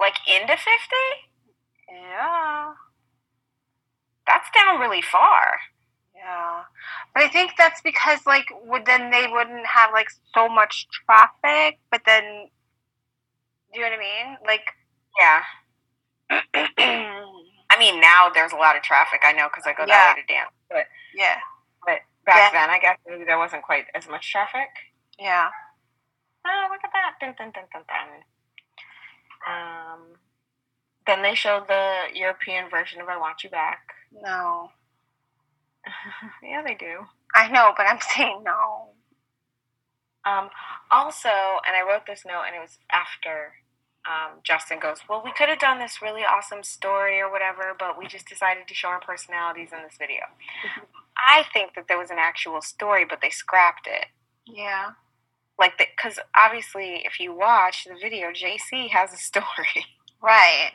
[0.01, 1.07] like into fifty?
[1.91, 2.73] Yeah.
[4.27, 5.59] That's down really far.
[6.17, 6.63] Yeah.
[7.15, 11.79] But I think that's because like would then they wouldn't have like so much traffic,
[11.91, 12.49] but then
[13.77, 14.37] do you know what I mean?
[14.47, 14.67] Like
[15.21, 15.43] Yeah.
[17.69, 19.21] I mean, now there's a lot of traffic.
[19.23, 20.51] I know because I go that way to dance.
[20.71, 21.37] But yeah.
[21.85, 22.61] but back Yeah.
[22.61, 24.69] then, I guess maybe there wasn't quite as much traffic.
[25.19, 25.51] Yeah.
[26.47, 27.15] Oh, look at that!
[27.21, 28.23] Dun, dun, dun, dun, dun.
[29.47, 30.01] Um,
[31.07, 34.71] then they showed the European version of "I Want You Back." No.
[36.43, 37.05] yeah, they do.
[37.35, 38.91] I know, but I'm saying no.
[40.25, 40.51] Um,
[40.91, 43.53] also, and I wrote this note, and it was after
[44.09, 47.99] um, Justin goes, Well, we could have done this really awesome story or whatever, but
[47.99, 50.23] we just decided to show our personalities in this video.
[51.17, 54.07] I think that there was an actual story, but they scrapped it.
[54.47, 54.91] Yeah.
[55.59, 59.87] Like, because obviously, if you watch the video, JC has a story,
[60.23, 60.73] Right.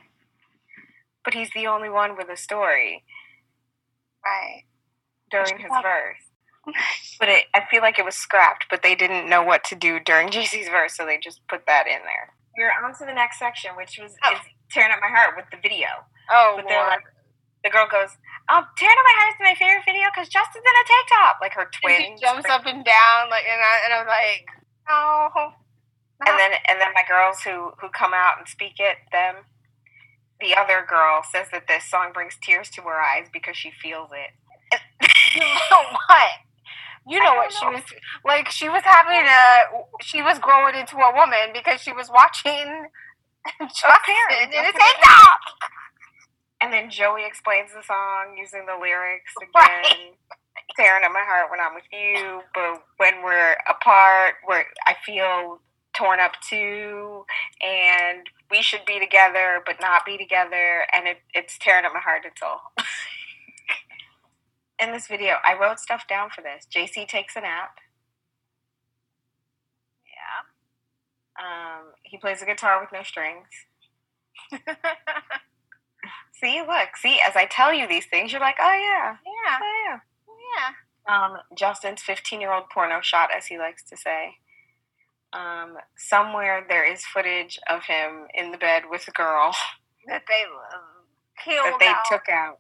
[1.24, 3.04] but he's the only one with a story
[4.26, 4.64] Right.
[5.30, 6.18] during his verse.
[7.20, 10.00] But it, I feel like it was scrapped, but they didn't know what to do
[10.00, 12.34] during JC's verse, so they just put that in there.
[12.58, 14.34] You're on to the next section, which was Oh.
[14.34, 15.88] is tearing up my heart with the video.
[16.30, 17.04] Oh, But they're like,
[17.64, 18.18] the girl goes,
[18.50, 21.38] "Oh, tearing up my heart is my favorite video because Justin's in a tank top."
[21.42, 24.46] Like her twin she jumps up and down, like, and, I, and I'm like,
[24.90, 25.54] no.
[26.28, 29.46] and then and then my girls who who come out and speak it, them.
[30.40, 34.10] The other girl says that this song brings tears to her eyes because she feels
[34.12, 34.32] it.
[36.10, 36.32] what?
[37.08, 37.72] You know what she know.
[37.74, 37.84] was
[38.26, 38.50] like?
[38.52, 39.84] She was having a.
[40.02, 42.86] She was growing into a woman because she was watching
[43.60, 45.40] Justin in tank top.
[46.62, 49.86] And then Joey explains the song using the lyrics Right.
[49.86, 50.14] again.
[50.78, 55.60] tearing up my heart when I'm with you, but when we're apart, where I feel
[55.98, 57.26] torn up too,
[57.62, 62.00] and we should be together but not be together, and it, it's tearing up my
[62.00, 62.58] heart and soul.
[64.82, 66.66] In this video, I wrote stuff down for this.
[66.76, 67.78] JC takes a nap.
[70.08, 71.46] Yeah.
[71.46, 73.46] Um, he plays a guitar with no strings.
[76.34, 79.60] see, look, see, as I tell you these things, you're like, oh yeah, yeah.
[79.62, 80.00] oh yeah.
[80.58, 80.74] Yeah.
[81.08, 84.38] Um, Justin's 15 year old porno shot, as he likes to say.
[85.32, 89.54] Um, somewhere there is footage of him in the bed with a girl
[90.08, 90.44] That they
[90.74, 91.06] um,
[91.46, 92.02] killed that they out.
[92.10, 92.58] took out.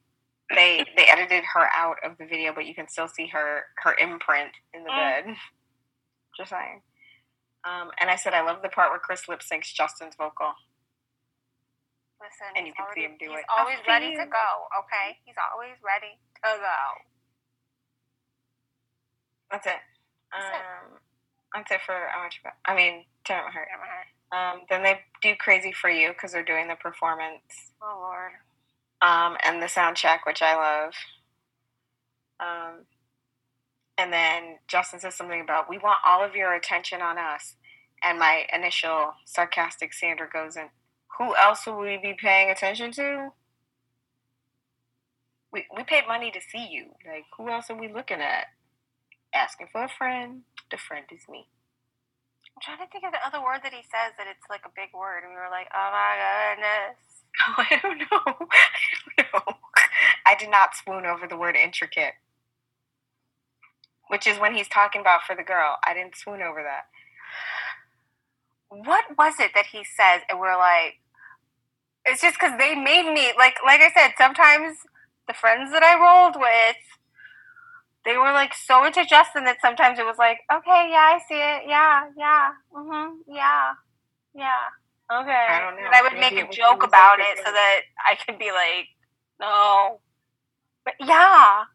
[0.56, 3.96] They they edited her out of the video, but you can still see her her
[4.02, 4.98] imprint in the Mm.
[5.26, 5.36] bed.
[6.38, 6.82] Just saying.
[7.66, 10.54] Um, and I said I love the part where Chris lip syncs Justin's vocal.
[12.22, 13.46] Listen, And you can see him do he's it.
[13.50, 14.48] He's always ready to go.
[14.86, 16.82] Okay, he's always ready to go.
[19.52, 19.82] That's it.
[20.32, 20.62] That's it.
[20.62, 21.00] Um,
[21.54, 22.58] that's it for I want you back.
[22.66, 23.68] I mean, turn my heart.
[24.32, 27.74] Um, then they do Crazy for You because they're doing the performance.
[27.82, 28.32] Oh Lord.
[29.02, 30.94] Um, and the sound check, which I love.
[32.40, 32.86] Um,
[33.98, 37.56] and then Justin says something about, we want all of your attention on us.
[38.04, 40.70] And my initial sarcastic Sandra goes in,
[41.20, 43.30] who else will we be paying attention to?
[45.54, 46.86] We, we paid money to see you.
[47.06, 48.46] Like, who else are we looking at?
[49.34, 50.44] Asking for a friend.
[50.72, 51.46] The friend is me.
[52.56, 54.76] I'm trying to think of the other word that he says that it's like a
[54.76, 57.11] big word, and we were like, oh my goodness.
[57.58, 58.08] I don't know.
[58.26, 59.54] I don't know.
[60.26, 62.14] I did not swoon over the word intricate,
[64.10, 65.78] which is when he's talking about for the girl.
[65.86, 66.86] I didn't swoon over that.
[68.70, 71.00] What was it that he says, and we're like,
[72.06, 74.78] it's just because they made me like, like I said, sometimes
[75.28, 76.78] the friends that I rolled with,
[78.06, 81.36] they were like so into Justin that sometimes it was like, okay, yeah, I see
[81.36, 83.74] it, yeah, yeah, mm-hmm, yeah,
[84.36, 84.81] yeah,
[85.12, 85.48] okay.
[85.50, 85.86] I don't know.
[85.88, 88.88] And I would Maybe make a joke about it so that I could be like,
[89.40, 90.00] no,
[90.86, 91.66] but yeah.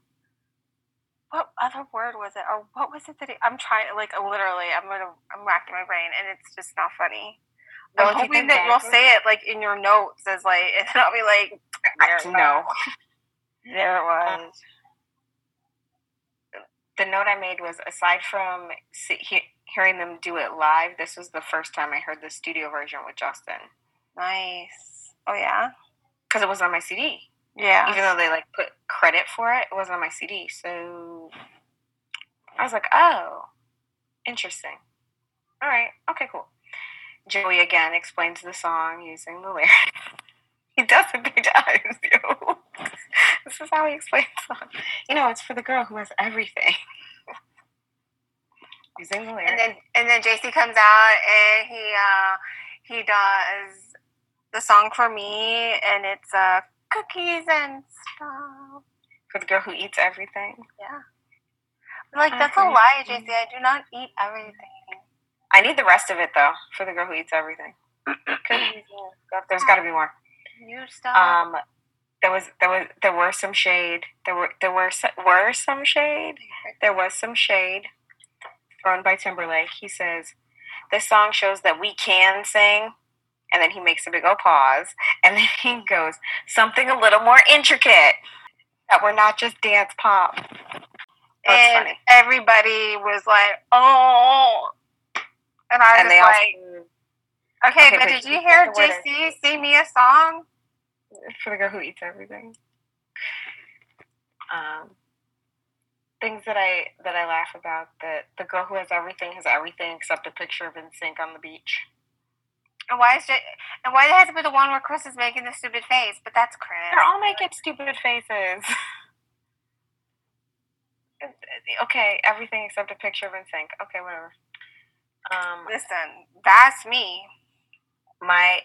[1.30, 3.86] What other word was it, or what was it that he, I'm trying?
[3.96, 7.40] Like literally, I'm gonna, I'm racking my brain, and it's just not funny.
[7.98, 10.86] I'm you hoping think that you'll say it like in your notes as like, and
[10.94, 11.60] then I'll be like,
[11.98, 12.62] there No.
[13.64, 14.52] there it was.
[16.98, 18.68] The note I made was aside from
[19.74, 23.00] hearing them do it live, this was the first time I heard the studio version
[23.06, 23.54] with Justin
[24.16, 25.12] Nice.
[25.26, 25.70] Oh yeah,
[26.28, 27.18] because it was on my CD.
[27.56, 27.90] yeah.
[27.90, 30.48] Even though they like put credit for it, it was on my CD.
[30.48, 31.30] So
[32.58, 33.42] I was like, oh,
[34.26, 34.78] interesting.
[35.62, 36.46] All right, okay, cool.
[37.28, 39.70] Joey again explains the song using the lyrics.
[40.76, 42.58] he does it big times, yo.
[43.44, 44.68] this is how he explains the song.
[45.08, 46.74] You know, it's for the girl who has everything.
[48.98, 49.50] using the lyrics.
[49.50, 52.36] And then and then JC comes out and he uh
[52.82, 53.94] he does
[54.52, 56.60] the song for me, and it's uh
[56.90, 57.82] cookies and
[58.16, 58.82] stuff.
[59.30, 60.56] for the girl who eats everything.
[60.78, 61.00] Yeah.
[62.16, 63.28] Like that's a lie, JC.
[63.28, 64.54] I do not eat everything.
[65.52, 67.74] I need the rest of it though for the girl who eats everything.
[68.06, 68.84] Cookies.
[69.50, 70.10] There's got to be more.
[70.66, 71.16] You stuff.
[71.16, 71.56] Um,
[72.22, 74.04] there was there was there were some shade.
[74.24, 74.90] There were there were
[75.24, 76.36] were some shade.
[76.80, 77.82] There was some shade
[79.02, 79.68] by Timberlake.
[79.80, 80.34] He says,
[80.90, 82.92] "This song shows that we can sing."
[83.52, 84.88] And then he makes a big old pause,
[85.22, 86.14] and then he goes,
[86.46, 88.14] "Something a little more intricate.
[88.90, 91.98] That we're not just dance pop." That's and funny.
[92.08, 94.70] everybody was like, "Oh,"
[95.70, 98.66] and I was And they just also like, "Okay, Okay, but wait, did you hear
[98.66, 100.44] said the word JC sing me a song?"
[101.42, 102.54] for the girl who eats everything.
[104.52, 104.90] Um,
[106.20, 109.96] things that I that I laugh about that the girl who has everything has everything
[109.96, 111.80] except a picture of NSYNC on the beach.
[112.88, 113.42] And why is J-
[113.84, 116.16] and why it has to be the one where Chris is making the stupid face?
[116.24, 116.78] But that's Chris.
[116.92, 118.64] They're all making stupid faces.
[121.82, 123.68] okay, everything except a picture of NSYNC.
[123.82, 124.32] Okay, whatever.
[125.30, 127.22] Um, Listen, that's me.
[128.20, 128.60] my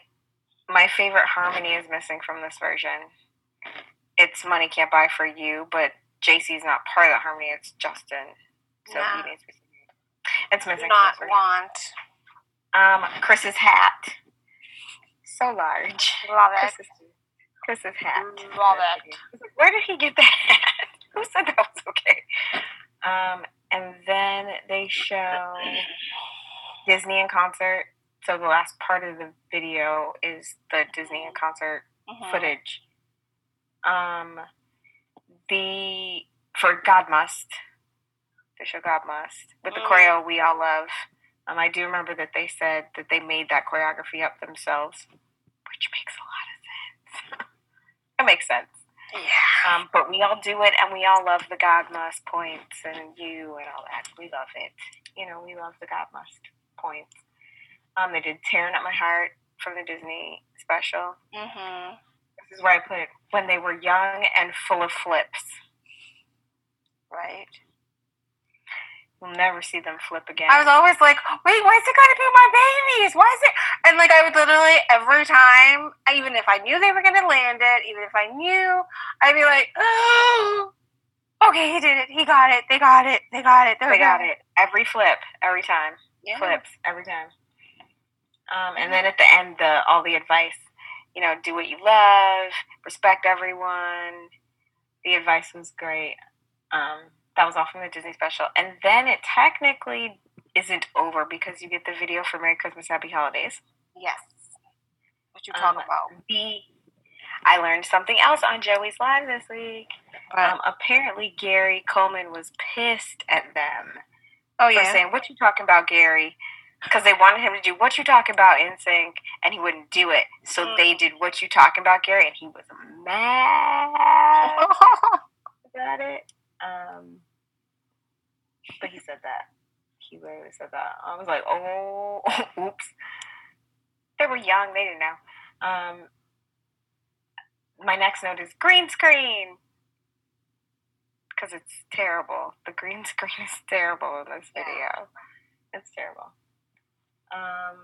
[0.70, 3.10] my favorite harmony is missing from this version.
[4.18, 5.92] It's money can't buy for you, but
[6.26, 7.48] JC's not part of the harmony.
[7.50, 8.36] It's Justin,
[8.88, 9.24] so Yeah.
[9.24, 9.54] he needs to be.
[10.52, 10.88] It's missing.
[10.88, 11.78] not want.
[12.74, 14.16] Um, Chris's hat,
[15.26, 16.14] so large.
[16.30, 16.60] Love it.
[16.60, 16.88] Chris's,
[17.66, 18.24] Chris's hat.
[18.58, 19.16] Love it.
[19.56, 20.88] Where did he get that hat?
[21.14, 22.24] Who said that was okay?
[23.04, 25.54] Um, and then they show
[26.88, 27.86] Disney in concert.
[28.24, 32.32] So the last part of the video is the Disney in concert Mhm.
[32.32, 32.82] footage.
[33.84, 34.40] Um,
[35.52, 36.22] the
[36.60, 37.48] for God Must,
[38.60, 39.88] the show God Must, with the Mm.
[39.88, 40.90] choreo we all love.
[41.48, 45.08] Um, I do remember that they said that they made that choreography up themselves,
[45.70, 46.60] which makes a lot of
[47.40, 47.48] sense.
[48.20, 48.70] it makes sense.
[49.14, 49.76] Yeah.
[49.76, 53.18] Um, but we all do it, and we all love the God Must points and
[53.18, 54.08] you and all that.
[54.18, 54.72] We love it.
[55.18, 56.40] You know, we love the God Must
[56.80, 57.16] points.
[57.98, 61.16] Um, they did "Tearing Up My Heart" from the Disney special.
[61.34, 62.00] Mhm.
[62.52, 65.40] This is where I put it when they were young and full of flips.
[67.10, 67.48] Right.
[69.22, 70.50] You'll never see them flip again.
[70.52, 71.16] I was always like,
[71.46, 73.16] wait, why is it gotta be my babies?
[73.16, 73.54] Why is it?
[73.88, 77.60] And like, I would literally every time, even if I knew they were gonna land
[77.62, 78.82] it, even if I knew,
[79.22, 80.74] I'd be like, oh,
[81.48, 82.10] okay, he did it.
[82.10, 82.66] He got it.
[82.68, 83.22] They got it.
[83.32, 83.78] They got it.
[83.80, 85.94] they got it every flip, every time.
[86.26, 86.38] Yeah.
[86.38, 87.28] Flips every time.
[88.52, 90.58] Um, and then at the end, the all the advice.
[91.16, 92.52] You know, do what you love,
[92.86, 94.30] respect everyone.
[95.04, 96.16] The advice was great.
[96.72, 97.00] Um,
[97.36, 100.20] that was all from the Disney special, and then it technically
[100.56, 103.62] isn't over because you get the video for Merry Christmas, Happy Holidays.
[104.00, 104.20] Yes.
[105.32, 106.24] What you talk Um, about?
[106.30, 106.60] The
[107.46, 109.88] I learned something else on Joey's live this week.
[110.38, 114.00] Um, apparently, Gary Coleman was pissed at them
[114.60, 114.92] oh yeah.
[114.92, 116.38] saying, "What you talking about, Gary?"
[116.84, 119.92] Because they wanted him to do "What you talking about" in sync, and he wouldn't
[119.92, 120.26] do it.
[120.44, 120.78] So Mm.
[120.78, 122.66] they did "What you talking about, Gary," and he was
[123.04, 124.68] mad
[125.76, 126.32] about it.
[126.60, 127.22] Um,
[128.80, 129.50] but he said that.
[130.00, 130.98] He literally said that.
[131.06, 132.22] I was like, "Oh,
[132.60, 132.94] oops."
[134.20, 135.68] They were young; they didn't know.
[135.68, 136.10] Um,
[137.80, 139.58] my next note is green screen
[141.30, 142.56] because it's terrible.
[142.66, 144.64] The green screen is terrible in this Yeah.
[144.64, 145.08] video.
[145.74, 146.34] It's terrible.
[147.34, 147.78] Um,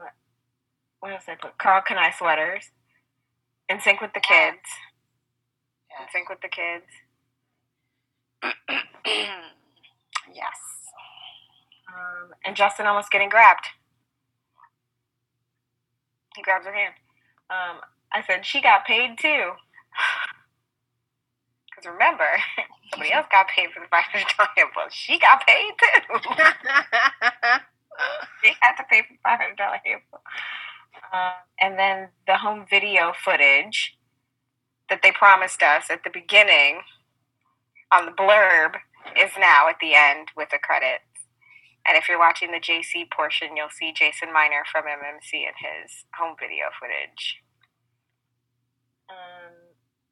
[1.00, 1.58] what else did I put?
[1.58, 2.72] Carl Kani sweaters.
[3.70, 4.56] In sync with the Yes.
[4.56, 4.70] kids.
[6.00, 6.86] In sync with the kids.
[10.34, 10.60] yes.
[11.90, 13.68] Um, and Justin almost getting grabbed.
[16.36, 16.94] He grabs her hand.
[17.50, 17.82] Um,
[18.14, 19.52] I said she got paid too.
[21.76, 22.26] Because remember,
[22.92, 26.20] somebody else got paid for the five hundred dollar Well, she got paid too.
[28.44, 29.80] they had to pay for five hundred dollar.
[31.14, 33.98] Um, and then the home video footage
[34.90, 36.82] that they promised us at the beginning
[37.92, 38.76] on the blurb
[39.18, 41.04] is now at the end with the credits.
[41.88, 46.04] And if you're watching the JC portion, you'll see Jason Miner from MMC in his
[46.20, 47.42] home video footage.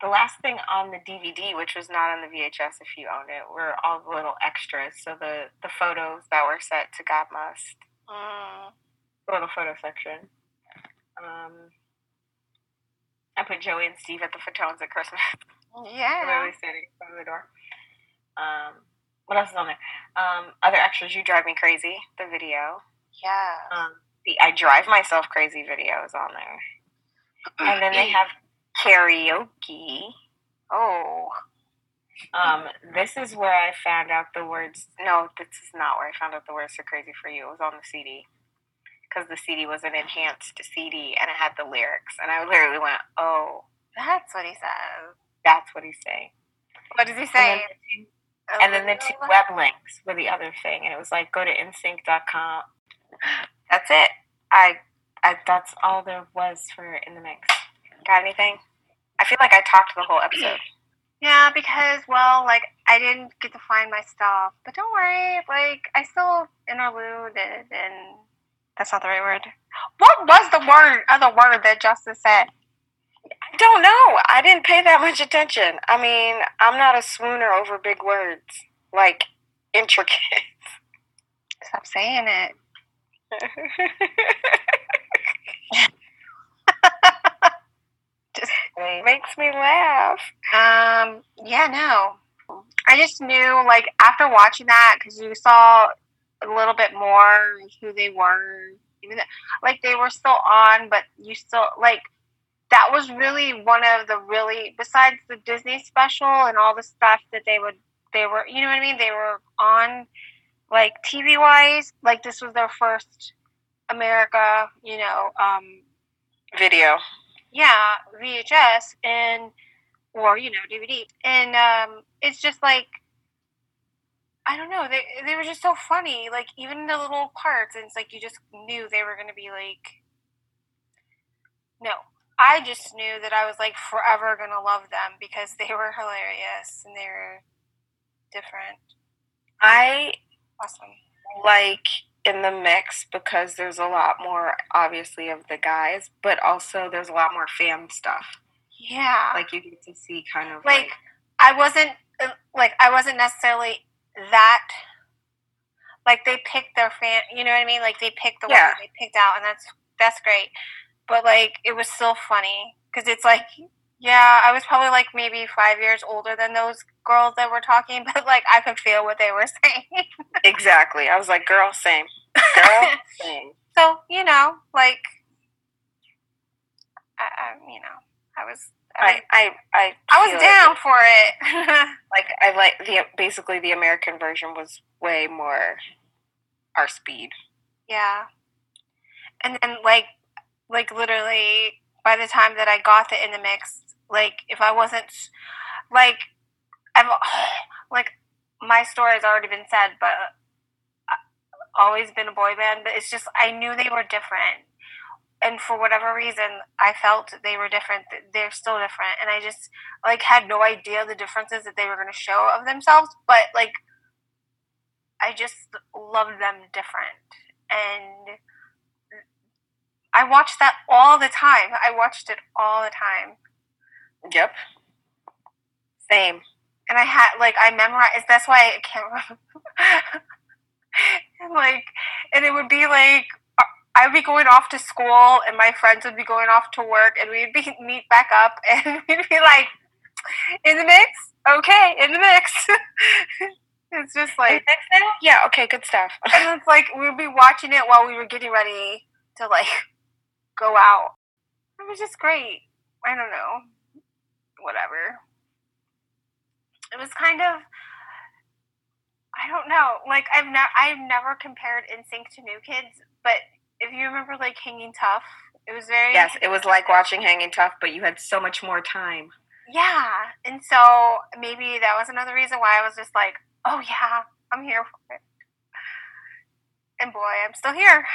[0.05, 3.33] The last thing on the DVD, which was not on the VHS if you owned
[3.33, 4.93] it, were all the little extras.
[5.01, 7.73] So the, the photos that were set to God Must,
[8.05, 8.69] Mm.
[9.25, 10.29] the little photo section.
[11.17, 11.73] Um,
[13.35, 15.21] I put Joey and Steve at the Fatones at Christmas.
[15.89, 16.21] Yeah.
[16.23, 17.49] literally standing in front of the door.
[18.37, 18.85] Um,
[19.25, 19.81] what else is on there?
[20.15, 22.77] Um, other extras, You Drive Me Crazy, the video.
[23.25, 23.57] Yeah.
[23.73, 23.91] Um,
[24.25, 26.59] the I Drive Myself Crazy video is on there.
[27.73, 28.27] And then they have
[28.83, 30.01] karaoke.
[30.71, 31.29] Oh.
[32.33, 32.65] Um,
[32.95, 34.87] this is where I found out the words.
[35.01, 37.47] No, this is not where I found out the words to Crazy for You.
[37.47, 38.25] It was on the CD.
[39.09, 42.15] Because the CD was an enhanced CD and it had the lyrics.
[42.21, 43.65] And I literally went, oh,
[43.97, 45.15] That's what he says.
[45.45, 46.31] that's what he's saying.
[46.95, 47.47] What does he And say?
[47.47, 48.07] then the
[48.61, 51.45] and then the two web links were the other thing and it was like go
[51.45, 52.63] to insync.com
[53.71, 54.09] that's it
[54.51, 54.77] I,
[55.23, 57.47] I that's all there was for in the mix
[58.05, 58.57] got anything
[59.19, 60.59] i feel like i talked the whole episode
[61.21, 65.81] Yeah, because well, like I didn't get to find my stuff, but don't worry, like
[65.95, 68.19] I still interluded, and
[68.77, 69.41] that's not the right word.
[69.97, 71.03] What was the word?
[71.09, 72.47] Other word that Justin said?
[73.53, 77.51] i don't know i didn't pay that much attention i mean i'm not a swooner
[77.59, 78.43] over big words
[78.93, 79.23] like
[79.73, 80.19] intricate
[81.67, 82.51] Stop saying it.
[88.77, 90.19] Makes me laugh
[90.53, 91.21] Um.
[91.43, 91.67] Yeah.
[91.67, 92.57] No.
[92.87, 95.87] I just knew, like, after watching that, because you saw
[96.43, 98.73] a little bit more who they were,
[99.03, 99.23] even though,
[99.63, 102.01] like they were still on, but you still like
[102.71, 107.21] that was really one of the really besides the Disney special and all the stuff
[107.31, 107.75] that they would
[108.13, 110.07] they were you know what I mean they were on
[110.71, 113.33] like TV wise like this was their first
[113.89, 115.81] America you know um
[116.57, 116.97] video
[117.55, 119.51] yeah VHS and
[120.13, 122.87] or you know DVD and um it's just like
[124.47, 127.85] I don't know they they were just so funny like even the little parts and
[127.85, 130.03] it's like you just knew they were gonna be like
[131.81, 131.91] no
[132.37, 136.83] I just knew that I was like forever gonna love them because they were hilarious
[136.85, 137.43] and they were
[138.33, 138.79] different.
[139.61, 140.13] I
[140.61, 140.95] Awesome.
[141.45, 141.85] like
[142.25, 147.09] in the mix because there's a lot more, obviously, of the guys, but also there's
[147.09, 148.25] a lot more fam stuff.
[148.79, 149.31] Yeah.
[149.33, 150.91] Like you get to see kind of like like,
[151.39, 151.91] I wasn't
[152.21, 153.77] uh, like I wasn't necessarily
[154.31, 154.67] that
[156.05, 158.55] like they picked their fan you know what I mean like they picked the one
[158.57, 158.67] Yeah.
[158.69, 159.65] that they picked out and that's
[159.99, 160.49] that's great
[161.07, 163.41] but like it was still funny because it's like
[163.99, 168.05] yeah I was probably like maybe five years older than those girls that were talking
[168.13, 170.05] but like I could feel what they were saying
[170.43, 171.07] exactly.
[171.07, 172.05] I was like, girl, same,
[172.55, 172.89] girl,
[173.21, 173.51] same.
[173.77, 174.99] so you know like
[177.19, 177.97] I, I you know
[178.37, 183.05] I was I, I I I, I was down for it Like I like the
[183.17, 185.77] basically the American version was way more
[186.77, 187.29] our speed.
[187.89, 188.23] Yeah.
[189.43, 190.05] And then like
[190.69, 191.73] like literally
[192.03, 195.11] by the time that I got the in the mix, like if I wasn't
[195.91, 196.19] like
[196.95, 197.07] I've
[197.91, 198.11] like
[198.61, 200.09] my story has already been said, but
[201.09, 204.67] I've always been a boy band, but it's just I knew they were different.
[205.43, 208.05] And for whatever reason, I felt they were different.
[208.33, 209.69] They're still different, and I just
[210.05, 213.09] like had no idea the differences that they were going to show of themselves.
[213.27, 213.73] But like,
[215.21, 215.55] I just
[215.95, 217.19] loved them different,
[217.71, 218.39] and
[220.13, 221.71] I watched that all the time.
[221.85, 223.37] I watched it all the time,
[224.33, 224.51] Yep.
[226.11, 226.41] Same.
[226.89, 228.25] And I had like I memorized.
[228.27, 229.39] That's why I can't remember.
[231.41, 231.85] and like,
[232.33, 233.25] and it would be like
[233.95, 236.81] I would be going off to school, and my friends would be going off to
[236.81, 238.55] work, and we'd be meet back up,
[238.85, 239.67] and we'd be like,
[240.65, 241.11] "In the mix,
[241.49, 242.51] okay, in the mix."
[243.91, 244.65] it's just like?
[245.21, 245.39] Yeah.
[245.47, 245.67] Okay.
[245.67, 246.11] Good stuff.
[246.33, 249.05] and it's like we'd be watching it while we were getting ready
[249.37, 249.67] to like
[250.59, 251.15] go out.
[251.79, 252.61] It was just great.
[253.05, 253.61] I don't know,
[254.61, 255.19] whatever.
[256.95, 257.59] It was kind of.
[259.35, 259.99] I don't know.
[260.07, 263.43] Like I've never, I've never compared NSYNC to New Kids, but
[263.81, 265.23] if you remember, like Hanging Tough,
[265.67, 268.63] it was very yes, it was like watching Hanging Tough, but you had so much
[268.63, 269.29] more time.
[269.67, 273.35] Yeah, and so maybe that was another reason why I was just like,
[273.65, 274.23] oh yeah,
[274.53, 275.21] I'm here for it.
[277.01, 278.05] And boy, I'm still here.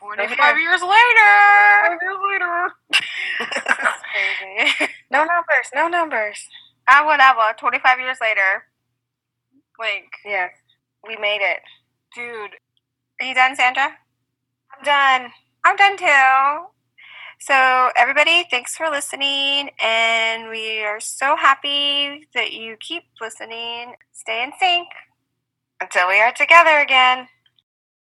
[0.00, 1.98] Twenty five years later.
[2.00, 2.72] years later.
[3.38, 4.92] That's crazy.
[5.10, 5.68] no numbers.
[5.74, 6.48] No numbers.
[6.88, 7.54] Ah, whatever.
[7.58, 8.64] Twenty five years later.
[9.78, 10.50] Like, Yes,
[11.06, 11.60] we made it.
[12.14, 12.52] dude,
[13.20, 13.96] are you done, Sandra?
[14.76, 15.32] I'm done.
[15.64, 16.66] I'm done too.
[17.40, 23.94] So, everybody, thanks for listening, and we are so happy that you keep listening.
[24.12, 24.88] Stay in sync.
[25.80, 27.26] Until we are together again.